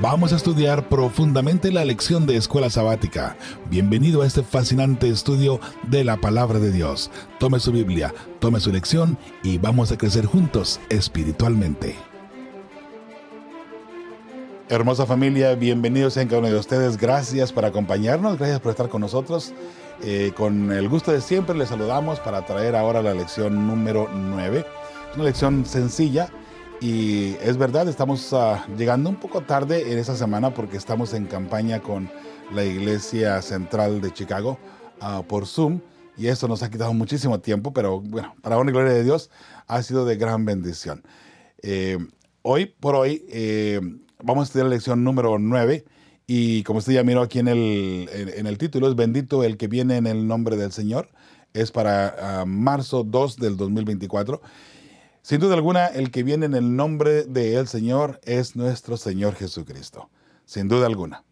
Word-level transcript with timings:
Vamos 0.00 0.32
a 0.32 0.36
estudiar 0.36 0.88
profundamente 0.88 1.70
la 1.70 1.84
lección 1.84 2.26
de 2.26 2.36
escuela 2.36 2.70
sabática. 2.70 3.36
Bienvenido 3.68 4.22
a 4.22 4.26
este 4.26 4.42
fascinante 4.42 5.08
estudio 5.08 5.60
de 5.88 6.04
la 6.04 6.16
palabra 6.16 6.58
de 6.58 6.72
Dios. 6.72 7.10
Tome 7.38 7.60
su 7.60 7.70
Biblia, 7.70 8.14
tome 8.38 8.60
su 8.60 8.72
lección 8.72 9.18
y 9.42 9.58
vamos 9.58 9.92
a 9.92 9.98
crecer 9.98 10.24
juntos 10.24 10.80
espiritualmente. 10.88 11.96
Hermosa 14.70 15.04
familia, 15.04 15.54
bienvenidos 15.54 16.16
en 16.16 16.28
cada 16.28 16.38
uno 16.38 16.48
de 16.48 16.56
ustedes. 16.56 16.96
Gracias 16.96 17.52
por 17.52 17.64
acompañarnos, 17.64 18.38
gracias 18.38 18.60
por 18.60 18.70
estar 18.70 18.88
con 18.88 19.00
nosotros. 19.02 19.52
Eh, 20.02 20.32
con 20.36 20.72
el 20.72 20.88
gusto 20.88 21.12
de 21.12 21.20
siempre 21.20 21.54
les 21.56 21.68
saludamos 21.68 22.20
para 22.20 22.46
traer 22.46 22.74
ahora 22.74 23.02
la 23.02 23.12
lección 23.12 23.66
número 23.66 24.08
9. 24.12 24.64
Una 25.16 25.24
lección 25.24 25.66
sencilla 25.66 26.30
y 26.80 27.36
es 27.42 27.58
verdad, 27.58 27.88
estamos 27.88 28.32
ah, 28.32 28.66
llegando 28.78 29.10
un 29.10 29.16
poco 29.16 29.42
tarde 29.42 29.92
en 29.92 29.98
esta 29.98 30.16
semana 30.16 30.54
porque 30.54 30.78
estamos 30.78 31.12
en 31.12 31.26
campaña 31.26 31.80
con 31.80 32.10
la 32.54 32.64
Iglesia 32.64 33.42
Central 33.42 34.00
de 34.00 34.12
Chicago 34.12 34.58
ah, 35.00 35.22
por 35.28 35.46
Zoom. 35.46 35.80
Y 36.16 36.28
eso 36.28 36.48
nos 36.48 36.62
ha 36.62 36.70
quitado 36.70 36.92
muchísimo 36.94 37.40
tiempo, 37.40 37.72
pero 37.72 38.00
bueno, 38.00 38.34
para 38.42 38.58
una 38.58 38.70
gloria 38.70 38.92
de 38.92 39.04
Dios 39.04 39.30
ha 39.66 39.82
sido 39.82 40.04
de 40.06 40.16
gran 40.16 40.44
bendición. 40.44 41.02
Eh, 41.62 41.98
hoy 42.42 42.66
por 42.66 42.94
hoy 42.94 43.24
eh, 43.28 43.80
vamos 44.22 44.42
a 44.42 44.44
estudiar 44.44 44.66
la 44.66 44.74
lección 44.74 45.04
número 45.04 45.38
9 45.38 45.84
y 46.26 46.62
como 46.62 46.78
usted 46.78 46.94
ya 46.94 47.04
miró 47.04 47.22
aquí 47.22 47.40
en 47.40 47.48
el, 47.48 48.08
en, 48.12 48.46
el 48.46 48.56
título, 48.56 48.88
es 48.88 48.96
bendito 48.96 49.44
el 49.44 49.56
que 49.56 49.66
viene 49.66 49.96
en 49.96 50.06
el 50.06 50.26
nombre 50.26 50.56
del 50.56 50.72
Señor. 50.72 51.08
Es 51.52 51.72
para 51.72 52.40
ah, 52.40 52.44
marzo 52.46 53.02
2 53.02 53.36
del 53.36 53.56
2024. 53.56 54.40
Sin 55.22 55.38
duda 55.38 55.54
alguna, 55.54 55.86
el 55.86 56.10
que 56.10 56.22
viene 56.22 56.46
en 56.46 56.54
el 56.54 56.76
nombre 56.76 57.24
de 57.24 57.56
el 57.56 57.68
Señor 57.68 58.20
es 58.24 58.56
nuestro 58.56 58.96
Señor 58.96 59.34
Jesucristo. 59.34 60.08
Sin 60.46 60.66
duda 60.66 60.86
alguna. 60.86 61.24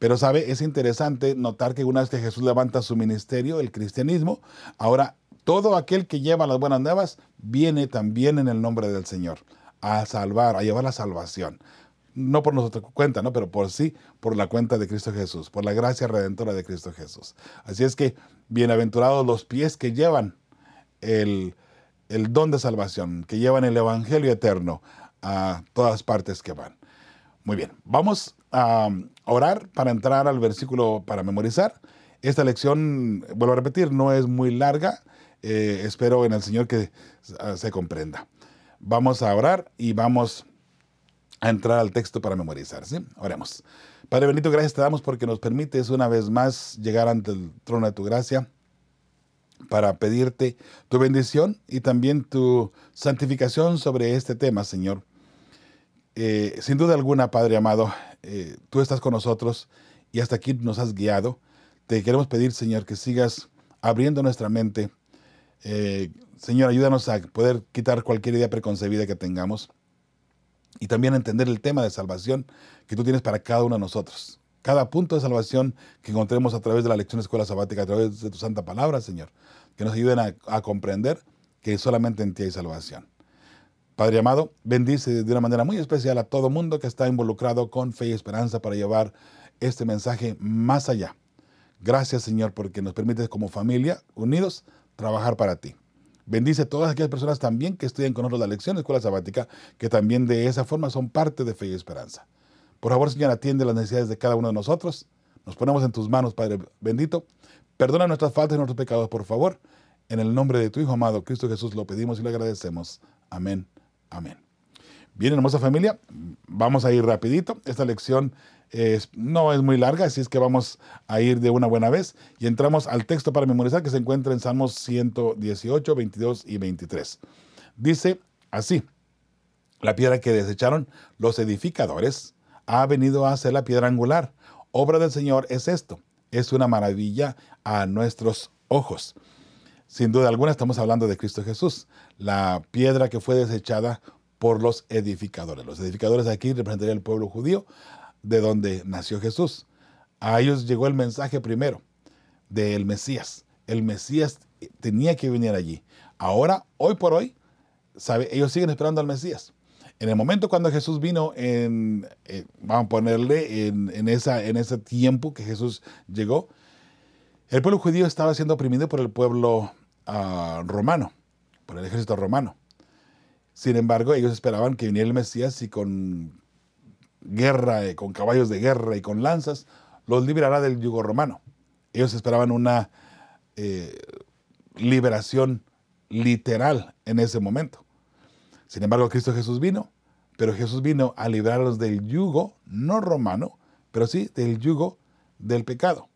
Pero 0.00 0.16
sabe, 0.16 0.50
es 0.50 0.60
interesante 0.60 1.34
notar 1.36 1.74
que 1.74 1.84
una 1.84 2.00
vez 2.00 2.10
que 2.10 2.18
Jesús 2.18 2.42
levanta 2.42 2.82
su 2.82 2.96
ministerio, 2.96 3.60
el 3.60 3.70
cristianismo, 3.70 4.40
ahora 4.76 5.16
todo 5.44 5.76
aquel 5.76 6.06
que 6.06 6.20
lleva 6.20 6.46
las 6.46 6.58
buenas 6.58 6.80
nuevas 6.80 7.18
viene 7.38 7.86
también 7.86 8.38
en 8.38 8.48
el 8.48 8.60
nombre 8.60 8.88
del 8.88 9.06
Señor 9.06 9.38
a 9.80 10.04
salvar, 10.04 10.56
a 10.56 10.62
llevar 10.62 10.84
la 10.84 10.92
salvación. 10.92 11.60
No 12.14 12.42
por 12.42 12.54
nuestra 12.54 12.80
cuenta, 12.80 13.22
¿no? 13.22 13.32
pero 13.32 13.50
por 13.50 13.70
sí, 13.70 13.94
por 14.18 14.36
la 14.36 14.48
cuenta 14.48 14.78
de 14.78 14.88
Cristo 14.88 15.12
Jesús, 15.12 15.50
por 15.50 15.64
la 15.64 15.72
gracia 15.72 16.08
redentora 16.08 16.52
de 16.52 16.64
Cristo 16.64 16.92
Jesús. 16.92 17.36
Así 17.64 17.84
es 17.84 17.94
que 17.94 18.16
bienaventurados 18.48 19.24
los 19.24 19.44
pies 19.44 19.76
que 19.76 19.92
llevan 19.92 20.36
el, 21.00 21.54
el 22.08 22.32
don 22.32 22.50
de 22.50 22.58
salvación, 22.58 23.24
que 23.24 23.38
llevan 23.38 23.64
el 23.64 23.76
Evangelio 23.76 24.30
eterno 24.30 24.82
a 25.22 25.62
todas 25.72 26.02
partes 26.02 26.42
que 26.42 26.52
van. 26.52 26.76
Muy 27.44 27.56
bien, 27.56 27.72
vamos 27.84 28.34
a 28.52 28.88
orar 29.24 29.68
para 29.68 29.90
entrar 29.90 30.28
al 30.28 30.38
versículo 30.38 31.02
para 31.06 31.22
memorizar. 31.22 31.80
Esta 32.22 32.44
lección, 32.44 33.24
vuelvo 33.34 33.52
a 33.52 33.56
repetir, 33.56 33.92
no 33.92 34.12
es 34.12 34.26
muy 34.26 34.50
larga. 34.50 35.02
Eh, 35.42 35.82
espero 35.84 36.24
en 36.24 36.32
el 36.32 36.42
Señor 36.42 36.66
que 36.66 36.90
ah, 37.38 37.56
se 37.56 37.70
comprenda. 37.70 38.26
Vamos 38.80 39.22
a 39.22 39.34
orar 39.34 39.70
y 39.76 39.92
vamos 39.92 40.46
a 41.40 41.50
entrar 41.50 41.78
al 41.78 41.92
texto 41.92 42.20
para 42.20 42.36
memorizar. 42.36 42.84
¿sí? 42.84 42.98
Oremos. 43.16 43.62
Padre 44.08 44.26
Benito, 44.26 44.50
gracias 44.50 44.74
te 44.74 44.80
damos 44.80 45.00
porque 45.00 45.26
nos 45.26 45.38
permites 45.38 45.90
una 45.90 46.08
vez 46.08 46.30
más 46.30 46.76
llegar 46.78 47.08
ante 47.08 47.32
el 47.32 47.52
trono 47.64 47.86
de 47.86 47.92
tu 47.92 48.02
gracia 48.02 48.48
para 49.68 49.98
pedirte 49.98 50.56
tu 50.88 50.98
bendición 50.98 51.60
y 51.66 51.80
también 51.80 52.24
tu 52.24 52.72
santificación 52.92 53.78
sobre 53.78 54.14
este 54.14 54.34
tema, 54.34 54.64
Señor. 54.64 55.02
Eh, 56.14 56.58
sin 56.60 56.78
duda 56.78 56.94
alguna, 56.94 57.30
Padre 57.30 57.56
amado, 57.56 57.92
eh, 58.22 58.56
tú 58.70 58.80
estás 58.80 59.00
con 59.00 59.12
nosotros 59.12 59.68
y 60.10 60.20
hasta 60.20 60.36
aquí 60.36 60.54
nos 60.54 60.78
has 60.78 60.94
guiado. 60.94 61.38
Te 61.86 62.02
queremos 62.02 62.26
pedir, 62.26 62.52
Señor, 62.52 62.84
que 62.84 62.96
sigas 62.96 63.48
abriendo 63.80 64.22
nuestra 64.22 64.48
mente. 64.48 64.90
Eh, 65.64 66.10
Señor, 66.36 66.70
ayúdanos 66.70 67.08
a 67.08 67.20
poder 67.20 67.62
quitar 67.72 68.02
cualquier 68.02 68.34
idea 68.34 68.50
preconcebida 68.50 69.06
que 69.06 69.16
tengamos 69.16 69.70
y 70.80 70.86
también 70.86 71.14
entender 71.14 71.48
el 71.48 71.60
tema 71.60 71.82
de 71.82 71.90
salvación 71.90 72.46
que 72.86 72.96
tú 72.96 73.04
tienes 73.04 73.22
para 73.22 73.40
cada 73.40 73.64
uno 73.64 73.76
de 73.76 73.80
nosotros. 73.80 74.40
Cada 74.68 74.90
punto 74.90 75.14
de 75.14 75.22
salvación 75.22 75.74
que 76.02 76.10
encontremos 76.10 76.52
a 76.52 76.60
través 76.60 76.82
de 76.82 76.90
la 76.90 76.96
lección 76.96 77.20
de 77.20 77.22
escuela 77.22 77.46
sabática, 77.46 77.84
a 77.84 77.86
través 77.86 78.20
de 78.20 78.28
tu 78.28 78.36
santa 78.36 78.66
palabra, 78.66 79.00
Señor 79.00 79.30
que 79.76 79.84
nos 79.86 79.94
ayuden 79.94 80.18
a, 80.18 80.60
comprender 80.60 81.18
que 81.62 81.78
solamente 81.78 82.22
en 82.22 82.34
ti 82.34 82.42
hay 82.42 82.50
salvación. 82.50 83.08
Padre 83.96 84.18
amado, 84.18 84.52
bendice 84.64 85.22
de 85.24 85.32
una 85.32 85.40
manera 85.40 85.64
muy 85.64 85.78
especial 85.78 86.18
a 86.18 86.24
todo 86.24 86.50
mundo 86.50 86.80
que 86.80 86.86
está 86.86 87.08
involucrado 87.08 87.70
con 87.70 87.94
fe 87.94 88.08
y 88.08 88.12
esperanza 88.12 88.60
para 88.60 88.76
llevar 88.76 89.14
este 89.58 89.86
mensaje 89.86 90.36
más 90.38 90.90
allá. 90.90 91.16
Gracias 91.80 92.24
Señor 92.24 92.52
porque 92.52 92.82
nos 92.82 92.92
permites 92.92 93.30
como 93.30 93.48
familia, 93.48 94.02
unidos, 94.14 94.66
trabajar 94.96 95.38
para 95.38 95.56
ti. 95.56 95.76
Bendice 96.26 96.60
a 96.60 96.68
todas 96.68 96.90
aquellas 96.90 97.08
personas 97.08 97.38
también 97.38 97.74
que 97.74 97.86
estudian 97.86 98.12
con 98.12 98.24
nosotros 98.24 98.40
la 98.40 98.48
lección 98.48 98.76
de 98.76 98.80
escuela 98.80 99.00
sabática, 99.00 99.48
que 99.78 99.88
también 99.88 100.26
de 100.26 100.46
esa 100.46 100.64
forma 100.64 100.90
son 100.90 101.08
parte 101.08 101.44
de 101.44 101.54
fe 101.54 101.68
y 101.68 101.72
esperanza. 101.72 102.26
Por 102.80 102.92
favor, 102.92 103.10
Señor, 103.10 103.30
atiende 103.30 103.64
las 103.64 103.74
necesidades 103.74 104.08
de 104.08 104.18
cada 104.18 104.36
uno 104.36 104.48
de 104.48 104.54
nosotros. 104.54 105.06
Nos 105.46 105.56
ponemos 105.56 105.82
en 105.82 105.92
tus 105.92 106.08
manos, 106.08 106.34
Padre 106.34 106.58
bendito, 106.80 107.24
Perdona 107.78 108.08
nuestras 108.08 108.32
faltas 108.32 108.56
y 108.56 108.58
nuestros 108.58 108.76
pecados, 108.76 109.08
por 109.08 109.24
favor. 109.24 109.60
En 110.08 110.18
el 110.18 110.34
nombre 110.34 110.58
de 110.58 110.68
tu 110.68 110.80
Hijo 110.80 110.92
amado, 110.92 111.22
Cristo 111.22 111.48
Jesús, 111.48 111.76
lo 111.76 111.86
pedimos 111.86 112.18
y 112.18 112.24
le 112.24 112.30
agradecemos. 112.30 113.00
Amén. 113.30 113.68
Amén. 114.10 114.36
Bien, 115.14 115.34
hermosa 115.34 115.60
familia, 115.60 115.98
vamos 116.48 116.84
a 116.84 116.92
ir 116.92 117.04
rapidito. 117.04 117.60
Esta 117.66 117.84
lección 117.84 118.34
no 119.14 119.52
es 119.52 119.62
muy 119.62 119.76
larga, 119.78 120.06
así 120.06 120.20
es 120.20 120.28
que 120.28 120.38
vamos 120.38 120.80
a 121.06 121.20
ir 121.20 121.38
de 121.38 121.50
una 121.50 121.68
buena 121.68 121.88
vez 121.88 122.16
y 122.38 122.48
entramos 122.48 122.88
al 122.88 123.06
texto 123.06 123.32
para 123.32 123.46
memorizar 123.46 123.82
que 123.82 123.90
se 123.90 123.96
encuentra 123.96 124.32
en 124.32 124.40
Salmos 124.40 124.74
118, 124.74 125.94
22 125.94 126.44
y 126.46 126.58
23. 126.58 127.20
Dice 127.76 128.20
así, 128.50 128.82
la 129.80 129.94
piedra 129.94 130.20
que 130.20 130.32
desecharon 130.32 130.88
los 131.18 131.38
edificadores 131.38 132.34
ha 132.68 132.86
venido 132.86 133.26
a 133.26 133.36
ser 133.36 133.52
la 133.52 133.64
piedra 133.64 133.88
angular. 133.88 134.32
Obra 134.70 135.00
del 135.00 135.10
Señor 135.10 135.46
es 135.50 135.66
esto 135.66 135.98
es 136.30 136.52
una 136.52 136.68
maravilla 136.68 137.36
a 137.64 137.86
nuestros 137.86 138.50
ojos. 138.68 139.14
Sin 139.86 140.12
duda 140.12 140.28
alguna 140.28 140.50
estamos 140.50 140.78
hablando 140.78 141.08
de 141.08 141.16
Cristo 141.16 141.42
Jesús, 141.42 141.88
la 142.18 142.62
piedra 142.70 143.08
que 143.08 143.20
fue 143.20 143.34
desechada 143.34 144.02
por 144.38 144.62
los 144.62 144.84
edificadores. 144.88 145.64
Los 145.64 145.80
edificadores 145.80 146.26
aquí 146.26 146.52
representarían 146.52 146.98
el 146.98 147.02
pueblo 147.02 147.28
judío 147.28 147.66
de 148.22 148.40
donde 148.40 148.82
nació 148.84 149.20
Jesús. 149.20 149.66
A 150.20 150.40
ellos 150.40 150.66
llegó 150.66 150.86
el 150.86 150.94
mensaje 150.94 151.40
primero 151.40 151.80
del 152.48 152.84
Mesías. 152.84 153.44
El 153.66 153.82
Mesías 153.82 154.40
tenía 154.80 155.16
que 155.16 155.30
venir 155.30 155.54
allí. 155.54 155.82
Ahora, 156.18 156.64
hoy 156.76 156.96
por 156.96 157.14
hoy, 157.14 157.34
sabe, 157.96 158.28
ellos 158.32 158.52
siguen 158.52 158.70
esperando 158.70 159.00
al 159.00 159.06
Mesías. 159.06 159.54
En 160.00 160.08
el 160.08 160.16
momento 160.16 160.48
cuando 160.48 160.70
Jesús 160.70 161.00
vino, 161.00 161.32
en, 161.34 162.08
eh, 162.24 162.44
vamos 162.60 162.86
a 162.86 162.88
ponerle 162.88 163.66
en, 163.66 164.08
ese 164.08 164.78
tiempo 164.78 165.34
que 165.34 165.42
Jesús 165.42 165.82
llegó, 166.06 166.48
el 167.48 167.62
pueblo 167.62 167.78
judío 167.78 168.06
estaba 168.06 168.34
siendo 168.34 168.54
oprimido 168.54 168.88
por 168.88 169.00
el 169.00 169.10
pueblo 169.10 169.72
ah, 170.06 170.62
romano, 170.66 171.12
por 171.66 171.78
el 171.78 171.84
ejército 171.84 172.14
romano. 172.14 172.56
Sin 173.54 173.74
embargo, 173.74 174.14
ellos 174.14 174.32
esperaban 174.32 174.76
que 174.76 174.86
viniera 174.86 175.08
el 175.08 175.14
Mesías 175.14 175.62
y 175.62 175.68
con 175.68 176.40
guerra, 177.20 177.84
eh, 177.84 177.96
con 177.96 178.12
caballos 178.12 178.48
de 178.48 178.60
guerra 178.60 178.96
y 178.96 179.00
con 179.00 179.24
lanzas, 179.24 179.66
los 180.06 180.24
liberará 180.24 180.60
del 180.60 180.78
yugo 180.80 181.02
romano. 181.02 181.40
Ellos 181.92 182.14
esperaban 182.14 182.52
una 182.52 182.90
eh, 183.56 183.98
liberación 184.76 185.64
literal 186.08 186.94
en 187.04 187.18
ese 187.18 187.40
momento. 187.40 187.84
Sin 188.68 188.82
embargo, 188.82 189.08
Cristo 189.08 189.34
Jesús 189.34 189.60
vino, 189.60 189.90
pero 190.36 190.54
Jesús 190.54 190.82
vino 190.82 191.14
a 191.16 191.28
librarlos 191.28 191.78
del 191.78 192.06
yugo, 192.06 192.54
no 192.66 193.00
romano, 193.00 193.58
pero 193.90 194.06
sí 194.06 194.30
del 194.34 194.58
yugo 194.60 194.98
del 195.38 195.64
pecado. 195.64 196.08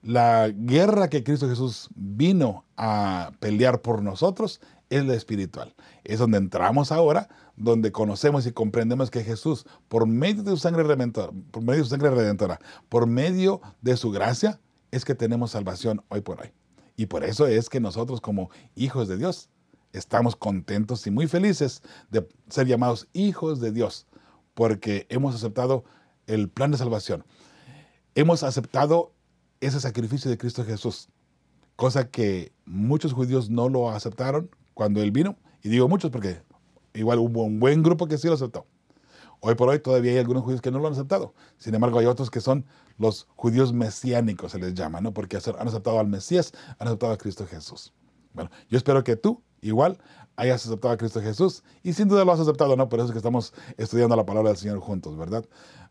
La 0.00 0.48
guerra 0.48 1.08
que 1.08 1.24
Cristo 1.24 1.48
Jesús 1.48 1.88
vino 1.94 2.64
a 2.76 3.32
pelear 3.40 3.82
por 3.82 4.02
nosotros 4.02 4.60
es 4.88 5.04
la 5.04 5.14
espiritual. 5.14 5.74
Es 6.04 6.20
donde 6.20 6.38
entramos 6.38 6.92
ahora, 6.92 7.28
donde 7.56 7.90
conocemos 7.90 8.46
y 8.46 8.52
comprendemos 8.52 9.10
que 9.10 9.24
Jesús, 9.24 9.66
por 9.88 10.06
medio 10.06 10.44
de 10.44 10.52
su 10.52 10.58
sangre 10.58 10.84
redentora, 10.84 11.32
por 11.50 11.62
medio 11.64 11.78
de 11.78 11.84
su 11.84 11.90
sangre 11.90 12.10
redentora, 12.10 12.60
por 12.88 13.06
medio 13.06 13.60
de 13.80 13.96
su 13.96 14.12
gracia, 14.12 14.60
es 14.92 15.04
que 15.04 15.14
tenemos 15.16 15.50
salvación 15.50 16.04
hoy 16.08 16.20
por 16.20 16.40
hoy. 16.40 16.52
Y 16.96 17.06
por 17.06 17.24
eso 17.24 17.48
es 17.48 17.68
que 17.68 17.80
nosotros 17.80 18.20
como 18.20 18.50
hijos 18.76 19.08
de 19.08 19.16
Dios 19.16 19.48
estamos 19.94 20.36
contentos 20.36 21.06
y 21.06 21.10
muy 21.10 21.26
felices 21.26 21.82
de 22.10 22.28
ser 22.48 22.66
llamados 22.66 23.08
hijos 23.12 23.60
de 23.60 23.72
Dios, 23.72 24.06
porque 24.54 25.06
hemos 25.08 25.34
aceptado 25.34 25.84
el 26.26 26.48
plan 26.48 26.70
de 26.70 26.78
salvación. 26.78 27.24
Hemos 28.14 28.42
aceptado 28.42 29.12
ese 29.60 29.80
sacrificio 29.80 30.30
de 30.30 30.38
Cristo 30.38 30.64
Jesús, 30.64 31.08
cosa 31.76 32.10
que 32.10 32.52
muchos 32.64 33.12
judíos 33.12 33.50
no 33.50 33.68
lo 33.68 33.90
aceptaron 33.90 34.50
cuando 34.74 35.02
Él 35.02 35.10
vino, 35.10 35.36
y 35.62 35.68
digo 35.68 35.88
muchos 35.88 36.10
porque 36.10 36.42
igual 36.92 37.18
hubo 37.18 37.44
un 37.44 37.58
buen 37.60 37.82
grupo 37.82 38.06
que 38.06 38.18
sí 38.18 38.28
lo 38.28 38.34
aceptó. 38.34 38.66
Hoy 39.40 39.56
por 39.56 39.68
hoy 39.68 39.78
todavía 39.78 40.12
hay 40.12 40.18
algunos 40.18 40.42
judíos 40.42 40.62
que 40.62 40.70
no 40.70 40.78
lo 40.78 40.86
han 40.86 40.94
aceptado. 40.94 41.34
Sin 41.58 41.74
embargo, 41.74 41.98
hay 41.98 42.06
otros 42.06 42.30
que 42.30 42.40
son 42.40 42.64
los 42.96 43.26
judíos 43.36 43.74
mesiánicos, 43.74 44.52
se 44.52 44.58
les 44.58 44.72
llama, 44.72 45.02
¿no? 45.02 45.12
Porque 45.12 45.36
han 45.36 45.68
aceptado 45.68 46.00
al 46.00 46.08
Mesías, 46.08 46.52
han 46.78 46.88
aceptado 46.88 47.12
a 47.12 47.18
Cristo 47.18 47.46
Jesús. 47.46 47.92
Bueno, 48.32 48.50
yo 48.70 48.78
espero 48.78 49.04
que 49.04 49.16
tú, 49.16 49.42
igual, 49.64 49.98
hayas 50.36 50.66
aceptado 50.66 50.94
a 50.94 50.96
Cristo 50.96 51.20
Jesús. 51.20 51.62
Y 51.82 51.92
sin 51.92 52.08
duda 52.08 52.24
lo 52.24 52.32
has 52.32 52.40
aceptado, 52.40 52.76
¿no? 52.76 52.88
Por 52.88 53.00
eso 53.00 53.06
es 53.06 53.12
que 53.12 53.18
estamos 53.18 53.52
estudiando 53.76 54.16
la 54.16 54.26
palabra 54.26 54.50
del 54.50 54.58
Señor 54.58 54.80
juntos, 54.80 55.16
¿verdad? 55.16 55.44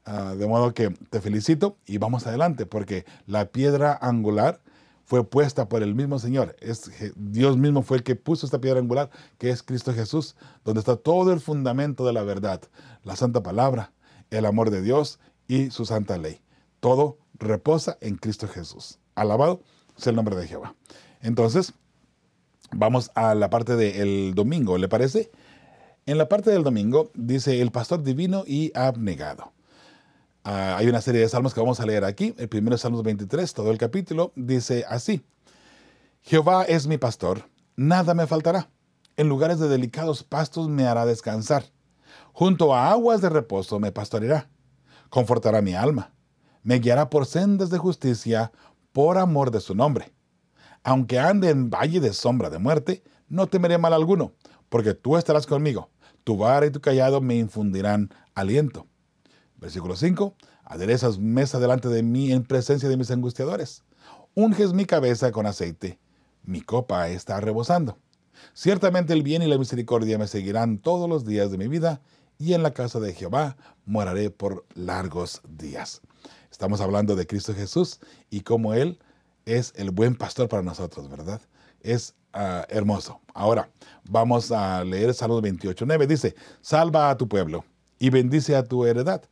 Ah, 0.05 0.35
de 0.35 0.47
modo 0.47 0.73
que 0.73 0.89
te 1.09 1.21
felicito 1.21 1.77
y 1.85 1.97
vamos 1.97 2.27
adelante, 2.27 2.65
porque 2.65 3.05
la 3.25 3.45
piedra 3.51 3.97
angular 4.01 4.61
fue 5.05 5.23
puesta 5.23 5.69
por 5.69 5.83
el 5.83 5.95
mismo 5.95 6.19
Señor. 6.19 6.55
Es, 6.59 6.91
Dios 7.15 7.57
mismo 7.57 7.83
fue 7.83 7.97
el 7.97 8.03
que 8.03 8.15
puso 8.15 8.45
esta 8.45 8.59
piedra 8.59 8.79
angular, 8.79 9.09
que 9.37 9.49
es 9.49 9.63
Cristo 9.63 9.93
Jesús, 9.93 10.35
donde 10.63 10.79
está 10.79 10.95
todo 10.95 11.31
el 11.33 11.39
fundamento 11.39 12.05
de 12.05 12.13
la 12.13 12.23
verdad, 12.23 12.61
la 13.03 13.15
santa 13.15 13.43
palabra, 13.43 13.93
el 14.29 14.45
amor 14.45 14.71
de 14.71 14.81
Dios 14.81 15.19
y 15.47 15.71
su 15.71 15.85
santa 15.85 16.17
ley. 16.17 16.41
Todo 16.79 17.17
reposa 17.35 17.97
en 18.01 18.15
Cristo 18.15 18.47
Jesús. 18.47 18.99
Alabado 19.15 19.61
sea 19.95 20.11
el 20.11 20.15
nombre 20.15 20.35
de 20.35 20.47
Jehová. 20.47 20.75
Entonces, 21.21 21.73
vamos 22.75 23.11
a 23.15 23.35
la 23.35 23.49
parte 23.49 23.75
del 23.75 24.33
domingo, 24.35 24.77
¿le 24.77 24.87
parece? 24.87 25.31
En 26.05 26.17
la 26.17 26.27
parte 26.27 26.51
del 26.51 26.63
domingo 26.63 27.11
dice 27.13 27.61
el 27.61 27.71
pastor 27.71 28.03
divino 28.03 28.43
y 28.45 28.71
abnegado. 28.75 29.53
Ah, 30.43 30.75
hay 30.77 30.87
una 30.87 31.01
serie 31.01 31.21
de 31.21 31.29
salmos 31.29 31.53
que 31.53 31.61
vamos 31.61 31.79
a 31.79 31.85
leer 31.85 32.03
aquí. 32.03 32.35
El 32.37 32.49
primero 32.49 32.75
es 32.75 32.81
Salmos 32.81 33.03
23, 33.03 33.53
todo 33.53 33.71
el 33.71 33.77
capítulo 33.77 34.33
dice 34.35 34.83
así. 34.89 35.23
Jehová 36.21 36.63
es 36.63 36.87
mi 36.87 36.97
pastor, 36.97 37.49
nada 37.75 38.13
me 38.13 38.27
faltará. 38.27 38.69
En 39.15 39.29
lugares 39.29 39.59
de 39.59 39.69
delicados 39.69 40.23
pastos 40.23 40.67
me 40.67 40.85
hará 40.85 41.05
descansar. 41.05 41.63
Junto 42.33 42.75
a 42.75 42.91
aguas 42.91 43.21
de 43.21 43.29
reposo 43.29 43.79
me 43.79 43.91
pastoreará. 43.91 44.49
Confortará 45.09 45.61
mi 45.61 45.75
alma. 45.75 46.11
Me 46.63 46.79
guiará 46.79 47.09
por 47.09 47.25
sendas 47.25 47.69
de 47.69 47.77
justicia 47.77 48.51
por 48.91 49.17
amor 49.17 49.51
de 49.51 49.61
su 49.61 49.75
nombre. 49.75 50.11
Aunque 50.83 51.19
ande 51.19 51.49
en 51.49 51.69
valle 51.69 51.99
de 51.99 52.13
sombra 52.13 52.49
de 52.49 52.59
muerte, 52.59 53.03
no 53.29 53.47
temeré 53.47 53.77
mal 53.77 53.93
alguno, 53.93 54.33
porque 54.69 54.93
tú 54.93 55.17
estarás 55.17 55.47
conmigo. 55.47 55.89
Tu 56.23 56.37
vara 56.37 56.65
y 56.65 56.71
tu 56.71 56.81
callado 56.81 57.21
me 57.21 57.35
infundirán 57.35 58.09
aliento. 58.35 58.87
Versículo 59.57 59.95
5. 59.95 60.35
Aderezas 60.65 61.19
mesa 61.19 61.59
delante 61.59 61.87
de 61.87 62.03
mí 62.03 62.31
en 62.31 62.43
presencia 62.43 62.89
de 62.89 62.97
mis 62.97 63.11
angustiadores. 63.11 63.83
Unges 64.35 64.73
mi 64.73 64.85
cabeza 64.85 65.31
con 65.31 65.45
aceite. 65.45 65.99
Mi 66.43 66.61
copa 66.61 67.07
está 67.09 67.39
rebosando. 67.39 67.97
Ciertamente 68.53 69.13
el 69.13 69.23
bien 69.23 69.41
y 69.41 69.47
la 69.47 69.57
misericordia 69.57 70.17
me 70.17 70.27
seguirán 70.27 70.79
todos 70.79 71.07
los 71.07 71.25
días 71.25 71.51
de 71.51 71.57
mi 71.57 71.67
vida, 71.67 72.01
y 72.37 72.53
en 72.53 72.63
la 72.63 72.71
casa 72.71 72.99
de 72.99 73.13
Jehová 73.13 73.55
moraré 73.85 74.29
por 74.29 74.65
largos 74.73 75.41
días. 75.47 76.01
Estamos 76.51 76.81
hablando 76.81 77.15
de 77.15 77.25
Cristo 77.25 77.53
Jesús 77.53 77.99
y 78.29 78.41
cómo 78.41 78.73
Él 78.73 78.99
es 79.45 79.73
el 79.75 79.91
buen 79.91 80.15
pastor 80.15 80.47
para 80.49 80.63
nosotros, 80.63 81.09
¿verdad? 81.09 81.41
Es 81.81 82.15
ah, 82.33 82.65
hermoso. 82.69 83.19
Ahora, 83.33 83.69
vamos 84.09 84.51
a 84.51 84.83
leer 84.83 85.13
Salmos 85.13 85.41
28, 85.41 85.85
9. 85.85 86.07
Dice, 86.07 86.35
salva 86.61 87.09
a 87.09 87.17
tu 87.17 87.27
pueblo 87.27 87.65
y 87.99 88.09
bendice 88.09 88.55
a 88.55 88.63
tu 88.63 88.85
heredad 88.85 89.23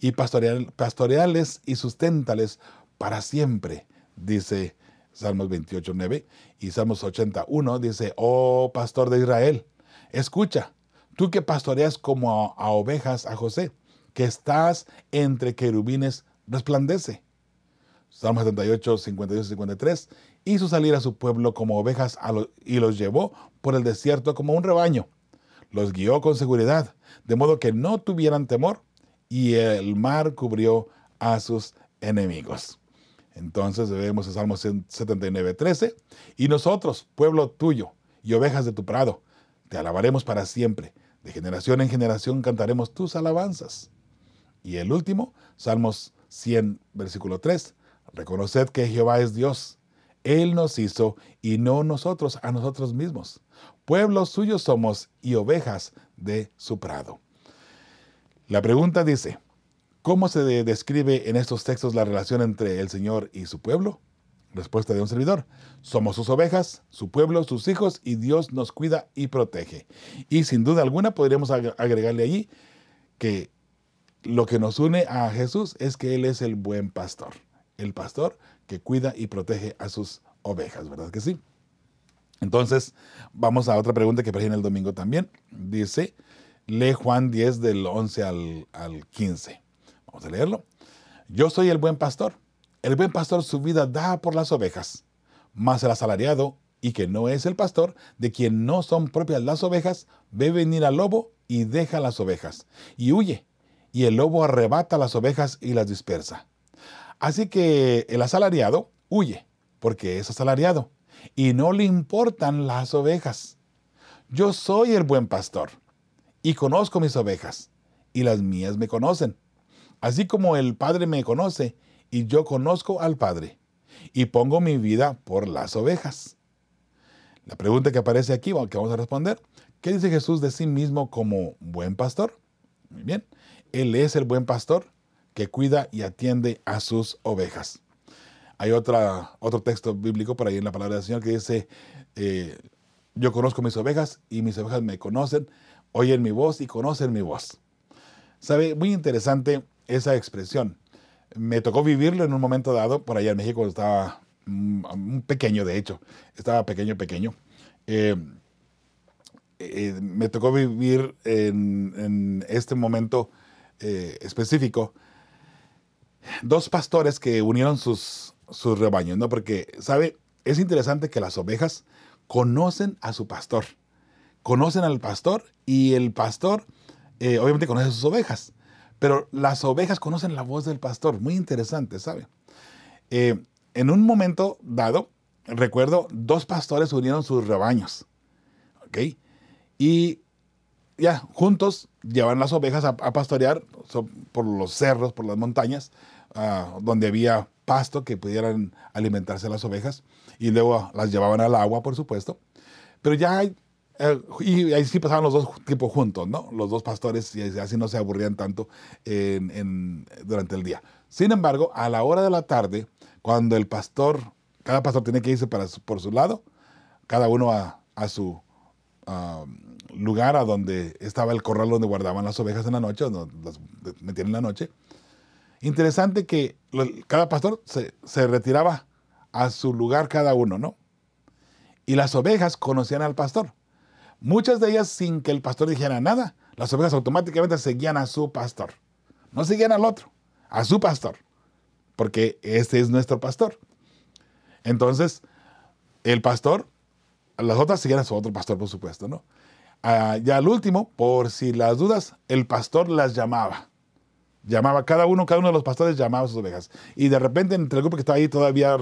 y 0.00 0.12
pastoreales 0.12 1.60
y 1.64 1.76
susténtales 1.76 2.58
para 2.98 3.22
siempre, 3.22 3.86
dice 4.16 4.76
Salmos 5.12 5.48
28, 5.48 5.92
9. 5.94 6.26
Y 6.60 6.70
Salmos 6.70 7.04
81 7.04 7.78
dice, 7.78 8.12
oh 8.16 8.70
pastor 8.72 9.10
de 9.10 9.18
Israel, 9.18 9.66
escucha, 10.12 10.72
tú 11.16 11.30
que 11.30 11.42
pastoreas 11.42 11.98
como 11.98 12.44
a, 12.44 12.54
a 12.56 12.70
ovejas 12.70 13.26
a 13.26 13.36
José, 13.36 13.72
que 14.14 14.24
estás 14.24 14.86
entre 15.12 15.54
querubines, 15.54 16.24
resplandece. 16.46 17.22
Salmos 18.10 18.44
78, 18.44 18.98
52 18.98 19.46
y 19.46 19.48
53. 19.50 20.08
Hizo 20.44 20.68
salir 20.68 20.94
a 20.94 21.00
su 21.00 21.16
pueblo 21.16 21.54
como 21.54 21.78
ovejas 21.78 22.18
y 22.64 22.80
los 22.80 22.98
llevó 22.98 23.32
por 23.60 23.74
el 23.74 23.84
desierto 23.84 24.34
como 24.34 24.54
un 24.54 24.62
rebaño. 24.62 25.08
Los 25.70 25.92
guió 25.92 26.20
con 26.20 26.34
seguridad, 26.34 26.94
de 27.24 27.36
modo 27.36 27.58
que 27.58 27.72
no 27.72 27.98
tuvieran 27.98 28.46
temor 28.46 28.82
y 29.28 29.54
el 29.54 29.94
mar 29.96 30.34
cubrió 30.34 30.88
a 31.18 31.40
sus 31.40 31.74
enemigos. 32.00 32.78
Entonces 33.34 33.90
vemos 33.90 34.26
en 34.26 34.32
Salmo 34.32 34.56
79, 34.56 35.54
13, 35.54 35.94
y 36.36 36.48
nosotros, 36.48 37.06
pueblo 37.14 37.50
tuyo 37.50 37.92
y 38.22 38.32
ovejas 38.32 38.64
de 38.64 38.72
tu 38.72 38.84
prado, 38.84 39.22
te 39.68 39.78
alabaremos 39.78 40.24
para 40.24 40.44
siempre. 40.46 40.92
De 41.22 41.32
generación 41.32 41.80
en 41.80 41.88
generación 41.88 42.42
cantaremos 42.42 42.94
tus 42.94 43.14
alabanzas. 43.14 43.90
Y 44.62 44.76
el 44.76 44.92
último, 44.92 45.34
Salmos 45.56 46.14
100, 46.28 46.80
versículo 46.94 47.38
3, 47.38 47.74
reconoced 48.12 48.68
que 48.68 48.86
Jehová 48.86 49.20
es 49.20 49.34
Dios. 49.34 49.78
Él 50.24 50.54
nos 50.54 50.78
hizo 50.78 51.16
y 51.40 51.58
no 51.58 51.84
nosotros 51.84 52.38
a 52.42 52.52
nosotros 52.52 52.92
mismos. 52.92 53.40
Pueblos 53.84 54.30
suyos 54.30 54.62
somos 54.62 55.08
y 55.22 55.34
ovejas 55.34 55.92
de 56.16 56.50
su 56.56 56.78
prado. 56.78 57.20
La 58.48 58.62
pregunta 58.62 59.04
dice, 59.04 59.38
¿cómo 60.02 60.28
se 60.28 60.42
describe 60.64 61.28
en 61.28 61.36
estos 61.36 61.64
textos 61.64 61.94
la 61.94 62.04
relación 62.04 62.42
entre 62.42 62.80
el 62.80 62.88
Señor 62.88 63.30
y 63.32 63.46
su 63.46 63.60
pueblo? 63.60 64.00
Respuesta 64.54 64.94
de 64.94 65.00
un 65.02 65.08
servidor. 65.08 65.46
Somos 65.82 66.16
sus 66.16 66.30
ovejas, 66.30 66.82
su 66.88 67.10
pueblo, 67.10 67.44
sus 67.44 67.68
hijos, 67.68 68.00
y 68.02 68.16
Dios 68.16 68.52
nos 68.52 68.72
cuida 68.72 69.08
y 69.14 69.26
protege. 69.28 69.86
Y 70.30 70.44
sin 70.44 70.64
duda 70.64 70.82
alguna 70.82 71.14
podríamos 71.14 71.50
agregarle 71.50 72.22
allí 72.22 72.48
que 73.18 73.50
lo 74.22 74.46
que 74.46 74.58
nos 74.58 74.78
une 74.78 75.04
a 75.08 75.30
Jesús 75.30 75.76
es 75.78 75.96
que 75.96 76.14
Él 76.14 76.24
es 76.24 76.42
el 76.42 76.54
buen 76.54 76.90
pastor. 76.90 77.34
El 77.78 77.94
pastor 77.94 78.36
que 78.66 78.80
cuida 78.80 79.14
y 79.16 79.28
protege 79.28 79.76
a 79.78 79.88
sus 79.88 80.20
ovejas, 80.42 80.88
¿verdad 80.88 81.12
que 81.12 81.20
sí? 81.20 81.40
Entonces, 82.40 82.92
vamos 83.32 83.68
a 83.68 83.78
otra 83.78 83.92
pregunta 83.92 84.24
que 84.24 84.30
aparece 84.30 84.48
en 84.48 84.54
el 84.54 84.62
domingo 84.62 84.94
también. 84.94 85.30
Dice, 85.52 86.16
Lee 86.66 86.92
Juan 86.92 87.30
10 87.30 87.60
del 87.60 87.86
11 87.86 88.22
al, 88.24 89.06
15. 89.10 89.62
Vamos 90.06 90.24
a 90.24 90.28
leerlo. 90.30 90.64
Yo 91.28 91.50
soy 91.50 91.68
el 91.68 91.78
buen 91.78 91.96
pastor. 91.96 92.34
El 92.82 92.96
buen 92.96 93.12
pastor 93.12 93.44
su 93.44 93.60
vida 93.60 93.86
da 93.86 94.20
por 94.20 94.34
las 94.34 94.50
ovejas. 94.50 95.04
Mas 95.54 95.84
el 95.84 95.92
asalariado, 95.92 96.56
y 96.80 96.92
que 96.92 97.06
no 97.06 97.28
es 97.28 97.46
el 97.46 97.54
pastor, 97.54 97.94
de 98.18 98.32
quien 98.32 98.66
no 98.66 98.82
son 98.82 99.06
propias 99.06 99.44
las 99.44 99.62
ovejas, 99.62 100.08
ve 100.32 100.50
venir 100.50 100.84
al 100.84 100.96
lobo 100.96 101.30
y 101.46 101.62
deja 101.62 102.00
las 102.00 102.18
ovejas, 102.18 102.66
y 102.96 103.12
huye, 103.12 103.46
y 103.92 104.04
el 104.04 104.16
lobo 104.16 104.42
arrebata 104.42 104.98
las 104.98 105.14
ovejas 105.14 105.58
y 105.60 105.74
las 105.74 105.86
dispersa. 105.86 106.48
Así 107.18 107.48
que 107.48 108.06
el 108.08 108.22
asalariado 108.22 108.92
huye, 109.08 109.46
porque 109.80 110.18
es 110.18 110.30
asalariado, 110.30 110.90
y 111.34 111.52
no 111.52 111.72
le 111.72 111.84
importan 111.84 112.66
las 112.66 112.94
ovejas. 112.94 113.58
Yo 114.28 114.52
soy 114.52 114.92
el 114.92 115.02
buen 115.02 115.26
pastor 115.26 115.70
y 116.42 116.54
conozco 116.54 117.00
mis 117.00 117.16
ovejas, 117.16 117.70
y 118.12 118.22
las 118.22 118.40
mías 118.40 118.76
me 118.76 118.86
conocen, 118.86 119.36
así 120.00 120.26
como 120.26 120.56
el 120.56 120.76
Padre 120.76 121.06
me 121.06 121.24
conoce, 121.24 121.76
y 122.10 122.26
yo 122.26 122.44
conozco 122.44 123.00
al 123.00 123.16
Padre, 123.16 123.58
y 124.12 124.26
pongo 124.26 124.60
mi 124.60 124.78
vida 124.78 125.18
por 125.24 125.48
las 125.48 125.74
ovejas. 125.74 126.36
La 127.46 127.56
pregunta 127.56 127.90
que 127.90 127.98
aparece 127.98 128.32
aquí, 128.32 128.52
que 128.52 128.76
vamos 128.76 128.92
a 128.92 128.96
responder, 128.96 129.40
¿qué 129.80 129.92
dice 129.92 130.10
Jesús 130.10 130.40
de 130.40 130.52
sí 130.52 130.66
mismo 130.66 131.10
como 131.10 131.56
buen 131.58 131.96
pastor? 131.96 132.38
Muy 132.90 133.02
bien, 133.02 133.26
Él 133.72 133.94
es 133.96 134.14
el 134.14 134.24
buen 134.24 134.46
pastor 134.46 134.86
que 135.38 135.46
cuida 135.46 135.88
y 135.92 136.02
atiende 136.02 136.60
a 136.64 136.80
sus 136.80 137.20
ovejas. 137.22 137.80
Hay 138.58 138.72
otra, 138.72 139.36
otro 139.38 139.62
texto 139.62 139.94
bíblico 139.94 140.34
por 140.34 140.48
ahí 140.48 140.56
en 140.56 140.64
la 140.64 140.72
palabra 140.72 140.96
del 140.96 141.04
Señor 141.04 141.22
que 141.22 141.30
dice, 141.30 141.68
eh, 142.16 142.58
yo 143.14 143.30
conozco 143.30 143.62
mis 143.62 143.76
ovejas 143.76 144.18
y 144.28 144.42
mis 144.42 144.58
ovejas 144.58 144.82
me 144.82 144.98
conocen 144.98 145.48
oyen 145.92 146.22
mi 146.22 146.32
voz 146.32 146.60
y 146.60 146.66
conocen 146.66 147.12
mi 147.12 147.20
voz. 147.20 147.60
¿Sabe? 148.40 148.74
Muy 148.74 148.92
interesante 148.92 149.62
esa 149.86 150.16
expresión. 150.16 150.76
Me 151.36 151.60
tocó 151.60 151.84
vivirlo 151.84 152.24
en 152.24 152.32
un 152.32 152.40
momento 152.40 152.72
dado, 152.72 153.04
por 153.04 153.16
allá 153.16 153.30
en 153.30 153.36
México 153.36 153.64
estaba 153.64 154.20
un 154.44 155.22
pequeño, 155.24 155.64
de 155.64 155.76
hecho, 155.76 156.00
estaba 156.34 156.66
pequeño, 156.66 156.96
pequeño. 156.96 157.32
Eh, 157.86 158.16
eh, 159.60 160.00
me 160.02 160.28
tocó 160.30 160.52
vivir 160.52 161.14
en, 161.22 162.44
este 162.48 162.74
momento 162.74 163.30
específico 163.78 164.94
dos 166.42 166.68
pastores 166.68 167.20
que 167.20 167.42
unieron 167.42 167.78
sus, 167.78 168.34
sus 168.50 168.78
rebaños, 168.78 169.18
¿no? 169.18 169.28
Porque, 169.28 169.66
¿sabe? 169.78 170.16
Es 170.44 170.58
interesante 170.58 171.10
que 171.10 171.20
las 171.20 171.38
ovejas 171.38 171.84
conocen 172.26 172.98
a 173.00 173.12
su 173.12 173.26
pastor 173.26 173.64
conocen 174.48 174.82
al 174.82 174.98
pastor 174.98 175.44
y 175.66 175.92
el 175.92 176.10
pastor 176.10 176.64
eh, 177.20 177.38
obviamente 177.38 177.66
conoce 177.66 177.88
a 177.88 177.90
sus 177.90 178.04
ovejas, 178.04 178.54
pero 178.98 179.28
las 179.30 179.62
ovejas 179.62 180.00
conocen 180.00 180.34
la 180.34 180.40
voz 180.40 180.64
del 180.64 180.78
pastor. 180.78 181.20
Muy 181.20 181.34
interesante, 181.34 181.98
¿sabe? 181.98 182.26
Eh, 183.10 183.38
en 183.74 183.90
un 183.90 184.00
momento 184.06 184.56
dado, 184.62 185.10
recuerdo, 185.44 186.08
dos 186.10 186.46
pastores 186.46 186.94
unieron 186.94 187.22
sus 187.24 187.46
rebaños, 187.46 188.06
¿ok? 188.86 189.18
Y 189.76 190.22
ya 190.96 191.18
juntos 191.34 191.90
llevan 192.02 192.38
las 192.38 192.54
ovejas 192.54 192.84
a, 192.84 192.96
pastorear 192.96 193.62
por 194.32 194.46
los 194.46 194.72
cerros, 194.72 195.12
por 195.12 195.26
las 195.26 195.36
montañas, 195.36 195.92
ah, 196.34 196.78
donde 196.80 197.06
había 197.06 197.48
pasto 197.64 198.04
que 198.04 198.16
pudieran 198.16 198.74
alimentarse 198.92 199.48
las 199.48 199.64
ovejas 199.64 200.02
y 200.38 200.50
luego 200.50 200.90
las 200.94 201.10
llevaban 201.12 201.40
al 201.40 201.54
agua, 201.54 201.82
por 201.82 201.96
supuesto. 201.96 202.38
Pero 203.02 203.14
ya 203.14 203.42
eh, 203.98 204.22
y 204.40 204.72
ahí 204.72 204.84
sí 204.84 205.00
pasaban 205.00 205.24
los 205.24 205.32
dos 205.32 205.48
tipos 205.64 205.92
juntos, 205.92 206.28
¿no? 206.28 206.48
Los 206.52 206.70
dos 206.70 206.82
pastores 206.82 207.34
y 207.34 207.42
así 207.58 207.76
no 207.76 207.88
se 207.88 207.98
aburrían 207.98 208.36
tanto 208.36 208.68
durante 210.24 210.54
el 210.54 210.62
día. 210.62 210.82
Sin 211.08 211.32
embargo, 211.32 211.70
a 211.74 211.88
la 211.88 212.02
hora 212.02 212.22
de 212.22 212.30
la 212.30 212.42
tarde, 212.42 212.86
cuando 213.22 213.56
el 213.56 213.66
pastor, 213.66 214.32
cada 214.62 214.82
pastor 214.82 215.02
tiene 215.02 215.20
que 215.20 215.30
irse 215.30 215.46
para 215.46 215.66
por 215.84 216.00
su 216.00 216.12
lado, 216.12 216.42
cada 217.06 217.28
uno 217.28 217.50
a, 217.50 217.80
su 218.08 218.40
lugar 219.94 220.36
a 220.36 220.44
donde 220.44 220.96
estaba 221.00 221.32
el 221.32 221.42
corral 221.42 221.70
donde 221.70 221.88
guardaban 221.88 222.24
las 222.24 222.38
ovejas 222.38 222.66
en 222.66 222.74
la 222.74 222.80
noche, 222.80 223.04
donde 223.04 223.34
las 223.42 223.58
metían 224.00 224.28
en 224.28 224.32
la 224.34 224.40
noche. 224.40 224.70
Interesante 225.60 226.26
que 226.26 226.56
cada 227.06 227.28
pastor 227.28 227.62
se, 227.64 228.26
retiraba 228.26 228.86
a 229.32 229.50
su 229.50 229.74
lugar 229.74 230.08
cada 230.08 230.34
uno, 230.34 230.58
¿no? 230.58 230.76
Y 231.86 231.96
las 231.96 232.14
ovejas 232.14 232.56
conocían 232.56 233.02
al 233.02 233.14
pastor. 233.14 233.54
Muchas 234.20 234.60
de 234.60 234.70
ellas 234.70 234.88
sin 234.88 235.20
que 235.22 235.30
el 235.30 235.40
pastor 235.40 235.68
dijera 235.68 236.00
nada. 236.00 236.34
Las 236.56 236.72
ovejas 236.72 236.92
automáticamente 236.92 237.56
seguían 237.58 237.96
a 237.96 238.06
su 238.06 238.30
pastor. 238.32 238.74
No 239.32 239.44
seguían 239.44 239.72
al 239.72 239.84
otro, 239.84 240.10
a 240.48 240.64
su 240.64 240.80
pastor. 240.80 241.16
Porque 241.96 242.38
este 242.42 242.80
es 242.80 242.90
nuestro 242.90 243.20
pastor. 243.20 243.58
Entonces, 244.64 245.22
el 246.04 246.20
pastor, 246.20 246.68
las 247.36 247.58
otras 247.58 247.80
seguían 247.80 248.00
a 248.00 248.04
su 248.04 248.14
otro 248.14 248.32
pastor, 248.32 248.58
por 248.58 248.68
supuesto, 248.68 249.08
¿no? 249.08 249.24
Ah, 249.82 250.18
ya 250.22 250.36
al 250.36 250.48
último, 250.48 250.90
por 250.96 251.30
si 251.30 251.52
las 251.52 251.78
dudas, 251.78 252.16
el 252.28 252.46
pastor 252.46 252.88
las 252.88 253.14
llamaba. 253.14 253.67
Llamaba, 254.48 254.86
cada 254.86 255.04
uno, 255.04 255.26
cada 255.26 255.40
uno 255.40 255.48
de 255.48 255.52
los 255.52 255.62
pastores 255.62 255.98
llamaba 255.98 256.24
a 256.24 256.28
sus 256.28 256.38
ovejas. 256.38 256.70
Y 256.96 257.08
de 257.08 257.18
repente, 257.18 257.54
entre 257.54 257.78
el 257.78 257.82
grupo 257.82 257.98
que 257.98 258.00
estaba 258.00 258.16
ahí 258.16 258.28
todavía 258.28 258.78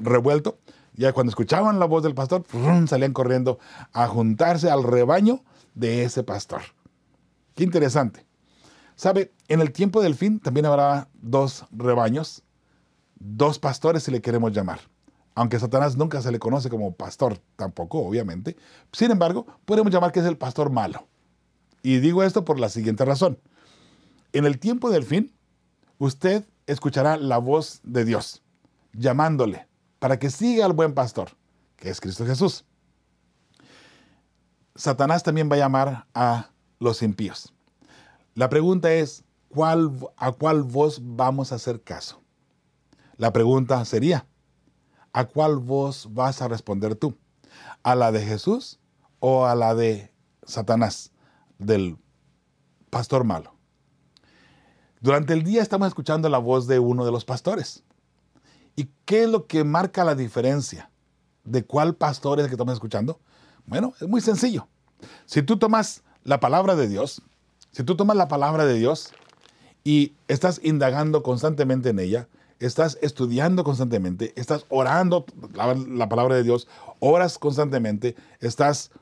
revuelto, 0.00 0.58
ya 0.94 1.12
cuando 1.12 1.30
escuchaban 1.30 1.78
la 1.78 1.86
voz 1.86 2.02
del 2.02 2.16
pastor, 2.16 2.44
salían 2.88 3.12
corriendo 3.12 3.60
a 3.92 4.08
juntarse 4.08 4.72
al 4.72 4.82
rebaño 4.82 5.44
de 5.74 6.02
ese 6.02 6.24
pastor. 6.24 6.62
Qué 7.54 7.62
interesante. 7.62 8.26
¿Sabe? 8.96 9.32
En 9.46 9.60
el 9.60 9.70
tiempo 9.70 10.02
del 10.02 10.16
fin 10.16 10.40
también 10.40 10.66
habrá 10.66 11.08
dos 11.14 11.64
rebaños, 11.70 12.42
dos 13.20 13.60
pastores 13.60 14.02
si 14.02 14.10
le 14.10 14.20
queremos 14.20 14.52
llamar. 14.52 14.80
Aunque 15.36 15.60
Satanás 15.60 15.96
nunca 15.96 16.20
se 16.20 16.32
le 16.32 16.40
conoce 16.40 16.68
como 16.68 16.92
pastor, 16.92 17.38
tampoco, 17.54 18.00
obviamente. 18.00 18.56
Sin 18.92 19.12
embargo, 19.12 19.46
podemos 19.64 19.92
llamar 19.92 20.10
que 20.10 20.18
es 20.18 20.26
el 20.26 20.36
pastor 20.36 20.70
malo. 20.70 21.06
Y 21.84 21.98
digo 21.98 22.24
esto 22.24 22.44
por 22.44 22.58
la 22.58 22.68
siguiente 22.68 23.04
razón. 23.04 23.38
En 24.32 24.46
el 24.46 24.58
tiempo 24.58 24.90
del 24.90 25.04
fin, 25.04 25.34
usted 25.98 26.44
escuchará 26.66 27.16
la 27.18 27.38
voz 27.38 27.80
de 27.82 28.04
Dios, 28.04 28.42
llamándole 28.92 29.68
para 29.98 30.18
que 30.18 30.30
siga 30.30 30.64
al 30.64 30.72
buen 30.72 30.94
pastor, 30.94 31.30
que 31.76 31.90
es 31.90 32.00
Cristo 32.00 32.24
Jesús. 32.24 32.64
Satanás 34.74 35.22
también 35.22 35.50
va 35.50 35.56
a 35.56 35.58
llamar 35.58 36.06
a 36.14 36.50
los 36.78 37.02
impíos. 37.02 37.52
La 38.34 38.48
pregunta 38.48 38.92
es, 38.92 39.22
¿cuál, 39.48 39.92
¿a 40.16 40.32
cuál 40.32 40.62
voz 40.62 41.00
vamos 41.02 41.52
a 41.52 41.56
hacer 41.56 41.82
caso? 41.82 42.22
La 43.18 43.32
pregunta 43.32 43.84
sería, 43.84 44.26
¿a 45.12 45.26
cuál 45.26 45.58
voz 45.58 46.08
vas 46.12 46.40
a 46.40 46.48
responder 46.48 46.96
tú? 46.96 47.18
¿A 47.82 47.94
la 47.94 48.10
de 48.10 48.24
Jesús 48.24 48.80
o 49.20 49.44
a 49.44 49.54
la 49.54 49.74
de 49.74 50.10
Satanás, 50.44 51.12
del 51.58 51.98
pastor 52.88 53.24
malo? 53.24 53.51
Durante 55.02 55.32
el 55.32 55.42
día 55.42 55.62
estamos 55.62 55.88
escuchando 55.88 56.28
la 56.28 56.38
voz 56.38 56.68
de 56.68 56.78
uno 56.78 57.04
de 57.04 57.10
los 57.10 57.24
pastores. 57.24 57.82
¿Y 58.76 58.88
qué 59.04 59.24
es 59.24 59.28
lo 59.28 59.48
que 59.48 59.64
marca 59.64 60.04
la 60.04 60.14
diferencia 60.14 60.90
de 61.42 61.64
cuál 61.64 61.96
pastor 61.96 62.38
es 62.38 62.44
el 62.44 62.50
que 62.50 62.54
estamos 62.54 62.74
escuchando? 62.74 63.18
Bueno, 63.66 63.94
es 64.00 64.06
muy 64.06 64.20
sencillo. 64.20 64.68
Si 65.26 65.42
tú 65.42 65.58
tomas 65.58 66.04
la 66.22 66.38
palabra 66.38 66.76
de 66.76 66.86
Dios, 66.86 67.20
si 67.72 67.82
tú 67.82 67.96
tomas 67.96 68.16
la 68.16 68.28
palabra 68.28 68.64
de 68.64 68.74
Dios 68.74 69.12
y 69.82 70.14
estás 70.28 70.60
indagando 70.62 71.24
constantemente 71.24 71.88
en 71.88 71.98
ella, 71.98 72.28
estás 72.60 72.96
estudiando 73.02 73.64
constantemente, 73.64 74.32
estás 74.36 74.66
orando 74.68 75.24
la, 75.52 75.74
la, 75.74 76.08
palabra 76.08 76.36
de 76.36 76.44
Dios, 76.44 76.68
oras 77.00 77.40
constantemente, 77.40 78.14
estás 78.38 78.92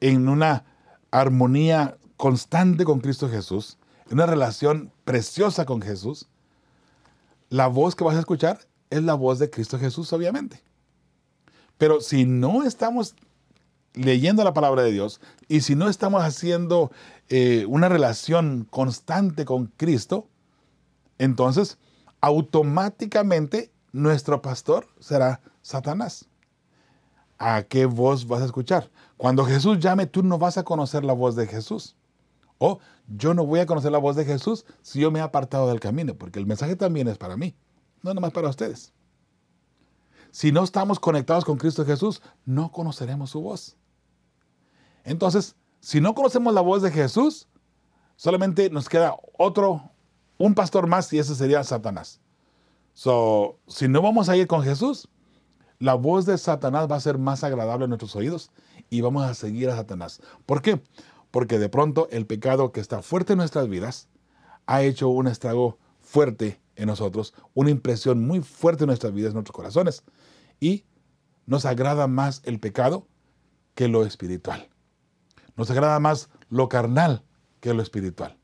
en 0.00 0.28
una 0.28 0.64
armonía 1.12 1.96
constante 2.16 2.84
con 2.84 2.98
Cristo 2.98 3.28
Jesús, 3.28 3.78
una 4.10 4.26
relación 4.26 4.92
preciosa 5.04 5.64
con 5.64 5.80
Jesús, 5.82 6.28
la 7.48 7.66
voz 7.66 7.94
que 7.94 8.04
vas 8.04 8.16
a 8.16 8.20
escuchar 8.20 8.60
es 8.90 9.02
la 9.02 9.14
voz 9.14 9.38
de 9.38 9.50
Cristo 9.50 9.78
Jesús, 9.78 10.12
obviamente. 10.12 10.62
Pero 11.78 12.00
si 12.00 12.24
no 12.24 12.62
estamos 12.62 13.14
leyendo 13.94 14.42
la 14.44 14.52
palabra 14.52 14.82
de 14.82 14.92
Dios 14.92 15.20
y 15.48 15.60
si 15.60 15.74
no 15.74 15.88
estamos 15.88 16.22
haciendo 16.22 16.90
eh, 17.28 17.64
una 17.68 17.88
relación 17.88 18.66
constante 18.70 19.44
con 19.44 19.66
Cristo, 19.76 20.28
entonces 21.18 21.78
automáticamente 22.20 23.70
nuestro 23.92 24.42
pastor 24.42 24.88
será 24.98 25.40
Satanás. 25.62 26.26
¿A 27.38 27.62
qué 27.64 27.86
voz 27.86 28.26
vas 28.26 28.42
a 28.42 28.46
escuchar? 28.46 28.90
Cuando 29.16 29.44
Jesús 29.44 29.78
llame, 29.78 30.06
tú 30.06 30.22
no 30.22 30.38
vas 30.38 30.58
a 30.58 30.64
conocer 30.64 31.04
la 31.04 31.12
voz 31.12 31.36
de 31.36 31.46
Jesús. 31.46 31.96
O 32.66 32.78
yo 33.08 33.34
no 33.34 33.44
voy 33.44 33.60
a 33.60 33.66
conocer 33.66 33.92
la 33.92 33.98
voz 33.98 34.16
de 34.16 34.24
Jesús 34.24 34.64
si 34.80 34.98
yo 34.98 35.10
me 35.10 35.18
he 35.18 35.22
apartado 35.22 35.68
del 35.68 35.80
camino, 35.80 36.14
porque 36.14 36.38
el 36.38 36.46
mensaje 36.46 36.76
también 36.76 37.08
es 37.08 37.18
para 37.18 37.36
mí, 37.36 37.54
no 38.02 38.14
nomás 38.14 38.32
para 38.32 38.48
ustedes. 38.48 38.94
Si 40.30 40.50
no 40.50 40.64
estamos 40.64 40.98
conectados 40.98 41.44
con 41.44 41.58
Cristo 41.58 41.84
Jesús, 41.84 42.22
no 42.46 42.72
conoceremos 42.72 43.28
su 43.28 43.42
voz. 43.42 43.76
Entonces, 45.04 45.56
si 45.80 46.00
no 46.00 46.14
conocemos 46.14 46.54
la 46.54 46.62
voz 46.62 46.80
de 46.80 46.90
Jesús, 46.90 47.48
solamente 48.16 48.70
nos 48.70 48.88
queda 48.88 49.14
otro, 49.36 49.90
un 50.38 50.54
pastor 50.54 50.86
más 50.86 51.12
y 51.12 51.18
ese 51.18 51.34
sería 51.34 51.62
Satanás. 51.64 52.18
So, 52.94 53.58
si 53.68 53.88
no 53.88 54.00
vamos 54.00 54.30
a 54.30 54.38
ir 54.38 54.46
con 54.46 54.62
Jesús, 54.62 55.06
la 55.78 55.92
voz 55.92 56.24
de 56.24 56.38
Satanás 56.38 56.90
va 56.90 56.96
a 56.96 57.00
ser 57.00 57.18
más 57.18 57.44
agradable 57.44 57.84
a 57.84 57.88
nuestros 57.88 58.16
oídos 58.16 58.50
y 58.88 59.02
vamos 59.02 59.22
a 59.22 59.34
seguir 59.34 59.68
a 59.68 59.76
Satanás. 59.76 60.22
¿Por 60.46 60.62
qué? 60.62 60.80
Porque 61.34 61.58
de 61.58 61.68
pronto 61.68 62.06
el 62.12 62.26
pecado 62.26 62.70
que 62.70 62.78
está 62.78 63.02
fuerte 63.02 63.32
en 63.32 63.38
nuestras 63.38 63.68
vidas 63.68 64.08
ha 64.66 64.82
hecho 64.82 65.08
un 65.08 65.26
estrago 65.26 65.80
fuerte 66.00 66.60
en 66.76 66.86
nosotros, 66.86 67.34
una 67.54 67.70
impresión 67.70 68.24
muy 68.24 68.40
fuerte 68.40 68.84
en 68.84 68.86
nuestras 68.86 69.12
vidas, 69.12 69.30
en 69.30 69.34
nuestros 69.34 69.56
corazones. 69.56 70.04
Y 70.60 70.84
nos 71.44 71.64
agrada 71.64 72.06
más 72.06 72.40
el 72.44 72.60
pecado 72.60 73.08
que 73.74 73.88
lo 73.88 74.06
espiritual. 74.06 74.70
Nos 75.56 75.72
agrada 75.72 75.98
más 75.98 76.28
lo 76.50 76.68
carnal 76.68 77.24
que 77.58 77.74
lo 77.74 77.82
espiritual. 77.82 78.38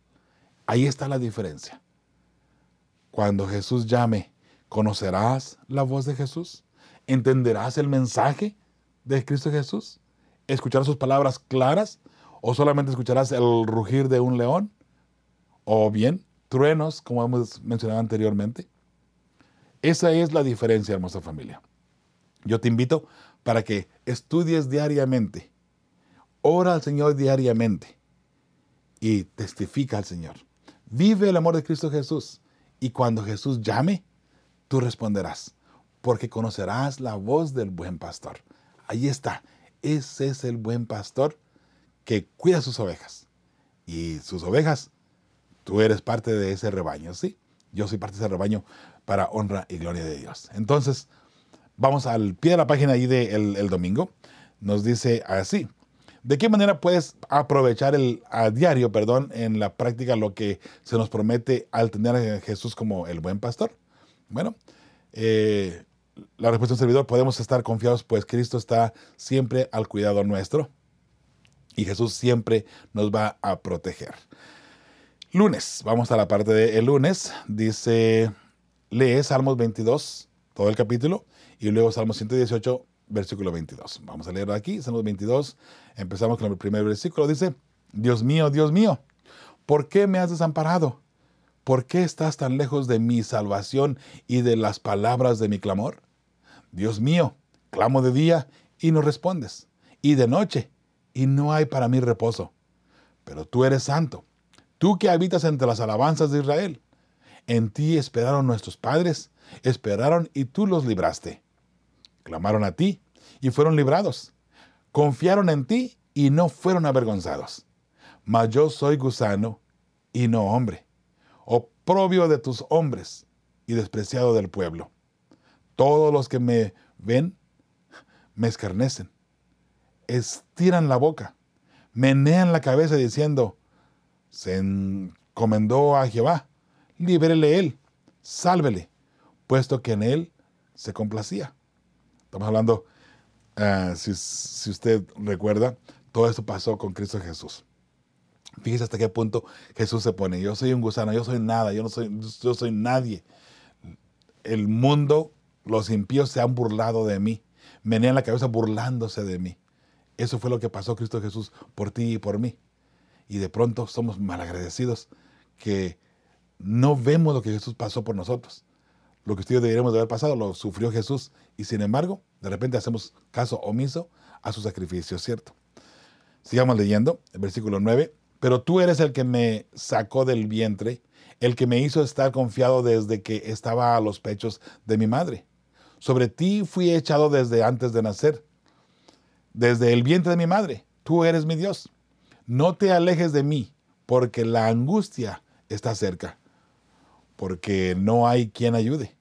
Ahí 0.67 0.87
está 0.87 1.07
la 1.07 1.21
diferencia. 1.21 1.81
Cuando 3.13 3.47
Jesús 3.47 3.87
llame, 3.87 4.33
¿conocerás 4.69 5.61
la 5.69 5.85
voz 5.85 6.07
de 6.07 6.17
Jesús? 6.17 6.65
¿Entenderás 7.07 7.79
el 7.79 7.87
mensaje 7.87 8.57
de 9.05 9.25
Cristo 9.25 9.53
Jesús? 9.53 10.01
¿Escucharás 10.49 10.87
sus 10.87 10.97
palabras 10.97 11.39
claras? 11.39 12.01
O 12.41 12.55
solamente 12.55 12.91
escucharás 12.91 13.33
el 13.33 13.67
rugir 13.67 14.09
de 14.09 14.21
un 14.21 14.39
león, 14.39 14.73
o 15.65 15.91
bien 15.91 16.25
truenos, 16.49 17.01
como 17.01 17.25
hemos 17.25 17.63
mencionado 17.63 18.01
anteriormente. 18.01 18.69
Esa 19.83 20.13
es 20.13 20.33
la 20.33 20.43
diferencia, 20.43 20.95
hermosa 20.95 21.21
familia. 21.21 21.63
Yo 22.45 22.61
te 22.61 22.69
invito 22.69 23.07
para 23.43 23.63
que 23.63 23.89
estudies 24.05 24.69
diariamente, 24.69 25.53
ora 26.43 26.75
al 26.75 26.83
Señor 26.83 27.15
diariamente 27.15 27.99
y 28.99 29.25
testifica 29.25 29.99
al 29.99 30.05
Señor. 30.05 30.37
Vive 30.87 31.29
el 31.29 31.37
amor 31.37 31.55
de 31.55 31.63
Cristo 31.63 31.91
Jesús 31.91 32.41
y 32.81 32.91
cuando 32.91 33.23
Jesús 33.23 33.61
llame, 33.61 34.05
tú 34.69 34.81
responderás, 34.81 35.55
porque 36.01 36.29
conocerás 36.29 37.01
la 37.01 37.15
voz 37.15 37.55
del 37.55 37.71
buen 37.71 37.99
pastor. 37.99 38.39
Ahí 38.87 39.07
está, 39.07 39.43
ese 39.83 40.29
es 40.29 40.45
el 40.45 40.57
buen 40.57 40.87
pastor 40.87 41.39
que 42.11 42.27
cuida 42.37 42.61
sus 42.61 42.81
ovejas. 42.81 43.29
Y 43.87 44.19
sus 44.19 44.43
ovejas, 44.43 44.91
tú 45.63 45.81
eres 45.81 46.03
parte 46.03 46.33
de 46.33 46.51
ese 46.51 46.69
rebaño, 46.73 47.15
¿sí? 47.15 47.39
Yo 47.71 47.87
soy 47.87 47.99
parte 47.99 48.17
de 48.17 48.25
ese 48.25 48.29
rebaño 48.29 48.65
para 49.05 49.27
honra 49.27 49.65
y 49.69 49.79
gloria 49.79 50.03
de 50.03 50.17
Dios. 50.17 50.51
Entonces, 50.55 51.07
vamos 51.77 52.07
al 52.07 52.35
pie 52.35 52.51
de 52.51 52.57
la 52.57 52.67
página 52.67 52.95
ahí 52.95 53.07
del 53.07 53.55
el 53.57 53.69
domingo. 53.69 54.11
Nos 54.61 54.83
dice 54.83 55.23
así. 55.25 55.69
¿De 56.25 56.37
qué 56.37 56.49
manera 56.49 56.81
puedes 56.81 57.15
aprovechar 57.29 57.95
el, 57.95 58.25
a 58.29 58.51
diario, 58.51 58.91
perdón, 58.91 59.31
en 59.33 59.61
la 59.61 59.77
práctica 59.77 60.17
lo 60.17 60.35
que 60.35 60.59
se 60.83 60.99
nos 60.99 61.11
promete 61.11 61.69
al 61.71 61.93
tener 61.93 62.17
a 62.17 62.41
Jesús 62.41 62.75
como 62.75 63.07
el 63.07 63.21
buen 63.21 63.39
pastor? 63.39 63.79
Bueno, 64.29 64.57
eh, 65.13 65.85
la 66.39 66.51
respuesta 66.51 66.75
del 66.75 66.81
servidor, 66.81 67.07
podemos 67.07 67.39
estar 67.39 67.63
confiados, 67.63 68.03
pues 68.03 68.27
Cristo 68.27 68.59
está 68.59 68.95
siempre 69.17 69.69
al 69.71 69.87
cuidado 69.87 70.25
nuestro. 70.25 70.71
Y 71.81 71.87
Jesús 71.87 72.13
siempre 72.13 72.67
nos 72.93 73.11
va 73.11 73.39
a 73.41 73.61
proteger. 73.61 74.15
Lunes, 75.33 75.81
vamos 75.83 76.13
a 76.13 76.17
la 76.19 76.29
parte 76.29 76.53
del 76.53 76.85
lunes. 76.85 77.33
Dice, 77.49 78.31
lee 78.91 79.23
Salmos 79.23 79.57
22, 79.57 80.29
todo 80.53 80.69
el 80.69 80.77
capítulo, 80.77 81.25
y 81.59 81.71
luego 81.71 81.91
Salmos 81.91 82.19
118, 82.19 82.85
versículo 83.09 83.51
22. 83.51 84.03
Vamos 84.05 84.29
a 84.29 84.33
leerlo 84.33 84.53
aquí, 84.53 84.83
Salmos 84.83 85.05
22. 85.05 85.57
Empezamos 85.97 86.37
con 86.37 86.53
el 86.53 86.59
primer 86.59 86.85
versículo. 86.85 87.27
Dice, 87.27 87.55
Dios 87.95 88.23
mío, 88.23 88.51
Dios 88.51 88.73
mío, 88.73 89.01
¿por 89.65 89.89
qué 89.89 90.07
me 90.07 90.19
has 90.19 90.29
desamparado? 90.29 91.01
¿Por 91.65 91.87
qué 91.87 92.03
estás 92.03 92.37
tan 92.37 92.59
lejos 92.59 92.89
de 92.89 92.99
mi 92.99 93.23
salvación 93.23 93.99
y 94.27 94.43
de 94.43 94.57
las 94.57 94.81
palabras 94.81 95.39
de 95.39 95.49
mi 95.49 95.59
clamor? 95.59 96.03
Dios 96.73 97.01
mío, 97.01 97.37
clamo 97.71 98.03
de 98.03 98.13
día 98.13 98.49
y 98.79 98.93
no 98.93 99.01
respondes, 99.01 99.67
y 100.03 100.17
de 100.17 100.29
noche 100.29 100.71
y 101.13 101.27
no 101.27 101.53
hay 101.53 101.67
para 101.67 101.89
mí 101.89 102.01
reposo. 102.01 102.53
Pero 103.25 103.45
tú 103.45 103.65
eres 103.65 103.85
santo, 103.85 104.25
tú 104.79 104.99
que 104.99 105.11
habitas 105.11 105.45
entre 105.45 105.67
las 105.67 105.81
alabanzas 105.81 106.31
de 106.31 106.41
Israel. 106.41 106.83
En 107.47 107.71
ti 107.71 107.97
esperaron 107.97 108.47
nuestros 108.47 108.77
padres, 108.77 109.31
esperaron 109.63 110.31
y 110.35 110.45
tú 110.45 110.67
los 110.67 110.85
libraste. 110.85 111.43
Clamaron 112.23 112.65
a 112.65 112.73
ti 112.73 113.01
y 113.41 113.51
fueron 113.51 113.77
librados. 113.77 114.33
Confiaron 114.93 115.49
en 115.49 115.65
ti 115.65 115.99
y 116.15 116.31
no 116.31 116.49
fueron 116.49 116.87
avergonzados. 116.87 117.67
Mas 118.25 118.51
yo 118.51 118.71
soy 118.71 118.97
gusano 118.97 119.61
y 120.13 120.29
no 120.29 120.45
hombre, 120.45 120.87
oprobio 121.45 122.29
de 122.29 122.39
tus 122.39 122.65
hombres 122.69 123.27
y 123.67 123.75
despreciado 123.75 124.35
del 124.35 124.49
pueblo. 124.49 124.91
Todos 125.77 126.13
los 126.13 126.29
que 126.29 126.39
me 126.39 126.75
ven 126.99 127.37
me 128.35 128.49
escarnecen, 128.49 129.11
estiran 130.17 130.89
la 130.89 130.97
boca, 130.97 131.37
menean 131.93 132.53
la 132.53 132.61
cabeza 132.61 132.97
diciendo, 132.97 133.57
se 134.31 134.57
encomendó 134.57 135.97
a 135.97 136.09
Jehová, 136.09 136.49
líbrele 136.99 137.59
él, 137.59 137.79
sálvele, 138.23 138.91
puesto 139.47 139.83
que 139.83 139.93
en 139.93 140.03
él 140.03 140.33
se 140.75 140.93
complacía. 140.93 141.55
Estamos 142.25 142.47
hablando, 142.47 142.85
ah, 143.57 143.95
si, 143.97 144.15
si 144.15 144.71
usted 144.71 145.03
recuerda, 145.17 145.77
todo 146.13 146.29
esto 146.29 146.45
pasó 146.45 146.79
con 146.79 146.93
Cristo 146.93 147.21
Jesús. 147.21 147.65
Fíjese 148.63 148.85
hasta 148.85 148.99
qué 148.99 149.09
punto 149.09 149.45
Jesús 149.77 150.03
se 150.03 150.13
pone. 150.13 150.41
Yo 150.41 150.55
soy 150.55 150.73
un 150.73 150.81
gusano, 150.81 151.13
yo 151.13 151.25
soy 151.25 151.39
nada, 151.39 151.73
yo 151.73 151.83
no 151.83 151.89
soy, 151.89 152.11
yo 152.41 152.55
soy 152.55 152.71
nadie. 152.71 153.25
El 154.43 154.69
mundo, 154.69 155.33
los 155.65 155.91
impíos 155.91 156.31
se 156.31 156.41
han 156.41 156.55
burlado 156.55 157.07
de 157.07 157.21
mí. 157.21 157.43
Menean 157.83 158.15
la 158.15 158.23
cabeza 158.23 158.47
burlándose 158.47 159.25
de 159.25 159.39
mí. 159.39 159.60
Eso 160.21 160.39
fue 160.39 160.51
lo 160.51 160.61
que 160.61 160.69
pasó 160.69 160.97
Cristo 160.97 161.23
Jesús 161.23 161.51
por 161.75 161.91
ti 161.93 162.13
y 162.13 162.19
por 162.19 162.39
mí. 162.39 162.59
Y 163.27 163.39
de 163.39 163.49
pronto 163.49 163.87
somos 163.87 164.21
malagradecidos 164.21 165.09
que 165.57 165.99
no 166.59 166.95
vemos 166.95 167.33
lo 167.33 167.41
que 167.41 167.51
Jesús 167.51 167.75
pasó 167.75 168.05
por 168.05 168.15
nosotros. 168.15 168.67
Lo 169.25 169.35
que 169.35 169.41
ustedes 169.41 169.63
deberíamos 169.63 169.95
de 169.95 170.01
haber 170.01 170.09
pasado 170.09 170.37
lo 170.37 170.53
sufrió 170.53 170.93
Jesús. 170.93 171.33
Y 171.57 171.65
sin 171.65 171.81
embargo, 171.81 172.21
de 172.43 172.51
repente 172.51 172.77
hacemos 172.77 173.15
caso 173.31 173.61
omiso 173.61 174.11
a 174.43 174.53
su 174.53 174.61
sacrificio, 174.61 175.19
¿cierto? 175.19 175.55
Sigamos 176.43 176.77
leyendo, 176.77 177.23
el 177.33 177.41
versículo 177.41 177.81
9. 177.81 178.15
Pero 178.41 178.61
tú 178.61 178.81
eres 178.81 179.01
el 179.01 179.15
que 179.15 179.25
me 179.25 179.69
sacó 179.73 180.27
del 180.27 180.49
vientre, 180.49 181.01
el 181.41 181.57
que 181.57 181.67
me 181.67 181.79
hizo 181.79 182.03
estar 182.03 182.31
confiado 182.31 182.83
desde 182.83 183.23
que 183.23 183.45
estaba 183.47 183.97
a 183.97 184.01
los 184.03 184.21
pechos 184.21 184.61
de 184.85 184.99
mi 184.99 185.07
madre. 185.07 185.47
Sobre 185.99 186.29
ti 186.29 186.65
fui 186.67 186.91
echado 186.91 187.31
desde 187.31 187.65
antes 187.65 187.95
de 187.95 188.03
nacer, 188.03 188.45
desde 189.53 189.93
el 189.93 190.03
vientre 190.03 190.31
de 190.31 190.37
mi 190.37 190.47
madre. 190.47 190.85
Tú 191.03 191.25
eres 191.25 191.47
mi 191.47 191.57
Dios. 191.57 191.91
No 192.47 192.77
te 192.77 192.93
alejes 192.93 193.33
de 193.33 193.43
mí, 193.43 193.73
porque 194.07 194.45
la 194.45 194.67
angustia 194.67 195.43
está 195.69 195.95
cerca, 195.95 196.39
porque 197.37 197.95
no 197.97 198.27
hay 198.27 198.51
quien 198.51 198.75
ayude. 198.75 199.17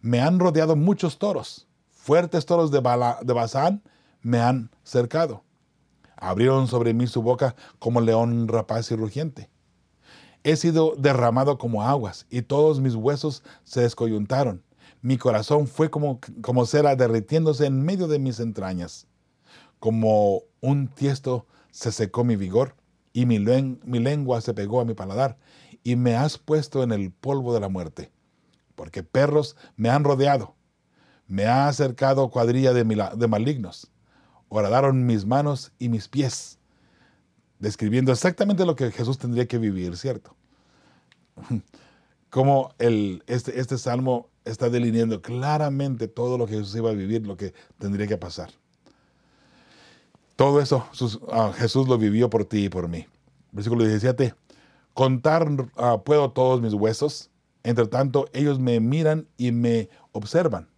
Me 0.00 0.20
han 0.20 0.38
rodeado 0.38 0.76
muchos 0.76 1.18
toros, 1.18 1.66
fuertes 1.90 2.46
toros 2.46 2.70
de, 2.70 2.80
de 2.80 3.32
Bazán 3.32 3.82
me 4.22 4.40
han 4.40 4.70
cercado. 4.82 5.42
Abrieron 6.16 6.66
sobre 6.66 6.94
mí 6.94 7.06
su 7.06 7.22
boca 7.22 7.54
como 7.78 8.00
león 8.00 8.48
rapaz 8.48 8.90
y 8.90 8.96
rugiente. 8.96 9.50
He 10.42 10.56
sido 10.56 10.94
derramado 10.96 11.58
como 11.58 11.82
aguas 11.82 12.26
y 12.30 12.42
todos 12.42 12.80
mis 12.80 12.94
huesos 12.94 13.42
se 13.64 13.82
descoyuntaron. 13.82 14.62
Mi 15.02 15.18
corazón 15.18 15.66
fue 15.66 15.90
como, 15.90 16.20
como 16.40 16.66
cera 16.66 16.96
derritiéndose 16.96 17.66
en 17.66 17.84
medio 17.84 18.08
de 18.08 18.18
mis 18.18 18.40
entrañas. 18.40 19.06
Como 19.78 20.42
un 20.60 20.88
tiesto 20.88 21.46
se 21.70 21.92
secó 21.92 22.24
mi 22.24 22.36
vigor 22.36 22.74
y 23.12 23.26
mi, 23.26 23.38
lengua 23.38 24.40
se 24.40 24.54
pegó 24.54 24.80
a 24.80 24.84
mi 24.84 24.94
paladar 24.94 25.38
y 25.82 25.96
me 25.96 26.16
has 26.16 26.38
puesto 26.38 26.82
en 26.82 26.92
el 26.92 27.12
polvo 27.12 27.54
de 27.54 27.60
la 27.60 27.68
muerte. 27.68 28.10
Porque 28.74 29.02
perros 29.02 29.56
me 29.76 29.88
han 29.88 30.04
rodeado. 30.04 30.54
Me 31.26 31.46
ha 31.46 31.68
acercado 31.68 32.30
cuadrilla 32.30 32.72
de, 32.72 32.84
de 32.84 33.28
malignos 33.28 33.90
horadaron 34.48 35.06
mis 35.06 35.24
manos 35.24 35.72
y 35.78 35.88
mis 35.88 36.08
pies, 36.08 36.58
describiendo 37.58 38.12
exactamente 38.12 38.64
lo 38.64 38.76
que 38.76 38.90
Jesús 38.90 39.18
tendría 39.18 39.46
que 39.46 39.58
vivir, 39.58 39.96
¿cierto? 39.96 40.36
Como 42.30 42.74
el, 42.78 43.22
este, 43.26 43.58
este 43.60 43.78
salmo 43.78 44.28
está 44.44 44.68
delineando 44.68 45.22
claramente 45.22 46.08
todo 46.08 46.38
lo 46.38 46.46
que 46.46 46.54
Jesús 46.54 46.76
iba 46.76 46.90
a 46.90 46.94
vivir, 46.94 47.26
lo 47.26 47.36
que 47.36 47.54
tendría 47.78 48.06
que 48.06 48.16
pasar. 48.16 48.50
Todo 50.36 50.60
eso 50.60 50.86
ah, 51.32 51.52
Jesús 51.56 51.88
lo 51.88 51.96
vivió 51.96 52.28
por 52.28 52.44
ti 52.44 52.66
y 52.66 52.68
por 52.68 52.88
mí. 52.88 53.06
Versículo 53.52 53.84
17. 53.84 54.34
Contar 54.92 55.48
ah, 55.76 56.02
puedo 56.04 56.30
todos 56.30 56.60
mis 56.60 56.74
huesos, 56.74 57.30
entre 57.64 57.86
tanto 57.86 58.28
ellos 58.34 58.60
me 58.60 58.78
miran 58.78 59.26
y 59.38 59.50
me 59.52 59.88
observan. 60.12 60.68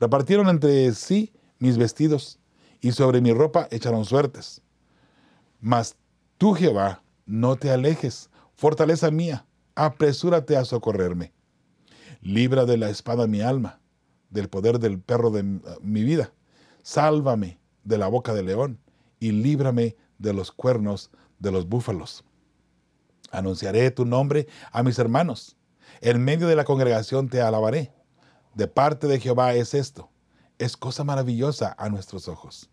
Repartieron 0.00 0.48
entre 0.48 0.92
sí 0.94 1.32
mis 1.58 1.76
vestidos 1.76 2.40
y 2.80 2.92
sobre 2.92 3.20
mi 3.20 3.32
ropa 3.32 3.68
echaron 3.70 4.06
suertes. 4.06 4.62
Mas 5.60 5.96
tú, 6.38 6.54
Jehová, 6.54 7.02
no 7.26 7.56
te 7.56 7.70
alejes, 7.70 8.30
fortaleza 8.54 9.10
mía, 9.10 9.46
apresúrate 9.74 10.56
a 10.56 10.64
socorrerme. 10.64 11.32
Libra 12.22 12.64
de 12.64 12.78
la 12.78 12.88
espada 12.88 13.26
mi 13.26 13.42
alma, 13.42 13.80
del 14.30 14.48
poder 14.48 14.78
del 14.78 14.98
perro 14.98 15.30
de 15.30 15.42
mi 15.82 16.02
vida. 16.02 16.32
Sálvame 16.82 17.60
de 17.84 17.98
la 17.98 18.08
boca 18.08 18.32
del 18.32 18.46
león 18.46 18.81
y 19.22 19.32
líbrame 19.32 19.96
de 20.18 20.32
los 20.32 20.50
cuernos 20.50 21.10
de 21.38 21.52
los 21.52 21.68
búfalos. 21.68 22.24
Anunciaré 23.30 23.90
tu 23.90 24.04
nombre 24.04 24.48
a 24.72 24.82
mis 24.82 24.98
hermanos. 24.98 25.56
En 26.00 26.22
medio 26.24 26.48
de 26.48 26.56
la 26.56 26.64
congregación 26.64 27.28
te 27.28 27.40
alabaré. 27.40 27.92
De 28.54 28.66
parte 28.66 29.06
de 29.06 29.20
Jehová 29.20 29.54
es 29.54 29.74
esto. 29.74 30.10
Es 30.58 30.76
cosa 30.76 31.04
maravillosa 31.04 31.74
a 31.78 31.88
nuestros 31.88 32.28
ojos 32.28 32.68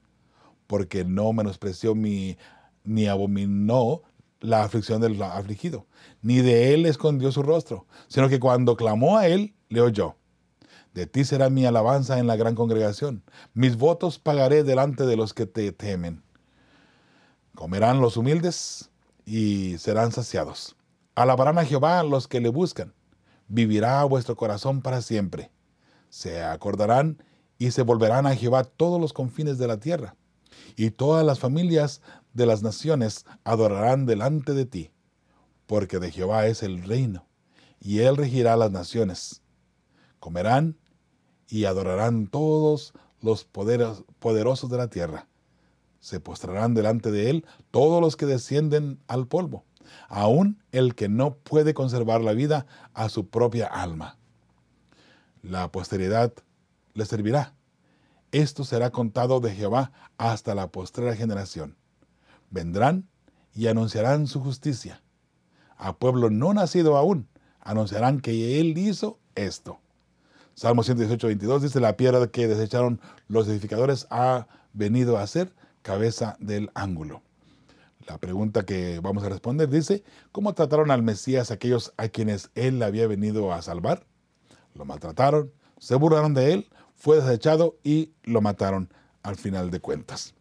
porque 0.70 1.04
no 1.04 1.34
menospreció 1.34 1.96
mi, 1.96 2.38
ni 2.84 3.08
abominó 3.08 4.04
la 4.40 4.64
aflicción 4.64 5.02
del 5.02 5.20
afligido, 5.20 5.88
ni 6.22 6.42
de 6.42 6.76
él 6.76 6.86
escondió 6.86 7.32
su 7.32 7.42
rostro, 7.42 7.88
sino 8.08 8.30
que 8.30 8.40
cuando 8.40 8.78
clamó 8.78 9.18
a 9.18 9.26
él, 9.26 9.56
le 9.70 9.82
oyó. 9.82 10.16
De 10.94 11.08
ti 11.08 11.26
será 11.26 11.50
mi 11.50 11.66
alabanza 11.66 12.20
en 12.20 12.28
la 12.28 12.36
gran 12.36 12.54
congregación. 12.54 13.24
Mis 13.56 13.78
votos 13.78 14.20
pagaré 14.20 14.64
delante 14.64 15.08
de 15.08 15.16
los 15.16 15.34
que 15.34 15.48
te 15.48 15.72
temen. 15.72 16.22
Comerán 17.56 18.02
los 18.02 18.18
humildes 18.18 18.90
y 19.26 19.78
serán 19.78 20.12
saciados. 20.12 20.76
Alabarán 21.16 21.58
a 21.58 21.66
Jehová 21.66 22.04
los 22.04 22.28
que 22.28 22.40
le 22.40 22.50
buscan. 22.50 22.94
Vivirá 23.48 24.04
vuestro 24.04 24.36
corazón 24.36 24.82
para 24.82 25.02
siempre. 25.02 25.52
Se 26.10 26.44
acordarán 26.44 27.22
y 27.58 27.72
se 27.72 27.82
volverán 27.82 28.26
a 28.26 28.36
Jehová 28.36 28.64
todos 28.64 29.00
los 29.02 29.14
confines 29.14 29.58
de 29.58 29.68
la 29.68 29.80
tierra 29.80 30.16
y 30.76 30.92
todas 30.92 31.26
las 31.26 31.40
familias 31.40 32.02
de 32.34 32.46
las 32.46 32.64
naciones 32.64 33.26
adorarán 33.44 34.06
delante 34.06 34.54
de 34.54 34.66
ti, 34.66 34.92
porque 35.68 36.00
de 36.00 36.12
Jehová 36.12 36.48
es 36.48 36.64
el 36.64 36.84
reino, 36.84 37.28
y 37.80 38.00
él 38.00 38.18
regirá 38.18 38.56
las 38.56 38.72
naciones. 38.72 39.42
Comerán 40.20 40.78
y 41.48 41.66
adorarán 41.66 42.28
todos 42.28 42.94
los 43.22 43.46
poderosos 43.46 44.70
de 44.70 44.78
la 44.78 44.88
tierra. 44.88 45.28
Se 46.00 46.20
postrarán 46.20 46.74
delante 46.74 47.12
de 47.12 47.30
él 47.30 47.46
todos 47.72 48.02
los 48.02 48.16
que 48.16 48.26
descienden 48.26 49.00
al 49.08 49.28
polvo, 49.28 49.66
aun 50.08 50.64
el 50.72 50.96
que 50.96 51.10
no 51.10 51.36
puede 51.36 51.74
conservar 51.74 52.22
la 52.22 52.34
vida 52.34 52.66
a 52.94 53.10
su 53.10 53.28
propia 53.28 53.68
alma. 53.68 54.18
La 55.42 55.72
posteridad 55.72 56.34
le 56.94 57.06
servirá 57.06 57.54
esto 58.32 58.64
será 58.64 58.92
contado 58.92 59.40
de 59.40 59.52
Jehová 59.56 59.92
hasta 60.18 60.54
la 60.54 60.68
postrera 60.68 61.16
generación. 61.16 61.76
Vendrán 62.52 63.08
y 63.56 63.68
anunciarán 63.68 64.28
su 64.28 64.40
justicia. 64.40 65.02
A 65.78 65.98
pueblo 65.98 66.30
no 66.30 66.54
nacido 66.54 66.98
aún, 66.98 67.28
anunciarán 67.60 68.20
que 68.20 68.60
Él 68.60 68.78
hizo 68.78 69.20
esto. 69.36 69.80
Salmo 70.54 70.84
118, 70.84 71.26
22 71.26 71.62
dice, 71.64 71.80
la 71.80 71.98
piedra 71.98 72.28
que 72.28 72.48
desecharon 72.48 73.00
los 73.28 73.48
edificadores 73.48 74.06
ha 74.10 74.48
venido 74.74 75.18
a 75.18 75.26
ser 75.26 75.54
cabeza 75.82 76.38
del 76.40 76.72
ángulo. 76.74 77.22
La 78.08 78.18
pregunta 78.18 78.66
que 78.66 79.00
vamos 79.02 79.24
a 79.24 79.30
responder 79.30 79.70
dice, 79.70 80.04
¿cómo 80.32 80.54
trataron 80.54 80.90
al 80.90 81.04
Mesías 81.04 81.52
aquellos 81.52 81.94
a 81.98 82.08
quienes 82.08 82.50
él 82.56 82.82
había 82.82 83.08
venido 83.08 83.54
a 83.54 83.62
salvar? 83.62 84.06
Lo 84.74 84.86
maltrataron, 84.86 85.52
se 85.78 85.96
burlaron 85.96 86.34
de 86.34 86.54
él, 86.54 86.70
fue 86.96 87.22
desechado 87.22 87.78
y 87.84 88.14
lo 88.24 88.42
mataron 88.42 88.92
al 89.22 89.36
final 89.36 89.70
de 89.70 89.80
cuentas. 89.80 90.34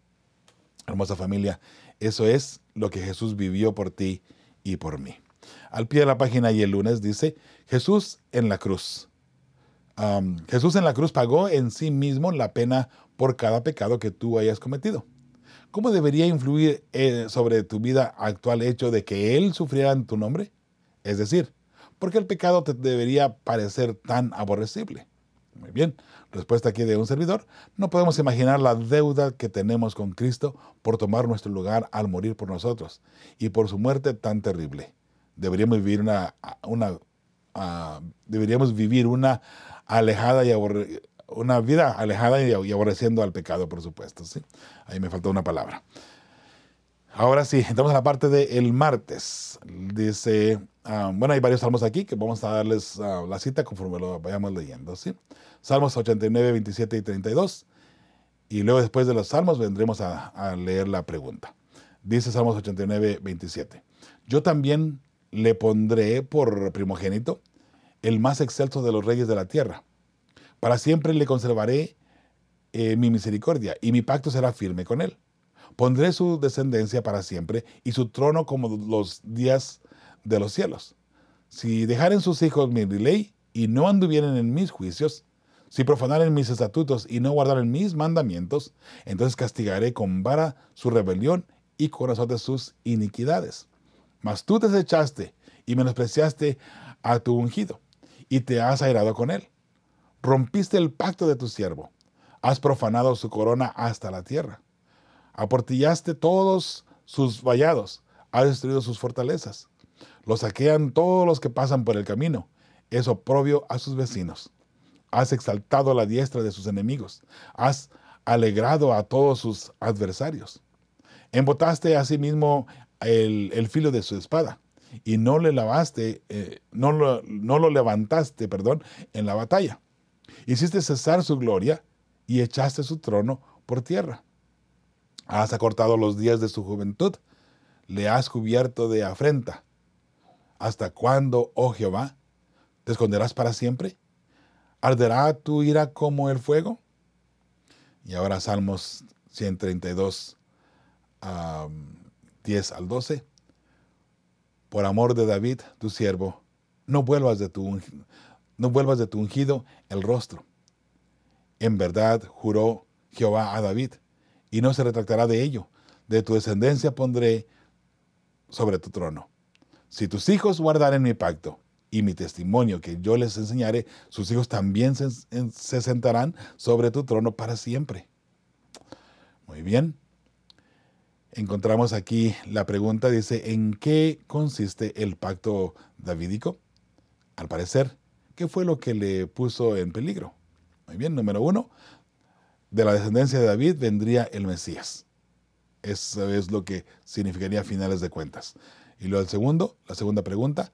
Hermosa 0.87 1.16
familia, 1.16 1.61
eso 2.01 2.27
es 2.27 2.61
lo 2.74 2.90
que 2.90 3.01
Jesús 3.01 3.37
vivió 3.37 3.74
por 3.74 3.90
ti 3.90 4.22
y 4.62 4.77
por 4.77 4.98
mí. 4.98 5.16
Al 5.70 5.87
pie 5.88 6.01
de 6.01 6.07
la 6.07 6.18
página 6.18 6.53
y 6.53 6.62
el 6.62 6.70
lunes 6.70 7.03
dice, 7.03 7.37
Jesús 7.66 8.20
en 8.33 8.48
la 8.48 8.59
cruz. 8.59 9.09
Jesús 10.48 10.77
en 10.77 10.85
la 10.85 10.94
cruz 10.94 11.11
pagó 11.11 11.48
en 11.48 11.70
sí 11.70 11.90
mismo 11.90 12.31
la 12.31 12.53
pena 12.53 12.88
por 13.16 13.37
cada 13.37 13.64
pecado 13.64 13.98
que 13.98 14.11
tú 14.12 14.38
hayas 14.38 14.61
cometido. 14.61 15.05
¿Cómo 15.79 15.93
debería 15.93 16.27
influir 16.27 16.83
eh, 16.93 17.27
sobre 17.29 17.62
tu 17.62 17.79
vida 17.79 18.12
actual 18.19 18.62
hecho 18.62 18.91
de 18.91 19.05
que 19.05 19.37
Él 19.37 19.55
sufriera 19.55 19.93
en 19.93 20.07
tu 20.07 20.17
nombre? 20.17 20.51
Es 21.05 21.19
decir, 21.19 21.53
¿por 22.01 22.11
qué 22.11 22.19
el 22.19 22.27
pecado 22.27 22.64
te 22.64 22.75
debería 22.75 23.37
parecer 23.37 23.95
tan 23.95 24.33
aborrecible? 24.35 25.07
Muy 25.55 25.71
bien, 25.71 25.95
respuesta 26.33 26.71
aquí 26.71 26.83
de 26.83 26.97
un 26.97 27.07
servidor. 27.07 27.47
No 27.77 27.91
podemos 27.91 28.19
imaginar 28.19 28.59
la 28.59 28.75
deuda 28.75 29.31
que 29.31 29.49
tenemos 29.49 29.95
con 29.95 30.11
Cristo 30.11 30.57
por 30.83 30.99
tomar 30.99 31.29
nuestro 31.29 31.53
lugar 31.53 31.88
al 31.93 32.09
morir 32.09 32.35
por 32.35 32.51
nosotros 32.51 33.01
y 33.38 33.51
por 33.51 33.69
su 33.69 33.79
muerte 33.79 34.14
tan 34.14 34.43
terrible. 34.43 34.93
Deberíamos 35.37 35.79
vivir 35.79 36.01
una, 36.01 36.35
una 36.67 36.99
deberíamos 38.27 38.75
vivir 38.75 39.07
una 39.07 39.43
alejada 39.87 40.45
y 40.45 40.51
una 41.29 41.61
vida 41.61 41.93
alejada 41.93 42.43
y, 42.43 42.53
aborreciendo 42.73 43.23
al 43.23 43.33
pecado, 43.33 43.69
por 43.69 43.83
supuesto. 43.83 44.25
¿sí? 44.25 44.43
Ahí 44.87 44.99
me 44.99 45.11
faltó 45.11 45.31
una 45.31 45.45
palabra. 45.45 45.83
Ahora 47.12 47.45
sí, 47.45 47.64
entramos 47.69 47.91
a 47.91 47.95
la 47.95 48.03
parte 48.03 48.29
del 48.29 48.73
martes. 48.73 49.59
Dice, 49.64 50.61
ah, 50.85 51.11
bueno, 51.14 51.35
hay 51.35 51.41
varios 51.41 51.61
salmos 51.61 51.83
aquí 51.83 52.05
que 52.05 52.14
vamos 52.14 52.43
a 52.45 52.51
darles 52.51 52.99
ah, 53.01 53.25
la 53.29 53.38
cita 53.38 53.64
conforme 53.64 53.99
lo 53.99 54.21
vayamos 54.21 54.53
leyendo. 54.53 54.97
¿sí? 54.97 55.14
Salmos 55.61 55.97
89, 55.97 56.53
27 56.53 56.97
y 56.97 57.03
32. 57.03 57.67
Y 58.49 58.62
luego 58.62 58.81
después 58.81 59.07
de 59.07 59.14
los 59.14 59.29
salmos 59.29 59.59
vendremos 59.59 60.01
a, 60.01 60.29
a 60.29 60.57
leer 60.57 60.88
la 60.88 61.05
pregunta. 61.05 61.55
Dice 62.03 62.33
Salmos 62.33 62.57
89, 62.57 63.19
27. 63.21 63.83
Yo 64.27 64.43
también 64.43 65.01
le 65.31 65.55
pondré 65.55 66.23
por 66.23 66.73
primogénito 66.73 67.43
el 68.01 68.21
más 68.21 68.41
excelso 68.41 68.83
de 68.83 68.93
los 68.93 69.05
reyes 69.05 69.29
de 69.29 69.35
la 69.35 69.47
tierra. 69.47 69.83
Para 70.61 70.79
siempre 70.79 71.14
le 71.14 71.27
conservaré 71.27 71.97
eh, 72.73 72.97
mi 72.97 73.11
misericordia 73.11 73.77
y 73.81 73.92
mi 73.92 74.03
pacto 74.03 74.31
será 74.31 74.53
firme 74.53 74.85
con 74.85 75.01
él. 75.01 75.16
Pondré 75.77 76.12
su 76.12 76.40
descendencia 76.40 77.03
para 77.03 77.23
siempre 77.23 77.64
y 77.85 77.92
su 77.92 78.09
trono 78.09 78.47
como 78.47 78.68
los 78.68 79.21
días 79.23 79.81
de 80.25 80.40
los 80.40 80.53
cielos. 80.53 80.97
Si 81.49 81.87
dejaren 81.87 82.21
sus 82.21 82.42
hijos 82.42 82.71
mi 82.71 82.85
ley 82.85 83.35
y 83.53 83.68
no 83.68 83.88
anduvieren 83.88 84.37
en 84.37 84.53
mis 84.53 84.71
juicios, 84.71 85.25
si 85.71 85.85
profanaren 85.85 86.35
mis 86.35 86.51
estatutos 86.51 87.07
y 87.09 87.21
no 87.21 87.33
guardaren 87.33 87.71
mis 87.71 87.94
mandamientos, 87.94 88.75
entonces 89.05 89.37
castigaré 89.37 89.92
con 89.92 90.23
vara 90.23 90.57
su 90.75 90.90
rebelión 90.90 91.47
y 91.77 91.90
con 91.90 92.29
de 92.29 92.38
sus 92.38 92.75
iniquidades. 92.85 93.68
Mas 94.21 94.44
tú 94.44 94.59
desechaste 94.59 95.35
y 95.66 95.77
menospreciaste 95.77 96.59
a 97.03 97.21
tu 97.21 97.35
ungido 97.35 97.81
y 98.29 98.40
te 98.40 98.61
has 98.61 98.83
airado 98.83 99.14
con 99.14 99.31
él. 99.31 99.49
Rompiste 100.22 100.76
el 100.76 100.92
pacto 100.92 101.28
de 101.28 101.37
tu 101.37 101.48
siervo, 101.48 101.90
has 102.42 102.61
profanado 102.61 103.14
su 103.14 103.31
corona 103.31 103.66
hasta 103.66 104.11
la 104.11 104.22
tierra. 104.22 104.61
Aportillaste 105.33 106.14
todos 106.14 106.85
sus 107.04 107.42
vallados, 107.42 108.02
has 108.33 108.46
destruido 108.46 108.81
sus 108.81 108.98
fortalezas. 108.98 109.68
Lo 110.24 110.37
saquean 110.37 110.90
todos 110.90 111.26
los 111.26 111.40
que 111.40 111.50
pasan 111.50 111.85
por 111.85 111.96
el 111.96 112.04
camino, 112.04 112.48
es 112.90 113.07
oprobio 113.07 113.64
a 113.68 113.78
sus 113.78 113.94
vecinos. 113.94 114.50
Has 115.11 115.33
exaltado 115.33 115.94
la 115.94 116.04
diestra 116.04 116.42
de 116.42 116.52
sus 116.52 116.66
enemigos, 116.66 117.22
has 117.54 117.90
alegrado 118.24 118.92
a 118.92 119.04
todos 119.04 119.38
sus 119.38 119.72
adversarios. 119.81 120.62
Embotaste 121.33 121.96
asimismo 121.96 122.66
el, 123.00 123.50
el 123.54 123.68
filo 123.68 123.90
de 123.90 124.02
su 124.02 124.16
espada 124.16 124.59
y 125.04 125.18
no 125.18 125.38
le 125.38 125.52
lavaste, 125.52 126.22
eh, 126.28 126.61
lo, 126.72 127.22
no 127.22 127.59
lo 127.59 127.70
levantaste, 127.70 128.48
perdón, 128.48 128.83
en 129.12 129.26
la 129.26 129.35
batalla. 129.35 129.81
Hiciste 130.47 130.83
cesar 130.83 131.23
su 131.25 131.38
gloria 131.38 131.85
y 132.27 132.41
echaste 132.41 132.83
su 132.83 132.99
trono 132.99 133.41
por 133.67 133.83
tierra. 133.83 134.25
Has 135.27 135.53
acortado 135.53 135.97
los 135.97 136.17
días 136.17 136.41
de 136.41 136.49
su 136.49 136.64
juventud, 136.64 137.17
le 137.87 138.09
has 138.09 138.31
cubierto 138.31 138.88
de 138.88 139.05
afrenta. 139.05 139.64
¿Hasta 140.59 140.91
cuándo, 140.91 141.53
oh 141.55 141.73
Jehová? 141.73 142.17
¿Te 142.85 142.93
esconderás 142.93 143.35
para 143.35 143.53
siempre? 143.53 143.99
¿Arderá 144.81 145.33
tu 145.35 145.62
ira 145.62 145.93
como 145.93 146.31
el 146.31 146.38
fuego? 146.38 146.81
Y 148.05 148.14
ahora 148.14 148.41
Salmos 148.41 149.05
132, 149.31 150.37
10 152.45 152.73
al 152.73 152.88
12 152.88 153.25
por 154.69 154.85
amor 154.85 155.14
de 155.14 155.27
David, 155.27 155.61
tu 155.79 155.91
siervo, 155.91 156.43
no 156.87 157.03
vuelvas 157.03 157.38
de 157.38 157.49
tu, 157.49 157.81
no 158.59 158.71
vuelvas 158.71 158.99
de 158.99 159.07
tu 159.07 159.18
ungido 159.18 159.64
el 159.88 160.03
rostro. 160.03 160.44
En 161.59 161.79
verdad 161.79 162.23
juró 162.29 162.87
Jehová 163.11 163.57
a 163.57 163.61
David, 163.62 163.94
y 164.51 164.61
no 164.61 164.75
se 164.75 164.85
retractará 164.85 165.27
de 165.27 165.42
ello. 165.42 165.68
De 166.07 166.23
tu 166.23 166.35
descendencia 166.35 166.94
pondré 166.94 167.47
sobre 168.49 168.79
tu 168.79 168.90
trono. 168.90 169.31
Si 169.88 170.09
tus 170.09 170.29
hijos 170.29 170.61
guardaren 170.61 171.03
mi 171.03 171.14
pacto 171.14 171.59
y 171.90 172.03
mi 172.03 172.14
testimonio 172.14 172.81
que 172.81 172.99
yo 173.01 173.16
les 173.16 173.37
enseñaré, 173.37 173.87
sus 174.09 174.31
hijos 174.31 174.49
también 174.49 174.94
se, 174.94 175.09
se 175.11 175.83
sentarán 175.83 176.35
sobre 176.57 176.90
tu 176.90 177.05
trono 177.05 177.33
para 177.33 177.57
siempre. 177.57 178.09
Muy 179.47 179.62
bien 179.62 179.97
encontramos 181.33 181.92
aquí 181.92 182.35
la 182.47 182.66
pregunta, 182.66 183.11
dice, 183.11 183.53
¿en 183.53 183.75
qué 183.75 184.21
consiste 184.27 185.03
el 185.03 185.16
pacto 185.16 185.75
davídico? 185.99 186.59
Al 187.37 187.49
parecer, 187.49 187.97
¿qué 188.38 188.46
fue 188.46 188.64
lo 188.64 188.79
que 188.79 188.94
le 188.94 189.27
puso 189.27 189.77
en 189.77 189.90
peligro? 189.90 190.33
Muy 190.87 190.96
bien, 190.96 191.16
número 191.16 191.42
uno, 191.42 191.70
de 192.70 192.85
la 192.85 192.92
descendencia 192.92 193.40
de 193.40 193.46
David 193.46 193.74
vendría 193.81 194.29
el 194.33 194.46
Mesías. 194.46 195.07
Eso 195.83 196.33
es 196.33 196.53
lo 196.53 196.64
que 196.64 196.85
significaría 197.05 197.64
finales 197.64 198.01
de 198.01 198.11
cuentas. 198.11 198.55
Y 199.01 199.09
luego 199.09 199.24
el 199.24 199.29
segundo, 199.29 199.77
la 199.88 199.96
segunda 199.96 200.22
pregunta, 200.22 200.70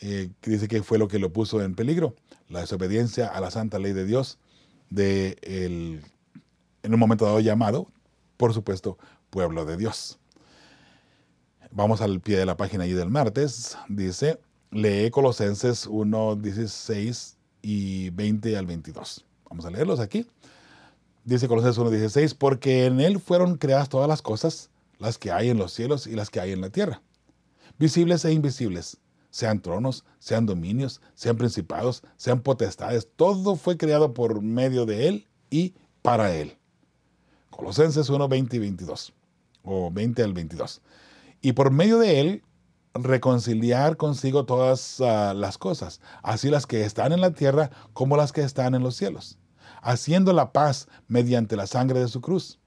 eh, 0.00 0.30
dice 0.42 0.66
que 0.66 0.82
fue 0.82 0.98
lo 0.98 1.06
que 1.06 1.20
lo 1.20 1.32
puso 1.32 1.62
en 1.62 1.76
peligro, 1.76 2.16
la 2.48 2.62
desobediencia 2.62 3.28
a 3.28 3.40
la 3.40 3.52
santa 3.52 3.78
ley 3.78 3.92
de 3.92 4.04
Dios 4.04 4.40
de 4.90 5.36
el, 5.42 6.02
en 6.82 6.92
un 6.92 6.98
momento 6.98 7.24
dado 7.24 7.38
llamado, 7.38 7.86
por 8.36 8.52
supuesto, 8.52 8.98
pueblo 9.30 9.64
de 9.64 9.76
Dios. 9.76 10.18
Vamos 11.70 12.00
al 12.00 12.20
pie 12.20 12.36
de 12.36 12.46
la 12.46 12.56
página 12.56 12.82
allí 12.82 12.94
del 12.94 13.10
martes. 13.10 13.78
Dice, 13.88 14.40
lee 14.70 15.10
Colosenses 15.10 15.86
1, 15.86 16.36
16 16.36 17.36
y 17.62 18.10
20 18.10 18.56
al 18.56 18.66
22. 18.66 19.24
Vamos 19.48 19.64
a 19.64 19.70
leerlos 19.70 20.00
aquí. 20.00 20.26
Dice 21.24 21.48
Colosenses 21.48 21.78
1, 21.78 21.90
16, 21.90 22.34
porque 22.34 22.86
en 22.86 23.00
él 23.00 23.18
fueron 23.18 23.56
creadas 23.56 23.88
todas 23.88 24.08
las 24.08 24.22
cosas, 24.22 24.70
las 24.98 25.18
que 25.18 25.32
hay 25.32 25.50
en 25.50 25.58
los 25.58 25.72
cielos 25.72 26.06
y 26.06 26.12
las 26.12 26.30
que 26.30 26.40
hay 26.40 26.52
en 26.52 26.60
la 26.60 26.70
tierra, 26.70 27.02
visibles 27.78 28.24
e 28.24 28.32
invisibles, 28.32 28.98
sean 29.30 29.60
tronos, 29.60 30.04
sean 30.20 30.46
dominios, 30.46 31.00
sean 31.14 31.36
principados, 31.36 32.02
sean 32.16 32.40
potestades, 32.40 33.08
todo 33.16 33.56
fue 33.56 33.76
creado 33.76 34.14
por 34.14 34.40
medio 34.40 34.86
de 34.86 35.08
él 35.08 35.26
y 35.50 35.74
para 36.00 36.34
él. 36.34 36.56
Colosenses 37.50 38.08
1, 38.08 38.28
20 38.28 38.56
y 38.56 38.58
22, 38.60 39.12
o 39.64 39.90
20 39.90 40.22
al 40.22 40.32
22. 40.32 40.80
Y 41.42 41.52
por 41.52 41.70
medio 41.70 41.98
de 41.98 42.20
él 42.20 42.42
reconciliar 43.00 43.96
consigo 43.96 44.44
todas 44.44 45.00
ah, 45.00 45.34
las 45.34 45.58
cosas, 45.58 46.00
así 46.22 46.50
las 46.50 46.66
que 46.66 46.84
están 46.84 47.12
en 47.12 47.20
la 47.20 47.32
tierra 47.32 47.70
como 47.92 48.16
las 48.16 48.32
que 48.32 48.42
están 48.42 48.74
en 48.74 48.82
los 48.82 48.96
cielos, 48.96 49.38
haciendo 49.82 50.32
la 50.32 50.52
paz 50.52 50.88
mediante 51.08 51.56
la 51.56 51.66
sangre 51.66 52.00
de 52.00 52.08
su 52.08 52.20
cruz. 52.20 52.58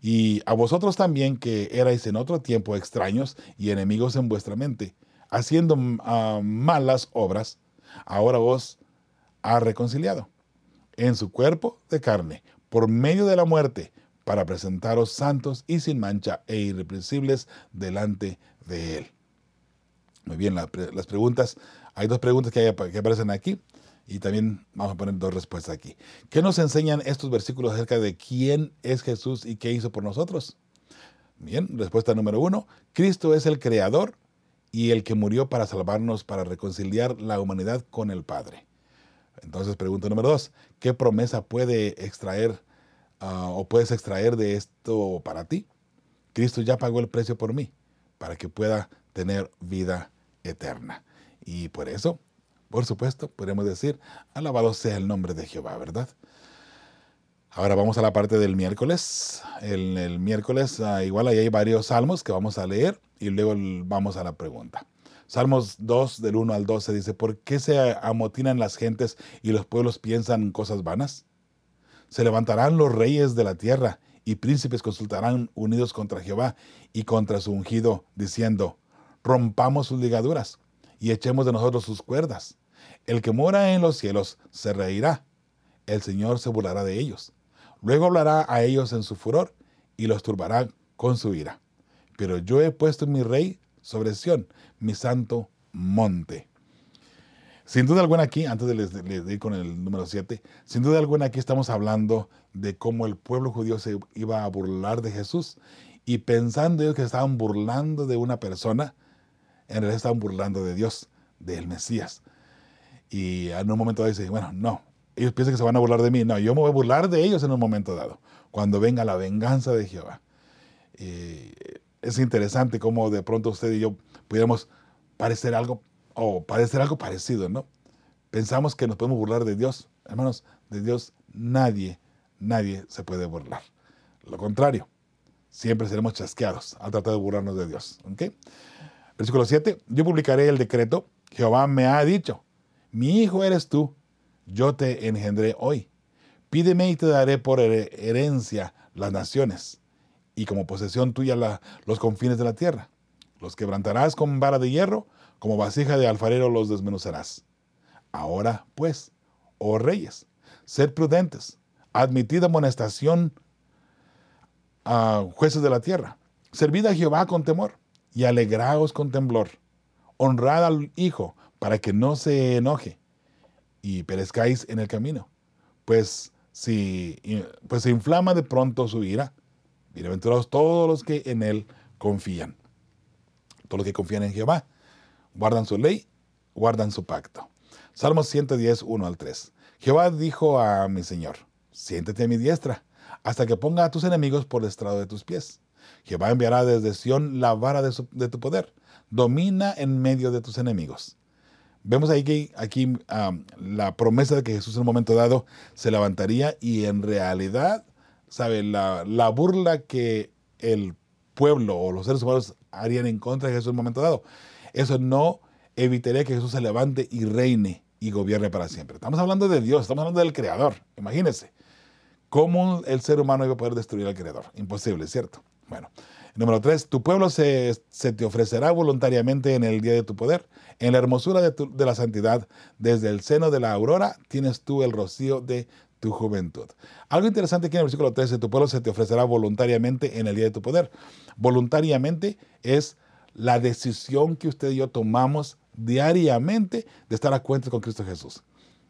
Y 0.00 0.42
a 0.46 0.54
vosotros 0.54 0.96
también 0.96 1.36
que 1.36 1.68
erais 1.72 2.06
en 2.06 2.16
otro 2.16 2.40
tiempo 2.40 2.76
extraños 2.76 3.36
y 3.58 3.70
enemigos 3.70 4.16
en 4.16 4.28
vuestra 4.28 4.56
mente, 4.56 4.94
haciendo 5.30 5.76
ah, 6.00 6.40
malas 6.42 7.08
obras, 7.12 7.58
ahora 8.04 8.38
os 8.38 8.78
ha 9.42 9.60
reconciliado 9.60 10.28
en 10.96 11.14
su 11.14 11.30
cuerpo 11.30 11.80
de 11.88 12.00
carne, 12.00 12.42
por 12.68 12.88
medio 12.88 13.26
de 13.26 13.36
la 13.36 13.44
muerte, 13.44 13.92
para 14.24 14.44
presentaros 14.44 15.12
santos 15.12 15.62
y 15.68 15.80
sin 15.80 16.00
mancha 16.00 16.42
e 16.48 16.56
irreprensibles 16.56 17.46
delante 17.72 18.40
de 18.66 18.98
Él. 18.98 19.15
Muy 20.26 20.36
bien, 20.36 20.56
las 20.56 21.06
preguntas, 21.06 21.56
hay 21.94 22.08
dos 22.08 22.18
preguntas 22.18 22.52
que, 22.52 22.66
aparecen 22.68 23.30
aquí 23.30 23.60
y 24.08 24.18
también 24.18 24.66
vamos 24.74 24.94
a 24.94 24.96
poner 24.96 25.16
dos 25.18 25.32
respuestas 25.32 25.72
aquí. 25.72 25.96
¿Qué 26.30 26.42
nos 26.42 26.58
enseñan 26.58 27.00
estos 27.06 27.30
versículos 27.30 27.72
acerca 27.72 28.00
de 28.00 28.16
quién 28.16 28.72
es 28.82 29.02
Jesús 29.02 29.46
y 29.46 29.54
qué 29.54 29.70
hizo 29.70 29.92
por 29.92 30.02
nosotros? 30.02 30.56
Bien, 31.38 31.78
respuesta 31.78 32.12
número 32.16 32.40
uno, 32.40 32.66
Cristo 32.92 33.34
es 33.34 33.46
el 33.46 33.60
creador 33.60 34.16
y 34.72 34.90
el 34.90 35.04
que 35.04 35.14
murió 35.14 35.48
para 35.48 35.64
salvarnos, 35.64 36.24
para 36.24 36.42
reconciliar 36.42 37.20
la 37.20 37.40
humanidad 37.40 37.84
con 37.88 38.10
el 38.10 38.24
Padre. 38.24 38.66
Entonces, 39.42 39.76
pregunta 39.76 40.08
número 40.08 40.30
dos, 40.30 40.50
¿qué 40.80 40.92
promesa 40.92 41.44
puede 41.44 42.04
extraer 42.04 42.60
ah, 43.20 43.48
o 43.50 43.68
puedes 43.68 43.92
extraer 43.92 44.36
de 44.36 44.56
esto 44.56 45.20
para 45.24 45.44
ti? 45.44 45.68
Cristo 46.32 46.62
ya 46.62 46.78
pagó 46.78 46.98
el 46.98 47.08
precio 47.08 47.38
por 47.38 47.54
mí, 47.54 47.70
para 48.18 48.34
que 48.34 48.48
pueda 48.48 48.90
tener 49.12 49.52
vida 49.60 50.10
eterna. 50.48 51.04
Y 51.44 51.68
por 51.68 51.88
eso, 51.88 52.18
por 52.70 52.86
supuesto, 52.86 53.28
podemos 53.30 53.64
decir, 53.64 53.98
alabado 54.34 54.74
sea 54.74 54.96
el 54.96 55.06
nombre 55.06 55.34
de 55.34 55.46
Jehová, 55.46 55.76
¿verdad? 55.78 56.08
Ahora 57.50 57.74
vamos 57.74 57.96
a 57.96 58.02
la 58.02 58.12
parte 58.12 58.38
del 58.38 58.54
miércoles. 58.56 59.42
El, 59.62 59.96
el 59.96 60.18
miércoles, 60.18 60.80
ah, 60.80 61.04
igual 61.04 61.28
ahí 61.28 61.38
hay 61.38 61.48
varios 61.48 61.86
salmos 61.86 62.22
que 62.22 62.32
vamos 62.32 62.58
a 62.58 62.66
leer 62.66 63.00
y 63.18 63.30
luego 63.30 63.54
vamos 63.84 64.16
a 64.16 64.24
la 64.24 64.32
pregunta. 64.32 64.86
Salmos 65.26 65.76
2 65.78 66.22
del 66.22 66.36
1 66.36 66.52
al 66.52 66.66
12 66.66 66.92
dice, 66.92 67.14
¿por 67.14 67.38
qué 67.38 67.58
se 67.58 67.96
amotinan 68.00 68.58
las 68.58 68.76
gentes 68.76 69.16
y 69.42 69.50
los 69.50 69.66
pueblos 69.66 69.98
piensan 69.98 70.52
cosas 70.52 70.84
vanas? 70.84 71.24
Se 72.08 72.22
levantarán 72.22 72.76
los 72.76 72.94
reyes 72.94 73.34
de 73.34 73.42
la 73.42 73.56
tierra 73.56 73.98
y 74.24 74.36
príncipes 74.36 74.82
consultarán 74.82 75.50
unidos 75.54 75.92
contra 75.92 76.20
Jehová 76.20 76.54
y 76.92 77.04
contra 77.04 77.40
su 77.40 77.52
ungido, 77.52 78.04
diciendo, 78.14 78.78
rompamos 79.26 79.88
sus 79.88 80.00
ligaduras 80.00 80.58
y 81.00 81.10
echemos 81.10 81.44
de 81.44 81.52
nosotros 81.52 81.84
sus 81.84 82.00
cuerdas. 82.00 82.56
El 83.06 83.20
que 83.20 83.32
mora 83.32 83.74
en 83.74 83.82
los 83.82 83.96
cielos 83.98 84.38
se 84.50 84.72
reirá, 84.72 85.24
el 85.86 86.00
Señor 86.00 86.38
se 86.38 86.48
burlará 86.48 86.84
de 86.84 86.98
ellos. 86.98 87.32
Luego 87.82 88.06
hablará 88.06 88.46
a 88.48 88.62
ellos 88.62 88.92
en 88.92 89.02
su 89.02 89.16
furor 89.16 89.54
y 89.96 90.06
los 90.06 90.22
turbará 90.22 90.68
con 90.96 91.16
su 91.16 91.34
ira. 91.34 91.60
Pero 92.16 92.38
yo 92.38 92.62
he 92.62 92.70
puesto 92.70 93.06
mi 93.06 93.22
rey 93.22 93.58
sobre 93.82 94.14
Sión, 94.14 94.46
mi 94.78 94.94
santo 94.94 95.50
monte. 95.72 96.48
Sin 97.64 97.86
duda 97.86 98.00
alguna 98.00 98.22
aquí, 98.22 98.46
antes 98.46 98.68
de, 98.68 99.32
ir 99.32 99.38
con 99.40 99.52
el 99.52 99.82
número 99.82 100.06
7, 100.06 100.40
sin 100.64 100.82
duda 100.82 100.98
alguna 100.98 101.26
aquí 101.26 101.40
estamos 101.40 101.68
hablando 101.68 102.28
de 102.54 102.76
cómo 102.76 103.06
el 103.06 103.16
pueblo 103.16 103.50
judío 103.50 103.80
se 103.80 103.98
iba 104.14 104.44
a 104.44 104.48
burlar 104.48 105.02
de 105.02 105.10
Jesús 105.10 105.58
y 106.04 106.18
pensando 106.18 106.84
ellos 106.84 106.94
que 106.94 107.02
estaban 107.02 107.36
burlando 107.36 108.06
de 108.06 108.16
una 108.16 108.38
persona, 108.38 108.94
en 109.68 109.76
realidad 109.76 109.96
estaban 109.96 110.18
burlando 110.18 110.64
de 110.64 110.74
Dios, 110.74 111.08
del 111.38 111.66
Mesías. 111.66 112.22
Y 113.10 113.48
en 113.50 113.70
un 113.70 113.78
momento 113.78 114.02
dado 114.02 114.10
dice, 114.10 114.28
bueno, 114.30 114.52
no, 114.52 114.82
ellos 115.14 115.32
piensan 115.32 115.54
que 115.54 115.58
se 115.58 115.64
van 115.64 115.76
a 115.76 115.78
burlar 115.78 116.02
de 116.02 116.10
mí. 116.10 116.24
No, 116.24 116.38
yo 116.38 116.54
me 116.54 116.60
voy 116.60 116.70
a 116.70 116.72
burlar 116.72 117.08
de 117.08 117.22
ellos 117.22 117.42
en 117.42 117.50
un 117.50 117.60
momento 117.60 117.94
dado, 117.94 118.20
cuando 118.50 118.80
venga 118.80 119.04
la 119.04 119.16
venganza 119.16 119.72
de 119.72 119.86
Jehová. 119.86 120.20
es 120.98 122.18
interesante 122.18 122.78
cómo 122.78 123.10
de 123.10 123.22
pronto 123.22 123.50
usted 123.50 123.72
y 123.72 123.80
yo 123.80 123.94
pudiéramos 124.28 124.68
parecer 125.16 125.54
algo 125.54 125.82
o 126.14 126.44
parecer 126.44 126.80
algo 126.80 126.98
parecido, 126.98 127.48
¿no? 127.48 127.66
Pensamos 128.30 128.74
que 128.74 128.86
nos 128.86 128.96
podemos 128.96 129.18
burlar 129.18 129.44
de 129.44 129.56
Dios. 129.56 129.88
Hermanos, 130.04 130.44
de 130.70 130.82
Dios 130.82 131.12
nadie, 131.32 131.98
nadie 132.38 132.84
se 132.88 133.04
puede 133.04 133.26
burlar. 133.26 133.62
Lo 134.24 134.36
contrario, 134.38 134.88
siempre 135.48 135.88
seremos 135.88 136.14
chasqueados 136.14 136.76
al 136.80 136.90
tratar 136.90 137.12
de 137.12 137.18
burlarnos 137.18 137.56
de 137.56 137.66
Dios. 137.66 137.98
¿ok? 138.10 138.22
Versículo 139.16 139.46
7, 139.46 139.78
yo 139.88 140.04
publicaré 140.04 140.48
el 140.48 140.58
decreto, 140.58 141.08
Jehová 141.32 141.66
me 141.66 141.86
ha 141.86 142.04
dicho, 142.04 142.44
mi 142.92 143.22
hijo 143.22 143.44
eres 143.44 143.68
tú, 143.68 143.94
yo 144.44 144.74
te 144.74 145.08
engendré 145.08 145.54
hoy. 145.58 145.88
Pídeme 146.50 146.90
y 146.90 146.96
te 146.96 147.06
daré 147.06 147.38
por 147.38 147.60
herencia 147.60 148.74
las 148.94 149.12
naciones 149.12 149.80
y 150.34 150.44
como 150.44 150.66
posesión 150.66 151.12
tuya 151.12 151.60
los 151.86 151.98
confines 151.98 152.38
de 152.38 152.44
la 152.44 152.54
tierra. 152.54 152.90
Los 153.40 153.56
quebrantarás 153.56 154.14
con 154.14 154.38
vara 154.38 154.58
de 154.58 154.70
hierro 154.70 155.06
como 155.38 155.56
vasija 155.56 155.96
de 155.98 156.06
alfarero 156.06 156.48
los 156.48 156.68
desmenuzarás. 156.68 157.44
Ahora, 158.12 158.66
pues, 158.74 159.12
oh 159.58 159.78
reyes, 159.78 160.26
sed 160.64 160.92
prudentes, 160.92 161.58
admitid 161.92 162.44
amonestación 162.44 163.32
a 164.84 165.26
jueces 165.34 165.62
de 165.62 165.70
la 165.70 165.80
tierra. 165.80 166.18
Servid 166.52 166.86
a 166.86 166.94
Jehová 166.94 167.26
con 167.26 167.42
temor 167.42 167.78
y 168.16 168.24
alegraos 168.24 168.94
con 168.94 169.10
temblor. 169.10 169.50
Honrad 170.16 170.64
al 170.64 170.90
Hijo 170.96 171.36
para 171.58 171.78
que 171.78 171.92
no 171.92 172.16
se 172.16 172.56
enoje 172.56 172.98
y 173.82 174.04
perezcáis 174.04 174.64
en 174.70 174.78
el 174.78 174.88
camino. 174.88 175.28
Pues 175.84 176.32
si 176.50 177.20
pues 177.68 177.82
se 177.82 177.90
inflama 177.90 178.32
de 178.32 178.42
pronto 178.42 178.88
su 178.88 179.04
ira, 179.04 179.34
bienaventurados 179.92 180.48
todos 180.48 180.88
los 180.88 181.04
que 181.04 181.24
en 181.26 181.42
él 181.42 181.66
confían. 181.98 182.56
Todos 183.68 183.80
los 183.80 183.84
que 183.84 183.92
confían 183.92 184.22
en 184.22 184.32
Jehová 184.32 184.64
guardan 185.34 185.66
su 185.66 185.76
ley, 185.76 186.06
guardan 186.54 186.92
su 186.92 187.04
pacto. 187.04 187.50
Salmos 187.92 188.28
110, 188.28 188.82
1 188.82 189.06
al 189.06 189.18
3. 189.18 189.52
Jehová 189.78 190.10
dijo 190.10 190.58
a 190.58 190.88
mi 190.88 191.02
Señor, 191.02 191.36
siéntate 191.70 192.24
a 192.24 192.28
mi 192.28 192.38
diestra, 192.38 192.82
hasta 193.22 193.44
que 193.44 193.58
ponga 193.58 193.84
a 193.84 193.90
tus 193.90 194.04
enemigos 194.04 194.46
por 194.46 194.64
estrado 194.64 194.98
de 194.98 195.06
tus 195.06 195.22
pies. 195.22 195.60
Jehová 196.06 196.30
enviará 196.30 196.64
desde 196.64 196.94
Sión 196.94 197.40
la 197.40 197.54
vara 197.54 197.82
de, 197.82 198.28
tu 198.28 198.40
poder, 198.40 198.72
domina 199.10 199.74
en 199.76 200.00
medio 200.00 200.30
de 200.30 200.40
tus 200.40 200.56
enemigos. 200.56 201.18
Vemos 201.82 202.10
ahí 202.10 202.24
que 202.24 202.52
aquí 202.56 202.96
la 203.58 203.96
promesa 203.96 204.36
de 204.36 204.42
que 204.42 204.54
Jesús 204.54 204.74
en 204.74 204.80
un 204.80 204.86
momento 204.86 205.14
dado 205.14 205.46
se 205.74 205.90
levantaría 205.90 206.56
y 206.60 206.86
en 206.86 207.02
realidad, 207.02 207.84
¿sabe? 208.28 208.62
La, 208.62 209.04
la 209.04 209.28
burla 209.28 209.82
que 209.82 210.32
el 210.58 210.94
pueblo 211.34 211.76
o 211.76 211.92
los 211.92 212.06
seres 212.06 212.22
humanos 212.22 212.56
harían 212.70 213.06
en 213.06 213.18
contra 213.18 213.48
de 213.48 213.54
Jesús 213.54 213.66
en 213.66 213.72
un 213.72 213.76
momento 213.76 214.00
dado 214.00 214.22
eso 214.76 214.98
no 214.98 215.40
evitaría 215.74 216.24
que 216.24 216.34
Jesús 216.34 216.50
se 216.50 216.60
levante 216.60 217.08
y 217.10 217.24
reine 217.24 217.82
y 217.98 218.10
gobierne 218.10 218.50
para 218.50 218.68
siempre. 218.68 218.96
Estamos 218.96 219.18
hablando 219.18 219.48
de 219.48 219.62
Dios, 219.62 219.82
estamos 219.82 220.02
hablando 220.02 220.20
del 220.20 220.34
Creador. 220.34 220.74
Imagínense, 220.98 221.50
¿cómo 222.28 222.82
el 222.86 223.00
ser 223.00 223.18
humano 223.18 223.46
iba 223.46 223.54
a 223.54 223.56
poder 223.56 223.74
destruir 223.74 224.06
al 224.06 224.14
Creador? 224.14 224.44
Imposible, 224.54 225.06
¿cierto? 225.06 225.42
Bueno, 225.68 225.90
número 226.36 226.60
tres, 226.60 226.88
tu 226.88 227.02
pueblo 227.02 227.28
se, 227.28 227.74
te 228.16 228.24
ofrecerá 228.24 228.70
voluntariamente 228.70 229.54
en 229.54 229.64
el 229.64 229.80
día 229.80 229.92
de 229.92 230.04
tu 230.04 230.14
poder. 230.14 230.48
En 230.78 230.92
la 230.92 230.98
hermosura 230.98 231.40
de, 231.40 231.52
de 231.52 231.86
la 231.86 231.94
santidad, 231.94 232.46
desde 232.78 233.08
el 233.08 233.20
seno 233.20 233.50
de 233.50 233.60
la 233.60 233.72
aurora, 233.72 234.16
tienes 234.28 234.62
tú 234.62 234.82
el 234.82 234.92
rocío 234.92 235.40
de 235.40 235.66
tu 235.98 236.12
juventud. 236.12 236.66
Algo 237.08 237.26
interesante 237.26 237.66
aquí 237.66 237.76
en 237.76 237.80
el 237.80 237.86
versículo 237.86 238.12
13, 238.12 238.38
tu 238.38 238.48
pueblo 238.50 238.68
se 238.68 238.80
te 238.80 238.90
ofrecerá 238.90 239.24
voluntariamente 239.24 240.20
en 240.20 240.28
el 240.28 240.36
día 240.36 240.44
de 240.44 240.50
tu 240.50 240.62
poder. 240.62 240.90
Voluntariamente 241.36 242.38
es 242.62 242.96
la 243.34 243.58
decisión 243.58 244.36
que 244.36 244.48
usted 244.48 244.70
y 244.70 244.76
yo 244.76 244.88
tomamos 244.88 245.58
diariamente 245.74 246.86
de 247.08 247.14
estar 247.14 247.34
a 247.34 247.40
cuenta 247.40 247.70
con 247.70 247.80
Cristo 247.80 248.04
Jesús. 248.04 248.44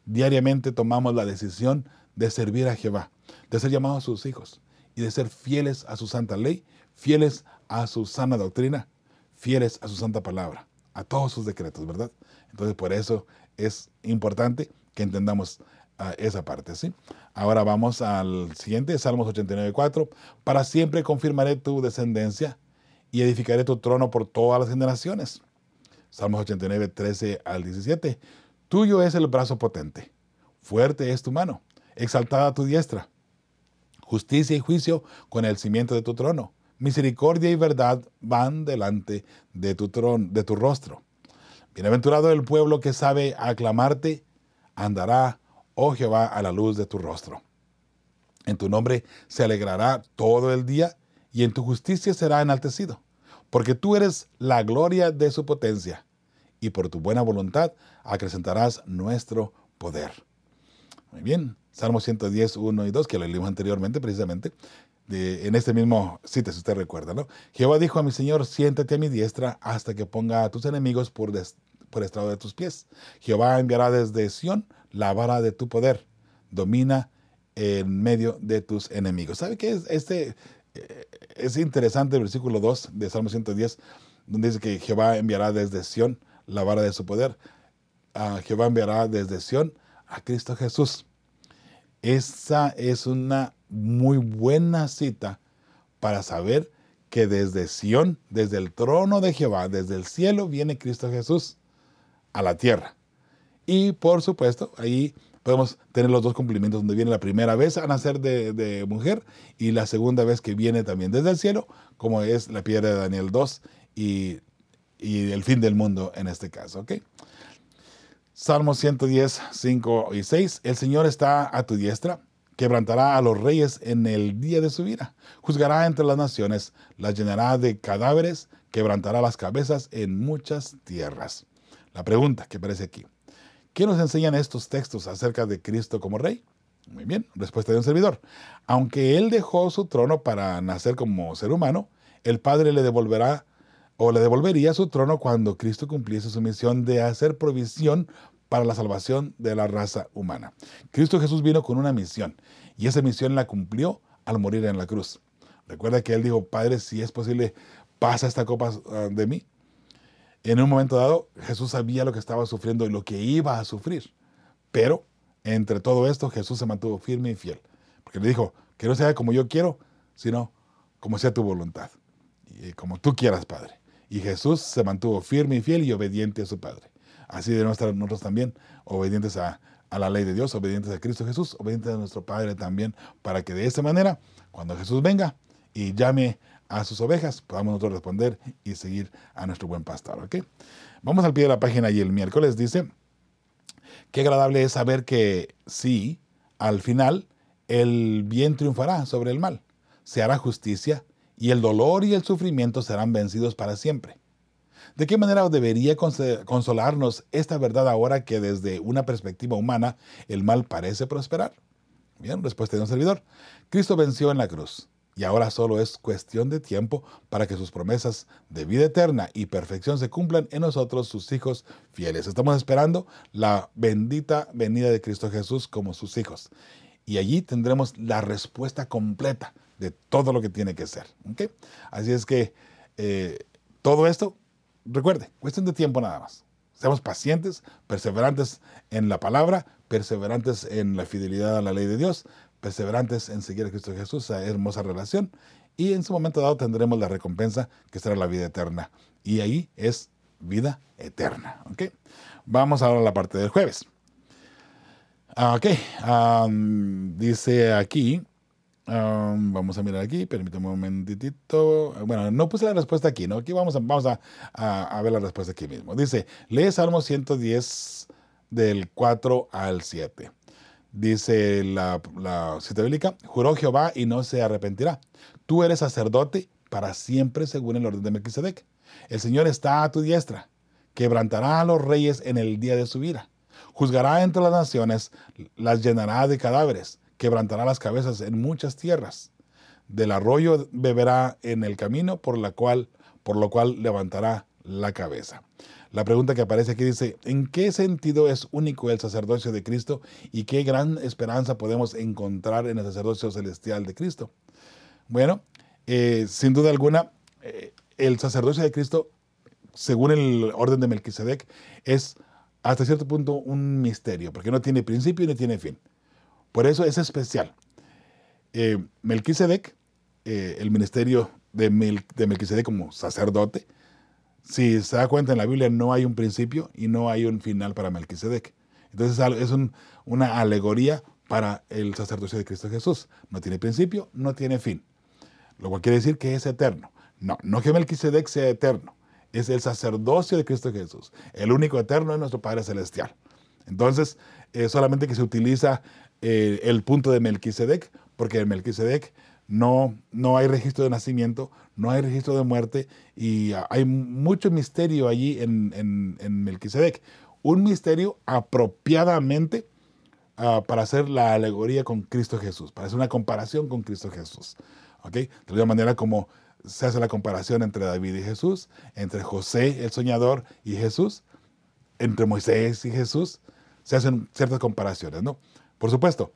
Diariamente 0.04 0.72
tomamos 0.72 1.14
la 1.14 1.24
decisión 1.24 1.88
de 2.16 2.30
servir 2.30 2.68
a 2.68 2.76
Jehová, 2.76 3.10
de 3.50 3.60
ser 3.60 3.70
llamados 3.70 4.04
sus 4.04 4.26
hijos 4.26 4.60
y 4.96 5.02
de 5.02 5.10
ser 5.12 5.28
fieles 5.28 5.84
a 5.88 5.96
su 5.96 6.08
santa 6.08 6.36
ley, 6.36 6.64
fieles 6.96 7.44
a 7.68 7.86
su 7.86 8.06
sana 8.06 8.36
doctrina, 8.36 8.88
fieles 9.36 9.78
a 9.82 9.88
su 9.88 9.94
santa 9.94 10.22
palabra, 10.22 10.66
a 10.94 11.04
todos 11.04 11.32
sus 11.32 11.46
decretos, 11.46 11.86
¿verdad? 11.86 12.10
Entonces 12.50 12.74
por 12.74 12.92
eso 12.92 13.26
es 13.56 13.90
importante 14.02 14.70
que 14.94 15.02
entendamos 15.02 15.60
ah, 15.98 16.14
esa 16.18 16.44
parte, 16.44 16.74
¿sí? 16.74 16.92
Ahora 17.34 17.62
vamos 17.62 18.00
al 18.00 18.56
siguiente, 18.56 18.98
Salmos 18.98 19.28
89.4. 19.28 20.08
Para 20.42 20.64
siempre 20.64 21.02
confirmaré 21.02 21.56
tu 21.56 21.82
descendencia 21.82 22.58
y 23.12 23.20
edificaré 23.20 23.64
tu 23.64 23.76
trono 23.76 24.10
por 24.10 24.26
todas 24.26 24.58
las 24.58 24.70
generaciones. 24.70 25.42
Salmos 26.08 26.40
89, 26.40 26.88
13 26.88 27.42
al 27.44 27.62
17. 27.62 28.18
Tuyo 28.68 29.02
es 29.02 29.14
el 29.14 29.26
brazo 29.26 29.58
potente, 29.58 30.10
fuerte 30.62 31.12
es 31.12 31.22
tu 31.22 31.30
mano, 31.30 31.60
exaltada 31.94 32.54
tu 32.54 32.64
diestra. 32.64 33.10
Justicia 34.06 34.56
y 34.56 34.60
juicio 34.60 35.04
con 35.28 35.44
el 35.44 35.58
cimiento 35.58 35.94
de 35.94 36.02
tu 36.02 36.14
trono. 36.14 36.52
Misericordia 36.78 37.50
y 37.50 37.56
verdad 37.56 38.02
van 38.20 38.64
delante 38.64 39.24
de 39.52 39.74
tu 39.74 39.88
trono, 39.88 40.28
de 40.30 40.44
tu 40.44 40.56
rostro. 40.56 41.02
Bienaventurado 41.74 42.30
el 42.30 42.42
pueblo 42.42 42.80
que 42.80 42.92
sabe 42.92 43.34
aclamarte, 43.38 44.24
andará, 44.74 45.40
oh 45.74 45.94
Jehová, 45.94 46.26
a 46.26 46.40
la 46.40 46.52
luz 46.52 46.76
de 46.76 46.86
tu 46.86 46.98
rostro. 46.98 47.42
En 48.46 48.56
tu 48.56 48.68
nombre 48.68 49.04
se 49.28 49.44
alegrará 49.44 50.02
todo 50.14 50.54
el 50.54 50.64
día 50.64 50.96
y 51.32 51.44
en 51.44 51.52
tu 51.52 51.62
justicia 51.62 52.14
será 52.14 52.40
enaltecido 52.40 53.02
porque 53.50 53.74
tú 53.74 53.96
eres 53.96 54.28
la 54.38 54.62
gloria 54.62 55.10
de 55.10 55.30
su 55.30 55.44
potencia, 55.44 56.04
y 56.60 56.70
por 56.70 56.88
tu 56.88 57.00
buena 57.00 57.22
voluntad 57.22 57.72
acrecentarás 58.02 58.82
nuestro 58.86 59.52
poder. 59.78 60.25
Muy 61.16 61.22
bien, 61.22 61.56
Salmo 61.72 61.98
110, 61.98 62.58
1 62.58 62.86
y 62.88 62.90
2, 62.90 63.06
que 63.06 63.18
lo 63.18 63.26
leímos 63.26 63.48
anteriormente 63.48 64.02
precisamente, 64.02 64.52
en 65.08 65.54
este 65.54 65.72
mismo 65.72 66.20
cita, 66.24 66.52
si 66.52 66.58
usted 66.58 66.74
recuerda, 66.74 67.14
¿no? 67.14 67.26
Jehová 67.54 67.78
dijo 67.78 67.98
a 67.98 68.02
mi 68.02 68.12
Señor, 68.12 68.44
siéntate 68.44 68.96
a 68.96 68.98
mi 68.98 69.08
diestra 69.08 69.56
hasta 69.62 69.94
que 69.94 70.04
ponga 70.04 70.44
a 70.44 70.50
tus 70.50 70.66
enemigos 70.66 71.10
por, 71.10 71.32
por 71.88 72.02
estrado 72.02 72.28
de 72.28 72.36
tus 72.36 72.52
pies. 72.52 72.86
Jehová 73.20 73.58
enviará 73.58 73.90
desde 73.90 74.28
Sión 74.28 74.66
la 74.90 75.14
vara 75.14 75.40
de 75.40 75.52
tu 75.52 75.70
poder, 75.70 76.06
domina 76.50 77.08
en 77.54 78.02
medio 78.02 78.38
de 78.42 78.60
tus 78.60 78.90
enemigos. 78.90 79.38
¿Sabe 79.38 79.56
qué 79.56 79.70
es 79.70 79.88
este 79.88 80.36
eh, 80.74 81.06
es 81.34 81.56
interesante 81.56 82.16
el 82.16 82.24
versículo 82.24 82.60
2 82.60 82.90
de 82.92 83.08
Salmo 83.08 83.30
110, 83.30 83.78
donde 84.26 84.48
dice 84.48 84.60
que 84.60 84.78
Jehová 84.80 85.16
enviará 85.16 85.50
desde 85.52 85.82
Sión 85.82 86.20
la 86.44 86.62
vara 86.62 86.82
de 86.82 86.92
su 86.92 87.06
poder. 87.06 87.38
a 88.12 88.42
Jehová 88.42 88.66
enviará 88.66 89.08
desde 89.08 89.40
Sión 89.40 89.72
a 90.06 90.20
Cristo 90.20 90.56
Jesús. 90.56 91.06
Esa 92.02 92.68
es 92.70 93.06
una 93.06 93.54
muy 93.68 94.18
buena 94.18 94.88
cita 94.88 95.40
para 96.00 96.22
saber 96.22 96.70
que 97.10 97.26
desde 97.26 97.68
Sión, 97.68 98.18
desde 98.30 98.58
el 98.58 98.72
trono 98.72 99.20
de 99.20 99.32
Jehová, 99.32 99.68
desde 99.68 99.94
el 99.96 100.04
cielo, 100.04 100.48
viene 100.48 100.78
Cristo 100.78 101.10
Jesús 101.10 101.56
a 102.32 102.42
la 102.42 102.56
tierra. 102.56 102.94
Y 103.66 103.92
por 103.92 104.22
supuesto, 104.22 104.72
ahí 104.76 105.14
podemos 105.42 105.78
tener 105.92 106.10
los 106.10 106.22
dos 106.22 106.34
cumplimientos, 106.34 106.80
donde 106.80 106.94
viene 106.94 107.10
la 107.10 107.20
primera 107.20 107.54
vez 107.54 107.78
a 107.78 107.86
nacer 107.86 108.20
de, 108.20 108.84
mujer 108.88 109.24
y 109.58 109.70
la 109.70 109.86
segunda 109.86 110.24
vez 110.24 110.40
que 110.40 110.54
viene 110.54 110.84
también 110.84 111.12
desde 111.12 111.30
el 111.30 111.38
cielo, 111.38 111.68
como 111.96 112.22
es 112.22 112.48
la 112.50 112.62
piedra 112.62 112.88
de 112.88 112.96
Daniel 112.96 113.30
2 113.30 113.62
y, 113.94 114.40
el 114.98 115.44
fin 115.44 115.60
del 115.60 115.74
mundo 115.74 116.10
en 116.16 116.26
este 116.26 116.50
caso. 116.50 116.80
¿ok? 116.80 116.94
Salmo 118.38 118.74
110, 118.74 119.40
5 119.50 120.10
y 120.12 120.22
6. 120.22 120.60
El 120.62 120.76
Señor 120.76 121.06
está 121.06 121.48
a 121.56 121.62
tu 121.62 121.76
diestra, 121.76 122.20
quebrantará 122.56 123.16
a 123.16 123.22
los 123.22 123.40
reyes 123.40 123.80
en 123.82 124.06
el 124.06 124.42
día 124.42 124.60
de 124.60 124.68
su 124.68 124.84
vida, 124.84 125.14
juzgará 125.40 125.86
entre 125.86 126.04
las 126.04 126.18
naciones, 126.18 126.74
las 126.98 127.14
llenará 127.14 127.56
de 127.56 127.80
cadáveres, 127.80 128.50
quebrantará 128.70 129.22
las 129.22 129.38
cabezas 129.38 129.88
en 129.90 130.20
muchas 130.20 130.76
tierras. 130.84 131.46
La 131.94 132.04
pregunta 132.04 132.44
que 132.46 132.58
aparece 132.58 132.84
aquí. 132.84 133.06
¿Qué 133.72 133.86
nos 133.86 133.98
enseñan 133.98 134.34
estos 134.34 134.68
textos 134.68 135.06
acerca 135.06 135.46
de 135.46 135.62
Cristo 135.62 135.98
como 135.98 136.18
Rey? 136.18 136.44
Muy 136.90 137.06
bien, 137.06 137.26
respuesta 137.36 137.72
de 137.72 137.78
un 137.78 137.84
servidor. 137.84 138.20
Aunque 138.66 139.16
Él 139.16 139.30
dejó 139.30 139.70
su 139.70 139.86
trono 139.86 140.20
para 140.20 140.60
nacer 140.60 140.94
como 140.94 141.34
ser 141.36 141.52
humano, 141.52 141.88
el 142.22 142.38
Padre 142.38 142.74
le 142.74 142.82
devolverá 142.82 143.46
o 143.96 144.12
le 144.12 144.20
devolvería 144.20 144.74
su 144.74 144.88
trono 144.88 145.18
cuando 145.18 145.56
Cristo 145.56 145.88
cumpliese 145.88 146.30
su 146.30 146.40
misión 146.40 146.84
de 146.84 147.02
hacer 147.02 147.38
provisión 147.38 148.08
para 148.48 148.64
la 148.64 148.74
salvación 148.74 149.34
de 149.38 149.54
la 149.54 149.66
raza 149.66 150.08
humana. 150.14 150.52
Cristo 150.90 151.20
Jesús 151.20 151.42
vino 151.42 151.62
con 151.62 151.78
una 151.78 151.92
misión 151.92 152.36
y 152.76 152.86
esa 152.86 153.02
misión 153.02 153.34
la 153.34 153.46
cumplió 153.46 154.00
al 154.24 154.38
morir 154.38 154.64
en 154.64 154.78
la 154.78 154.86
cruz. 154.86 155.20
Recuerda 155.66 156.02
que 156.02 156.14
Él 156.14 156.22
dijo, 156.22 156.44
Padre, 156.46 156.78
si 156.78 157.02
es 157.02 157.10
posible, 157.10 157.54
pasa 157.98 158.26
esta 158.26 158.44
copa 158.44 158.70
ah, 158.90 159.08
de 159.10 159.26
mí, 159.26 159.44
en 160.44 160.60
un 160.60 160.70
momento 160.70 160.96
dado, 160.96 161.28
Jesús 161.40 161.72
sabía 161.72 162.04
lo 162.04 162.12
que 162.12 162.20
estaba 162.20 162.46
sufriendo 162.46 162.84
y 162.86 162.88
lo 162.88 163.02
que 163.02 163.20
iba 163.20 163.58
a 163.58 163.64
sufrir. 163.64 164.14
Pero 164.70 165.04
entre 165.42 165.80
todo 165.80 166.08
esto, 166.08 166.30
Jesús 166.30 166.58
se 166.58 166.66
mantuvo 166.66 166.98
firme 166.98 167.30
y 167.30 167.34
fiel. 167.34 167.60
Porque 168.04 168.20
le 168.20 168.28
dijo, 168.28 168.52
que 168.76 168.86
no 168.86 168.94
sea 168.94 169.14
como 169.14 169.32
yo 169.32 169.48
quiero, 169.48 169.78
sino 170.14 170.52
como 171.00 171.18
sea 171.18 171.34
tu 171.34 171.42
voluntad. 171.42 171.90
Y 172.48 172.72
como 172.72 172.98
tú 172.98 173.16
quieras, 173.16 173.44
Padre. 173.44 173.80
Y 174.08 174.20
Jesús 174.20 174.60
se 174.60 174.84
mantuvo 174.84 175.20
firme 175.20 175.56
y 175.56 175.62
fiel 175.62 175.84
y 175.84 175.92
obediente 175.92 176.42
a 176.42 176.46
su 176.46 176.60
Padre. 176.60 176.90
Así 177.28 177.52
de 177.52 177.64
nosotros 177.64 178.20
también, 178.20 178.54
obedientes 178.84 179.36
a, 179.36 179.60
la 179.90 180.10
ley 180.10 180.24
de 180.24 180.34
Dios, 180.34 180.54
obedientes 180.54 180.92
a 180.92 181.00
Cristo 181.00 181.24
Jesús, 181.24 181.56
obedientes 181.58 181.92
a 181.92 181.96
nuestro 181.96 182.24
Padre 182.24 182.54
también, 182.54 182.94
para 183.22 183.42
que 183.42 183.54
de 183.54 183.66
esta 183.66 183.82
manera, 183.82 184.20
cuando 184.50 184.76
Jesús 184.76 185.00
venga 185.00 185.36
y 185.72 185.94
llame 185.94 186.38
a 186.68 186.84
sus 186.84 187.00
ovejas, 187.00 187.40
podamos 187.40 187.72
nosotros 187.72 187.92
responder 187.92 188.38
y 188.62 188.74
seguir 188.74 189.10
a 189.34 189.46
nuestro 189.46 189.68
buen 189.68 189.84
pastor. 189.84 190.28
Vamos 191.02 191.24
al 191.24 191.32
pie 191.32 191.44
de 191.44 191.48
la 191.48 191.60
página 191.60 191.90
y 191.90 192.00
el 192.00 192.12
miércoles 192.12 192.56
dice, 192.56 192.90
qué 194.10 194.20
agradable 194.20 194.62
es 194.62 194.72
saber 194.72 195.04
que 195.04 195.54
sí, 195.66 196.20
al 196.58 196.82
final, 196.82 197.26
el 197.68 198.22
bien 198.24 198.56
triunfará 198.56 199.06
sobre 199.06 199.30
el 199.30 199.38
mal, 199.38 199.62
se 200.04 200.22
hará 200.22 200.36
justicia 200.36 201.04
y 201.36 201.50
el 201.50 201.60
dolor 201.60 202.04
y 202.04 202.14
el 202.14 202.24
sufrimiento 202.24 202.82
serán 202.82 203.12
vencidos 203.12 203.54
para 203.54 203.76
siempre. 203.76 204.18
¿De 204.94 205.06
qué 205.06 205.18
manera 205.18 205.48
debería 205.48 205.96
consolarnos 205.96 207.24
esta 207.32 207.58
verdad 207.58 207.88
ahora 207.88 208.24
que 208.24 208.40
desde 208.40 208.80
una 208.80 209.04
perspectiva 209.04 209.56
humana 209.56 209.96
el 210.28 210.42
mal 210.42 210.64
parece 210.64 211.06
prosperar? 211.06 211.54
Bien, 212.18 212.42
respuesta 212.42 212.76
de 212.76 212.82
un 212.82 212.88
servidor. 212.88 213.22
Cristo 213.68 213.96
venció 213.96 214.30
en 214.30 214.38
la 214.38 214.48
cruz 214.48 214.88
y 215.14 215.24
ahora 215.24 215.50
solo 215.50 215.80
es 215.80 215.98
cuestión 215.98 216.48
de 216.48 216.60
tiempo 216.60 217.02
para 217.28 217.46
que 217.46 217.56
sus 217.56 217.70
promesas 217.70 218.26
de 218.48 218.64
vida 218.64 218.84
eterna 218.84 219.28
y 219.34 219.46
perfección 219.46 219.98
se 219.98 220.08
cumplan 220.08 220.48
en 220.50 220.62
nosotros, 220.62 221.08
sus 221.08 221.30
hijos 221.32 221.66
fieles. 221.92 222.26
Estamos 222.26 222.56
esperando 222.56 223.06
la 223.32 223.70
bendita 223.74 224.48
venida 224.54 224.90
de 224.90 225.00
Cristo 225.00 225.30
Jesús 225.30 225.68
como 225.68 225.92
sus 225.92 226.16
hijos. 226.16 226.48
Y 227.04 227.18
allí 227.18 227.42
tendremos 227.42 227.96
la 227.98 228.20
respuesta 228.20 228.86
completa 228.88 229.52
de 229.78 229.90
todo 229.90 230.32
lo 230.32 230.40
que 230.40 230.48
tiene 230.48 230.74
que 230.74 230.86
ser. 230.86 231.06
Así 231.90 232.12
es 232.12 232.26
que 232.26 232.54
eh, 232.96 233.38
todo 233.82 234.06
esto, 234.06 234.36
recuerde, 234.84 235.30
cuestión 235.38 235.66
de 235.66 235.72
tiempo 235.72 236.00
nada 236.00 236.20
más. 236.20 236.44
Seamos 236.72 237.00
pacientes, 237.00 237.62
perseverantes 237.86 238.60
en 238.90 239.08
la 239.08 239.18
palabra, 239.18 239.66
perseverantes 239.88 240.64
en 240.64 240.96
la 240.96 241.06
fidelidad 241.06 241.56
a 241.56 241.62
la 241.62 241.72
ley 241.72 241.86
de 241.86 241.96
Dios, 241.96 242.24
perseverantes 242.60 243.28
en 243.28 243.42
seguir 243.42 243.66
a 243.66 243.70
Cristo 243.70 243.94
Jesús, 243.94 244.24
esa 244.24 244.44
hermosa 244.44 244.82
relación, 244.82 245.30
y 245.76 245.92
en 245.92 246.02
su 246.02 246.12
momento 246.12 246.40
dado 246.40 246.56
tendremos 246.56 246.98
la 246.98 247.08
recompensa 247.08 247.68
que 247.90 247.98
será 247.98 248.16
la 248.16 248.26
vida 248.26 248.46
eterna. 248.46 248.90
Y 249.22 249.40
ahí 249.40 249.68
es 249.76 250.10
vida 250.40 250.80
eterna. 250.98 251.62
¿ok? 251.70 251.84
Vamos 252.44 252.82
ahora 252.82 253.00
a 253.00 253.04
la 253.04 253.14
parte 253.14 253.38
del 253.38 253.48
jueves. 253.48 253.86
Ah, 255.38 255.54
ok, 255.54 255.66
dice 257.18 257.74
aquí, 257.74 258.22
vamos 258.86 259.78
a 259.78 259.82
mirar 259.82 260.02
aquí, 260.02 260.26
permítame 260.26 260.66
un 260.66 260.72
momentito. 260.72 261.94
Bueno, 262.06 262.30
no 262.30 262.48
puse 262.48 262.64
la 262.64 262.74
respuesta 262.74 263.08
aquí, 263.08 263.26
¿no? 263.26 263.38
Aquí 263.38 263.52
vamos 263.52 263.74
a, 263.76 263.80
vamos 263.80 264.06
a, 264.06 264.18
a, 264.54 265.02
ver 265.02 265.12
la 265.12 265.18
respuesta 265.20 265.52
aquí 265.52 265.66
mismo. 265.66 265.94
Dice, 265.94 266.26
lee 266.48 266.70
Salmo 266.70 267.00
110 267.00 268.06
del 268.50 268.88
4 268.90 269.48
al 269.50 269.82
7. 269.82 270.30
Dice 270.92 271.62
la, 271.64 272.00
cita 272.60 272.82
bíblica, 272.82 273.16
juró 273.26 273.54
Jehová 273.54 273.92
y 273.94 274.06
no 274.06 274.22
se 274.22 274.40
arrepentirá. 274.40 275.00
Tú 275.44 275.62
eres 275.62 275.80
sacerdote 275.80 276.48
para 276.70 276.94
siempre 276.94 277.46
según 277.46 277.76
el 277.76 277.86
orden 277.86 278.02
de 278.02 278.10
Melquisedec. 278.10 278.64
El 279.08 279.20
Señor 279.20 279.46
está 279.46 279.82
a 279.82 279.90
tu 279.90 280.00
diestra, 280.00 280.48
quebrantará 280.94 281.60
a 281.60 281.64
los 281.64 281.82
reyes 281.82 282.22
en 282.24 282.38
el 282.38 282.58
día 282.60 282.76
de 282.76 282.86
su 282.86 282.98
vida. 282.98 283.28
Juzgará 283.74 284.22
entre 284.22 284.42
las 284.42 284.52
naciones, 284.52 285.12
las 285.56 285.82
llenará 285.82 286.26
de 286.28 286.38
cadáveres, 286.38 286.98
quebrantará 287.18 287.64
las 287.64 287.78
cabezas 287.78 288.20
en 288.20 288.40
muchas 288.40 288.76
tierras. 288.76 289.32
Del 289.88 290.12
arroyo 290.12 290.68
beberá 290.72 291.38
en 291.42 291.64
el 291.64 291.76
camino, 291.76 292.20
por, 292.20 292.38
la 292.38 292.52
cual, 292.52 292.88
por 293.22 293.36
lo 293.36 293.50
cual 293.50 293.82
levantará 293.82 294.46
la 294.64 294.92
cabeza. 294.92 295.42
La 295.92 296.04
pregunta 296.04 296.34
que 296.34 296.42
aparece 296.42 296.72
aquí 296.72 296.84
dice, 296.84 297.16
¿en 297.24 297.46
qué 297.46 297.72
sentido 297.72 298.28
es 298.28 298.48
único 298.50 298.90
el 298.90 299.00
sacerdocio 299.00 299.52
de 299.52 299.62
Cristo 299.62 300.00
y 300.32 300.44
qué 300.44 300.62
gran 300.62 300.98
esperanza 300.98 301.56
podemos 301.56 301.94
encontrar 301.94 302.66
en 302.66 302.78
el 302.78 302.84
sacerdocio 302.84 303.30
celestial 303.30 303.86
de 303.86 303.94
Cristo? 303.94 304.30
Bueno, 305.08 305.42
eh, 305.86 306.26
sin 306.28 306.52
duda 306.52 306.70
alguna, 306.70 307.12
eh, 307.42 307.72
el 307.96 308.18
sacerdocio 308.18 308.62
de 308.62 308.72
Cristo, 308.72 309.08
según 309.72 310.10
el 310.10 310.50
orden 310.54 310.80
de 310.80 310.88
Melquisedec, 310.88 311.46
es 311.84 312.16
hasta 312.62 312.84
cierto 312.84 313.06
punto 313.06 313.34
un 313.34 313.80
misterio, 313.80 314.32
porque 314.32 314.50
no 314.50 314.60
tiene 314.60 314.82
principio 314.82 315.26
ni 315.26 315.34
tiene 315.34 315.58
fin. 315.58 315.78
Por 316.56 316.66
eso 316.66 316.86
es 316.86 316.96
especial. 316.96 317.54
Eh, 318.54 318.82
Melquisedec, 319.02 319.76
el 320.24 320.70
ministerio 320.70 321.30
de, 321.52 321.68
de 322.16 322.26
Melquisedec 322.26 322.64
como 322.64 322.92
sacerdote, 322.92 323.66
si 324.42 324.80
se 324.80 324.96
da 324.96 325.06
cuenta 325.06 325.32
en 325.32 325.38
la 325.38 325.44
Biblia 325.44 325.68
no 325.68 325.92
hay 325.92 326.06
un 326.06 326.14
principio 326.14 326.70
y 326.72 326.88
no 326.88 327.10
hay 327.10 327.26
un 327.26 327.42
final 327.42 327.74
para 327.74 327.90
Melquisedec. 327.90 328.54
Entonces 328.90 329.22
es 329.38 329.50
una 330.06 330.40
alegoría 330.40 331.02
para 331.28 331.62
el 331.68 331.94
sacerdocio 331.94 332.38
de 332.38 332.46
Cristo 332.46 332.70
Jesús. 332.70 333.10
No 333.28 333.42
tiene 333.42 333.58
principio, 333.58 334.08
no 334.14 334.34
tiene 334.34 334.58
fin. 334.58 334.82
Lo 335.58 335.68
cual 335.68 335.82
quiere 335.82 335.96
decir 335.96 336.16
que 336.16 336.34
es 336.34 336.46
eterno. 336.46 336.90
No, 337.20 337.36
no 337.42 337.60
que 337.60 337.74
Melquisedec 337.74 338.28
sea 338.28 338.48
eterno. 338.48 338.96
Es 339.30 339.50
el 339.50 339.60
sacerdocio 339.60 340.38
de 340.38 340.46
Cristo 340.46 340.72
Jesús. 340.72 341.12
El 341.34 341.52
único 341.52 341.78
eterno 341.78 342.14
es 342.14 342.18
nuestro 342.18 342.40
Padre 342.40 342.62
Celestial. 342.62 343.14
Entonces, 343.66 344.16
solamente 344.68 345.06
que 345.06 345.14
se 345.14 345.22
utiliza 345.22 345.82
eh, 346.22 346.60
el 346.64 346.82
punto 346.82 347.10
de 347.10 347.20
Melquisedec, 347.20 347.90
porque 348.16 348.44
Melquisedec 348.44 349.12
no, 349.48 349.96
no 350.10 350.36
hay 350.36 350.48
registro 350.48 350.84
de 350.84 350.90
nacimiento, 350.90 351.50
no 351.76 351.90
hay 351.90 352.00
registro 352.00 352.36
de 352.36 352.42
muerte 352.42 352.88
y 353.14 353.52
hay 353.70 353.84
mucho 353.84 354.50
misterio 354.50 355.08
allí 355.08 355.40
en, 355.40 355.72
en, 355.74 356.44
Melquisedec. 356.44 357.02
Un 357.42 357.62
misterio 357.62 358.18
apropiadamente 358.26 359.68
ah, 360.36 360.62
para 360.66 360.82
hacer 360.82 361.08
la 361.08 361.34
alegoría 361.34 361.84
con 361.84 362.02
Cristo 362.02 362.38
Jesús, 362.38 362.72
para 362.72 362.86
hacer 362.86 362.96
una 362.96 363.08
comparación 363.08 363.68
con 363.68 363.82
Cristo 363.82 364.10
Jesús. 364.10 364.56
De 365.10 365.28
la 365.46 365.52
misma 365.52 365.66
manera 365.66 365.94
como 365.94 366.28
se 366.64 366.86
hace 366.86 366.98
la 366.98 367.08
comparación 367.08 367.62
entre 367.62 367.84
David 367.84 368.14
y 368.16 368.22
Jesús, 368.22 368.68
entre 368.94 369.22
José 369.22 369.84
el 369.84 369.92
soñador 369.92 370.44
y 370.64 370.74
Jesús, 370.74 371.22
entre 371.98 372.26
Moisés 372.26 372.84
y 372.84 372.90
Jesús, 372.90 373.40
se 373.84 373.96
hacen 373.96 374.28
ciertas 374.34 374.58
comparaciones, 374.58 375.22
¿no? 375.22 375.38
Por 375.78 375.90
supuesto, 375.90 376.32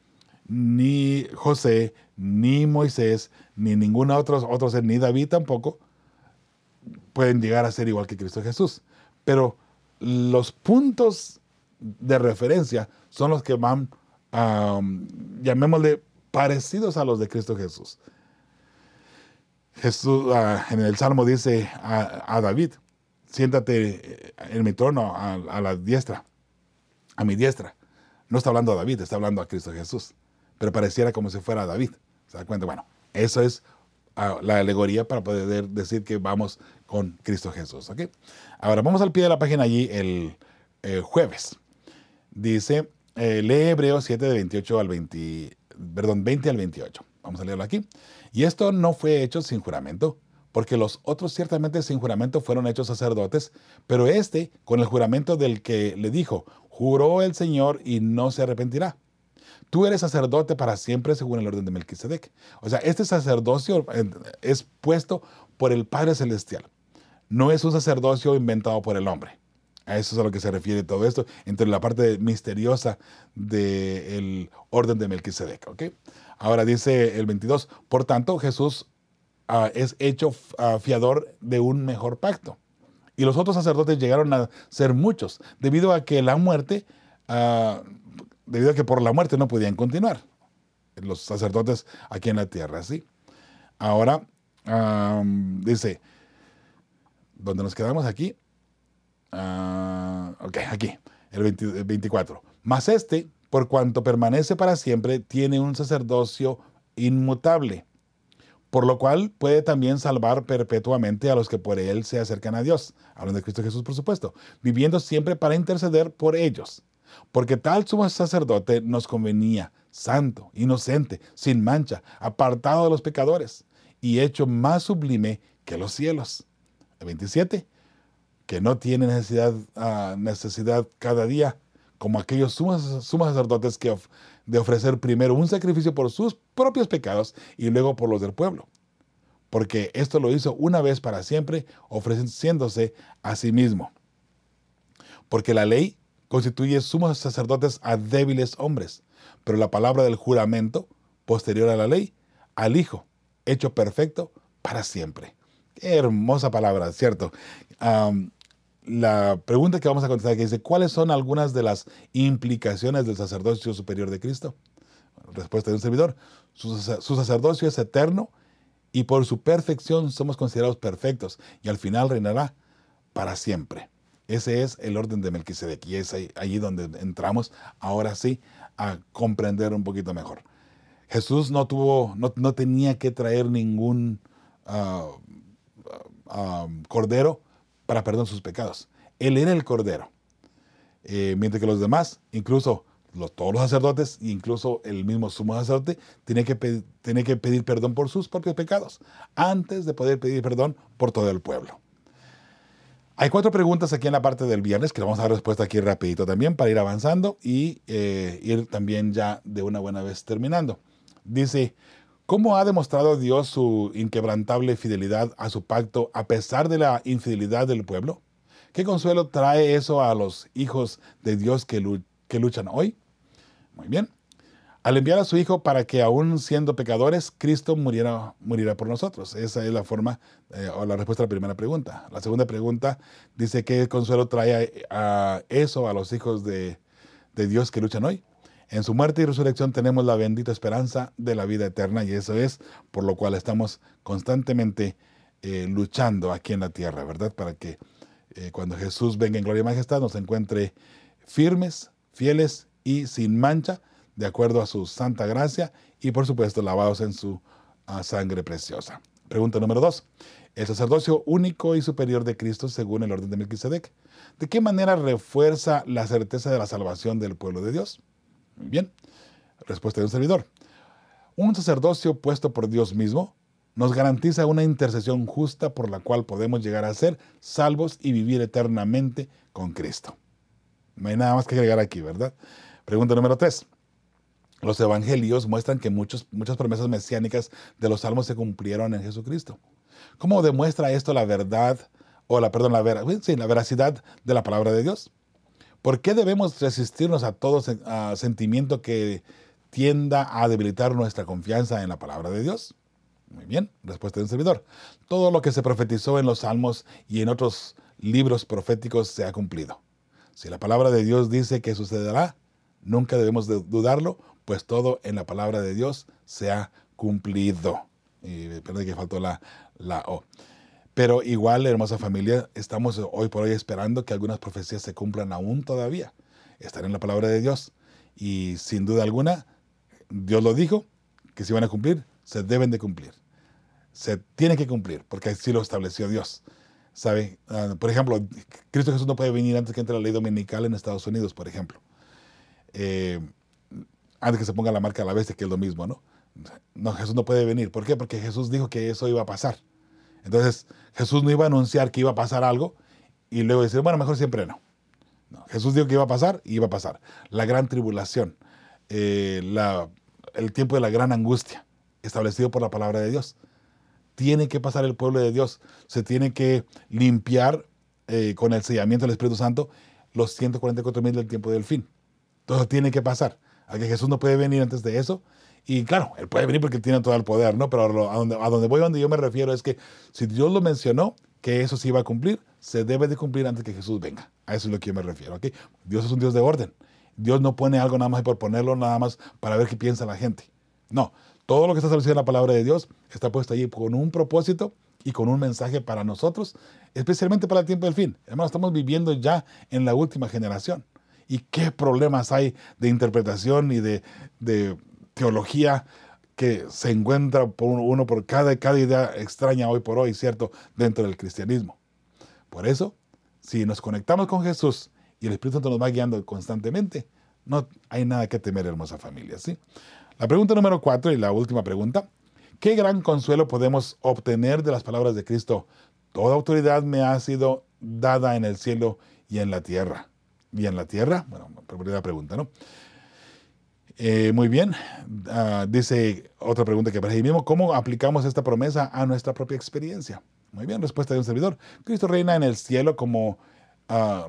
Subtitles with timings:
[0.47, 5.79] ni José, ni Moisés, ni ningún otro, otro ser, ni David tampoco,
[7.13, 8.83] pueden llegar a ser igual que Cristo Jesús.
[9.25, 9.57] Pero
[10.01, 11.41] los puntos
[11.79, 13.89] de referencia son los que van,
[15.43, 17.99] llamémosle, parecidos a los de Cristo Jesús.
[19.75, 22.73] Jesús ah, en el Salmo dice a, David,
[23.27, 26.25] siéntate en mi trono a, la diestra,
[27.17, 27.75] a mi diestra.
[28.31, 30.15] No está hablando a David, está hablando a Cristo Jesús.
[30.57, 31.91] Pero pareciera como si fuera David.
[32.29, 32.65] ¿Se da cuenta?
[32.65, 33.63] Bueno, eso es
[34.15, 37.91] ah, la alegoría para poder decir que vamos con Cristo Jesús.
[38.61, 40.37] Ahora vamos al pie de la página allí el,
[41.03, 41.59] jueves.
[42.31, 45.57] Dice, eh, lee Hebreos 7 de 28 al 20,
[45.95, 47.05] perdón, 20 al 28.
[47.23, 47.87] Vamos a leerlo aquí.
[48.33, 50.19] Y esto no fue hecho sin juramento,
[50.53, 53.53] porque los otros ciertamente sin juramento fueron hechos sacerdotes,
[53.87, 58.43] pero este con el juramento del que le dijo, juró el Señor y no se
[58.43, 58.97] arrepentirá.
[59.71, 62.33] Tú eres sacerdote para siempre según el orden de Melquisedec.
[62.61, 63.87] O sea, este sacerdocio
[64.43, 65.23] es puesto
[65.57, 66.65] por el Padre Celestial.
[67.29, 69.39] No es un sacerdocio inventado por el hombre.
[69.87, 72.99] A eso es a lo que se refiere todo esto, entre la parte misteriosa
[73.35, 75.93] del orden de Melquisedec.
[76.39, 78.87] Ahora dice el 22, por tanto Jesús
[79.51, 82.57] ah, es hecho ah, fiador de un mejor pacto.
[83.17, 86.87] Y los otros sacerdotes llegaron a ser muchos, debido a que la muerte,
[87.29, 87.83] uh,
[88.47, 90.23] debido a que por la muerte no podían continuar.
[90.95, 93.05] Los sacerdotes aquí en la tierra, ¿sí?
[93.79, 94.23] Ahora,
[95.61, 96.01] dice,
[97.35, 98.37] ¿dónde nos quedamos aquí?
[99.33, 100.99] ok, aquí,
[101.31, 101.43] el,
[101.85, 102.43] 24.
[102.63, 106.59] Mas este, por cuanto permanece para siempre, tiene un sacerdocio
[106.97, 107.87] inmutable,
[108.71, 112.63] por lo cual puede también salvar perpetuamente a los que por él se acercan a
[112.63, 116.83] Dios, hablando de Cristo Jesús, por supuesto, viviendo siempre para interceder por ellos.
[117.33, 123.65] Porque tal sumo sacerdote nos convenía, santo, inocente, sin mancha, apartado de los pecadores,
[124.01, 126.47] y hecho más sublime que los cielos.
[127.01, 127.67] El 27,
[128.47, 131.57] que no tiene necesidad, ah, necesidad cada día
[131.99, 133.95] como aquellos sumos, sacerdotes que
[134.47, 138.69] de ofrecer primero un sacrificio por sus propios pecados y luego por los del pueblo.
[139.49, 143.93] Porque esto lo hizo una vez para siempre, ofreciéndose a sí mismo.
[145.29, 145.97] Porque la ley
[146.29, 149.03] constituye sumos sacerdotes a débiles hombres,
[149.45, 150.89] pero la palabra del juramento,
[151.25, 152.15] posterior a la ley,
[152.55, 153.07] al Hijo,
[153.47, 154.33] hecho perfecto
[154.63, 155.35] para siempre.
[155.75, 157.33] Qué hermosa palabra, ¿cierto?
[158.91, 163.17] La pregunta que vamos a contestar que dice, ¿cuáles son algunas de las implicaciones del
[163.17, 164.57] sacerdocio superior de Cristo?
[165.33, 166.17] Respuesta de un servidor,
[166.55, 168.31] su, sacerdocio es eterno
[168.91, 172.55] y por su perfección somos considerados perfectos y al final reinará
[173.13, 173.91] para siempre.
[174.27, 178.41] Ese es el orden de Melquisedec y es ahí, donde entramos ahora sí
[178.77, 180.43] a comprender un poquito mejor.
[181.09, 184.21] Jesús no tuvo, no, tenía que traer ningún
[184.67, 185.11] ah,
[186.27, 187.41] ah, cordero
[187.91, 188.89] para perdón sus pecados.
[189.19, 190.13] Él era el Cordero.
[191.03, 192.85] Eh, mientras que los demás, incluso
[193.15, 198.09] los, todos los sacerdotes, incluso el mismo sumo sacerdote, tiene que, que pedir perdón por
[198.09, 199.01] sus propios pecados,
[199.35, 201.81] antes de poder pedir perdón por todo el pueblo.
[203.17, 205.81] Hay cuatro preguntas aquí en la parte del viernes que vamos a dar respuesta aquí
[205.81, 210.79] rapidito también para ir avanzando y eh, ir también ya de una buena vez terminando.
[211.25, 211.75] Dice,
[212.31, 217.67] ¿Cómo ha demostrado Dios su inquebrantable fidelidad a su pacto a pesar de la infidelidad
[217.67, 218.23] del pueblo?
[218.73, 222.97] ¿Qué consuelo trae eso a los hijos de Dios que, luchan hoy?
[223.75, 224.09] Muy bien.
[224.85, 228.37] Al enviar a su Hijo para que aún siendo pecadores, Cristo muriera,
[228.77, 229.35] por nosotros.
[229.35, 230.21] Esa es la forma
[230.51, 232.07] eh, o la respuesta a la primera pregunta.
[232.13, 233.01] La segunda pregunta
[233.35, 236.79] dice, ¿qué consuelo trae a, eso a los hijos de
[237.35, 238.23] Dios que luchan hoy?
[238.71, 242.35] En su muerte y resurrección tenemos la bendita esperanza de la vida eterna y eso
[242.35, 242.61] es
[242.93, 244.97] por lo cual estamos constantemente
[245.43, 247.35] eh, luchando aquí en la tierra, ¿verdad?
[247.35, 247.79] Para que
[248.37, 250.73] eh, cuando Jesús venga en gloria y majestad nos encuentre
[251.27, 253.81] firmes, fieles y sin mancha,
[254.15, 257.41] de acuerdo a su santa gracia y por supuesto lavados en su
[257.87, 259.01] ah, sangre preciosa.
[259.29, 260.05] Pregunta número dos.
[260.55, 263.93] El sacerdocio único y superior de Cristo según el orden de Melquisedec.
[264.39, 268.01] ¿De qué manera refuerza la certeza de la salvación del pueblo de Dios?
[268.61, 268.91] Bien,
[269.67, 270.47] respuesta de un servidor.
[271.37, 273.35] Un sacerdocio puesto por Dios mismo
[273.75, 278.41] nos garantiza una intercesión justa por la cual podemos llegar a ser salvos y vivir
[278.43, 280.17] eternamente con Cristo.
[280.97, 282.35] No hay nada más que agregar aquí, ¿verdad?
[282.85, 283.65] Pregunta número tres.
[284.61, 289.59] Los evangelios muestran que muchos, muchas promesas mesiánicas de los salmos se cumplieron en Jesucristo.
[290.19, 291.79] ¿Cómo demuestra esto la verdad,
[292.27, 295.11] o la, perdón, la, sí, la veracidad de la palabra de Dios?
[295.83, 297.63] ¿Por qué debemos resistirnos a todo
[298.17, 299.23] sentimiento que
[299.71, 302.75] tienda a debilitar nuestra confianza en la palabra de Dios?
[303.31, 304.65] Muy bien, respuesta del servidor.
[305.07, 309.33] Todo lo que se profetizó en los salmos y en otros libros proféticos se ha
[309.33, 309.81] cumplido.
[310.35, 312.37] Si la palabra de Dios dice que sucederá,
[312.83, 317.87] nunca debemos dudarlo, pues todo en la palabra de Dios se ha cumplido.
[318.23, 319.41] Y perdón que faltó la,
[319.79, 320.25] la O.
[320.95, 325.63] Pero igual, hermosa familia, estamos hoy por hoy esperando que algunas profecías se cumplan aún
[325.63, 326.13] todavía.
[326.59, 327.73] Están en la palabra de Dios.
[328.17, 329.47] Y sin duda alguna,
[330.11, 330.87] Dios lo dijo,
[331.35, 333.13] que si van a cumplir, se deben de cumplir.
[333.93, 336.43] Se tiene que cumplir, porque así lo estableció Dios.
[336.93, 337.39] ¿Sabe?
[337.49, 338.21] Ah, por ejemplo,
[338.71, 341.49] Cristo Jesús no puede venir antes que entre la ley dominical en Estados Unidos, por
[341.49, 341.81] ejemplo.
[342.73, 343.21] Eh,
[344.21, 346.03] antes que se ponga la marca a la bestia, que es lo mismo, ¿no?
[346.75, 347.71] No, Jesús no puede venir.
[347.71, 347.97] ¿Por qué?
[347.97, 349.57] Porque Jesús dijo que eso iba a pasar.
[350.25, 352.75] Entonces, Jesús no iba a anunciar que iba a pasar algo
[353.31, 354.61] y luego decir, bueno, mejor siempre no.
[355.49, 357.01] Jesús dijo que iba a pasar y iba a pasar.
[357.29, 358.37] La gran tribulación,
[358.89, 359.41] eh,
[360.35, 361.65] el tiempo de la gran angustia,
[362.03, 363.37] establecido por la palabra de Dios.
[364.15, 365.61] Tiene que pasar el pueblo de Dios.
[365.87, 367.67] Se tiene que limpiar
[368.09, 369.71] eh, con el sellamiento del Espíritu Santo
[370.13, 371.89] los 144 mil del tiempo del fin.
[372.45, 373.39] Todo tiene que pasar.
[373.67, 375.23] A que Jesús no puede venir antes de eso.
[375.67, 377.71] Y claro, Él puede venir porque tiene todo el poder, ¿no?
[377.71, 379.77] Pero a donde, a donde voy, a donde yo me refiero es que
[380.13, 383.65] si Dios lo mencionó, que eso se iba a cumplir, se debe de cumplir antes
[383.65, 384.31] que Jesús venga.
[384.47, 385.47] A eso es lo que yo me refiero, ¿ok?
[385.85, 386.73] Dios es un Dios de orden.
[387.17, 390.17] Dios no pone algo nada más por ponerlo, nada más para ver qué piensa la
[390.17, 390.45] gente.
[390.89, 391.13] No,
[391.47, 394.11] todo lo que está establecido en la palabra de Dios está puesto allí con un
[394.11, 396.55] propósito y con un mensaje para nosotros,
[396.95, 398.17] especialmente para el tiempo del fin.
[398.27, 400.85] Hermano, estamos viviendo ya en la última generación
[401.29, 404.03] y qué problemas hay de interpretación y de,
[405.21, 405.85] teología
[406.35, 411.05] que se encuentra por uno por cada, cada idea extraña hoy por hoy, ¿cierto?, dentro
[411.05, 411.79] del cristianismo.
[412.49, 412.95] Por eso,
[413.41, 414.91] si nos conectamos con Jesús
[415.21, 417.07] y el Espíritu Santo nos va guiando constantemente,
[417.45, 419.59] no hay nada que temer, hermosa familia, ¿sí?
[420.19, 422.09] La pregunta número cuatro y la última pregunta.
[422.59, 425.67] ¿Qué gran consuelo podemos obtener de las palabras de Cristo?
[426.13, 428.99] Toda autoridad me ha sido dada en el cielo
[429.29, 430.09] y en la tierra
[430.51, 431.27] y en la tierra?
[431.29, 432.49] Bueno, primera pregunta, ¿no?
[434.03, 434.75] Eh, muy bien,
[435.29, 439.57] ah, dice otra pregunta que aparece ahí mismo, ¿cómo aplicamos esta promesa a nuestra propia
[439.57, 440.23] experiencia?
[440.53, 441.59] Muy bien, respuesta de un servidor.
[441.85, 443.37] Cristo reina en el cielo como
[443.91, 444.27] ah,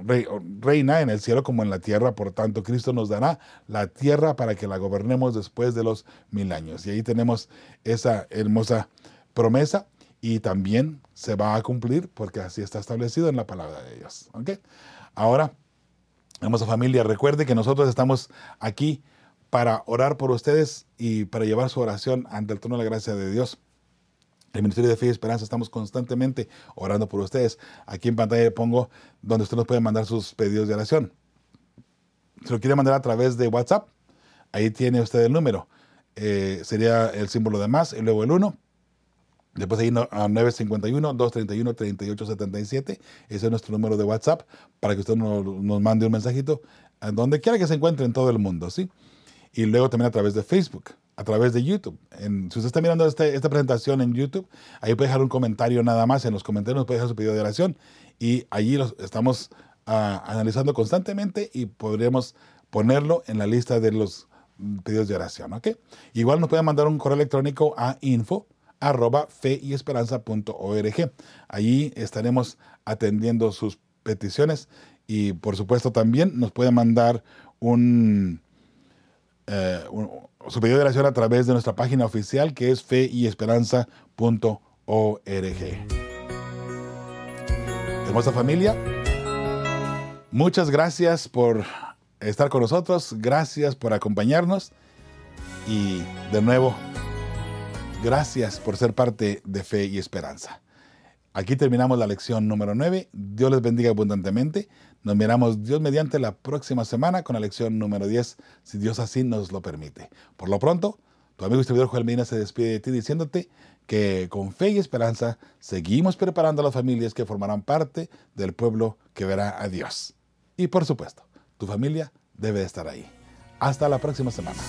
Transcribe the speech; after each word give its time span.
reina 0.60 1.00
en 1.00 1.10
el 1.10 1.22
cielo 1.22 1.42
como 1.44 1.64
en 1.64 1.70
la 1.70 1.80
tierra, 1.80 2.16
por 2.16 2.34
tanto 2.34 2.64
Cristo 2.64 2.92
nos 2.92 3.08
dará 3.08 3.40
la 3.70 3.88
tierra 3.88 4.36
para 4.36 4.56
que 4.56 4.68
la 4.68 4.76
gobernemos 4.76 5.36
después 5.36 5.74
de 5.74 5.86
los 5.86 6.06
mil 6.32 6.52
años. 6.52 6.86
Y 6.86 6.90
ahí 6.90 7.02
tenemos 7.02 7.48
esa 7.86 8.28
hermosa 8.30 8.90
promesa 9.34 9.88
y 10.20 10.42
también 10.42 11.00
se 11.14 11.36
va 11.36 11.56
a 11.56 11.62
cumplir 11.62 12.10
porque 12.10 12.42
así 12.42 12.62
está 12.62 12.78
establecido 12.78 13.30
en 13.30 13.38
la 13.38 13.48
palabra 13.48 13.82
de 13.84 13.96
Dios. 14.00 14.30
¿okay? 14.34 14.60
Ahora, 15.16 15.54
Hermosa 16.42 16.66
familia, 16.66 17.04
recuerde 17.04 17.46
que 17.46 17.54
nosotros 17.54 17.88
estamos 17.88 18.32
aquí 18.60 19.04
para 19.52 19.84
orar 19.86 20.18
por 20.18 20.32
ustedes 20.32 20.88
y 20.98 21.26
para 21.26 21.46
llevar 21.46 21.70
su 21.70 21.80
oración 21.80 22.26
ante 22.32 22.54
el 22.54 22.60
trono 22.60 22.78
de 22.78 22.84
la 22.84 22.90
gracia 22.90 23.14
de 23.14 23.32
Dios. 23.32 23.60
El 24.54 24.64
Ministerio 24.64 24.90
de 24.90 24.98
Fe 24.98 25.06
y 25.06 25.10
Esperanza 25.10 25.44
estamos 25.44 25.70
constantemente 25.70 26.50
orando 26.76 27.08
por 27.08 27.20
ustedes. 27.20 27.60
Aquí 27.86 28.10
en 28.10 28.16
pantalla 28.16 28.44
le 28.44 28.52
pongo 28.52 28.90
donde 29.22 29.44
usted 29.44 29.56
nos 29.56 29.68
puede 29.68 29.80
mandar 29.80 30.06
sus 30.06 30.34
pedidos 30.34 30.68
de 30.68 30.74
oración. 30.74 31.14
Si 32.44 32.52
lo 32.52 32.60
quiere 32.60 32.76
mandar 32.76 32.96
a 32.96 33.02
través 33.02 33.38
de 33.38 33.48
WhatsApp, 33.48 33.88
ahí 34.52 34.72
tiene 34.72 35.00
usted 35.00 35.26
el 35.26 35.32
número. 35.32 35.68
Eh, 36.16 36.62
sería 36.64 37.10
el 37.10 37.30
símbolo 37.30 37.60
de 37.60 37.68
más 37.68 37.94
y 37.94 38.02
luego 38.02 38.24
el 38.24 38.32
1 38.32 38.58
Después 39.54 39.82
ahí 39.82 39.90
a 39.90 40.30
951-231-3877. 40.30 43.00
Ese 43.28 43.46
es 43.46 43.50
nuestro 43.50 43.74
número 43.74 43.98
de 43.98 44.06
WhatsApp 44.06 44.44
para 44.80 44.94
que 44.94 45.02
usted 45.02 45.18
nos, 45.18 45.46
mande 45.82 46.06
un 46.06 46.14
mensajito 46.14 46.62
a 47.02 47.12
donde 47.12 47.42
quiera 47.42 47.58
que 47.58 47.68
se 47.68 47.74
encuentre 47.74 48.06
en 48.06 48.14
todo 48.14 48.30
el 48.30 48.40
mundo, 48.40 48.70
¿sí? 48.70 48.90
Y 49.54 49.66
luego 49.66 49.90
también 49.90 50.08
a 50.08 50.12
través 50.12 50.34
de 50.34 50.44
Facebook, 50.44 50.92
a 51.16 51.24
través 51.24 51.54
de 51.54 51.64
YouTube. 51.64 51.98
Si 52.20 52.60
usted 52.60 52.66
está 52.66 52.82
mirando 52.82 53.06
este, 53.06 53.36
esta 53.36 53.50
presentación 53.50 54.02
en 54.02 54.14
YouTube, 54.14 54.48
ahí 54.80 54.96
puede 54.96 55.10
dejar 55.10 55.22
un 55.22 55.30
comentario 55.30 55.84
nada 55.84 56.06
más. 56.06 56.26
En 56.26 56.34
los 56.34 56.44
comentarios 56.44 56.78
nos 56.78 56.86
puede 56.86 57.00
dejar 57.00 57.10
su 57.10 57.16
pedido 57.16 57.34
de 57.34 57.42
oración. 57.42 57.78
Y 58.20 58.46
allí 58.50 58.78
los 58.78 58.96
estamos 59.00 59.50
ah, 59.86 60.24
analizando 60.26 60.74
constantemente 60.74 61.50
y 61.54 61.66
podríamos 61.66 62.36
ponerlo 62.70 63.24
en 63.28 63.38
la 63.38 63.48
lista 63.48 63.80
de 63.80 63.92
los 63.92 64.28
pedidos 64.84 65.08
de 65.08 65.16
oración, 65.16 65.54
¿ok? 65.54 65.70
Igual 66.14 66.40
nos 66.40 66.50
puede 66.50 66.62
mandar 66.62 66.88
un 66.88 66.98
correo 66.98 67.16
electrónico 67.16 67.74
a 67.78 67.98
info 68.02 68.48
arroba 68.80 69.28
fe 69.28 69.60
y 69.62 69.74
esperanza.org. 69.74 71.12
Allí 71.48 71.94
estaremos 71.96 72.58
atendiendo 72.84 73.52
sus 73.52 73.80
peticiones 74.04 74.68
y 75.08 75.34
por 75.34 75.56
supuesto 75.56 75.92
también 75.92 76.40
nos 76.40 76.52
puede 76.52 76.72
mandar 76.72 77.24
un, 77.60 78.42
eh, 79.52 79.84
su 80.48 80.60
pedido 80.60 80.78
de 80.78 80.84
oración 80.84 81.06
a 81.06 81.12
través 81.12 81.46
de 81.46 81.54
nuestra 81.54 81.76
página 81.76 82.06
oficial 82.06 82.54
que 82.54 82.72
es 82.72 82.82
fe 82.82 83.10
y 83.12 83.28
esperanza.org. 83.28 84.58
Hermosa 88.08 88.32
familia, 88.32 88.76
muchas 90.32 90.70
gracias 90.70 91.28
por 91.28 91.64
estar 92.20 92.50
con 92.50 92.62
nosotros, 92.62 93.16
gracias 93.18 93.76
por 93.76 93.94
acompañarnos 93.94 94.72
y 95.68 96.02
de 96.32 96.42
nuevo 96.42 96.76
Gracias 98.04 98.60
por 98.60 98.78
ser 98.78 98.96
parte 98.96 99.44
de 99.46 99.64
Fe 99.64 99.86
y 99.86 100.00
Esperanza. 100.00 100.60
Aquí 101.34 101.56
terminamos 101.56 102.00
la 102.00 102.08
lección 102.08 102.48
número 102.48 102.74
9. 102.74 103.10
Dios 103.14 103.52
les 103.52 103.62
bendiga 103.62 103.92
abundantemente. 103.92 104.70
Nos 105.04 105.16
miramos 105.16 105.64
Dios 105.64 105.82
mediante 105.82 106.20
la 106.20 106.36
próxima 106.36 106.86
semana 106.86 107.24
con 107.24 107.34
la 107.34 107.40
lección 107.40 107.80
número 107.80 108.08
10, 108.08 108.38
si 108.64 108.78
Dios 108.78 109.00
así 109.00 109.24
nos 109.24 109.52
lo 109.52 109.62
permite. 109.62 110.10
Por 110.38 110.48
lo 110.50 110.60
pronto, 110.60 111.00
tu 111.38 111.46
amigo 111.46 111.62
y 111.62 111.64
servidor 111.64 111.88
Joel 111.88 112.06
Medina 112.06 112.24
se 112.24 112.38
despide 112.38 112.70
de 112.70 112.80
ti 112.80 112.92
diciéndote 112.92 113.50
que 113.88 114.28
con 114.30 114.54
fe 114.54 114.70
y 114.70 114.78
esperanza 114.78 115.40
seguimos 115.60 116.18
preparando 116.18 116.62
a 116.62 116.66
las 116.66 116.74
familias 116.74 117.16
que 117.16 117.26
formarán 117.26 117.64
parte 117.64 118.10
del 118.36 118.54
pueblo 118.54 118.98
que 119.16 119.26
verá 119.26 119.60
a 119.60 119.68
Dios. 119.70 120.14
Y 120.56 120.68
por 120.68 120.86
supuesto, 120.86 121.24
tu 121.58 121.66
familia 121.66 122.12
debe 122.38 122.62
estar 122.62 122.88
ahí. 122.88 123.10
Hasta 123.60 123.90
la 123.90 123.98
próxima 123.98 124.30
semana. 124.30 124.60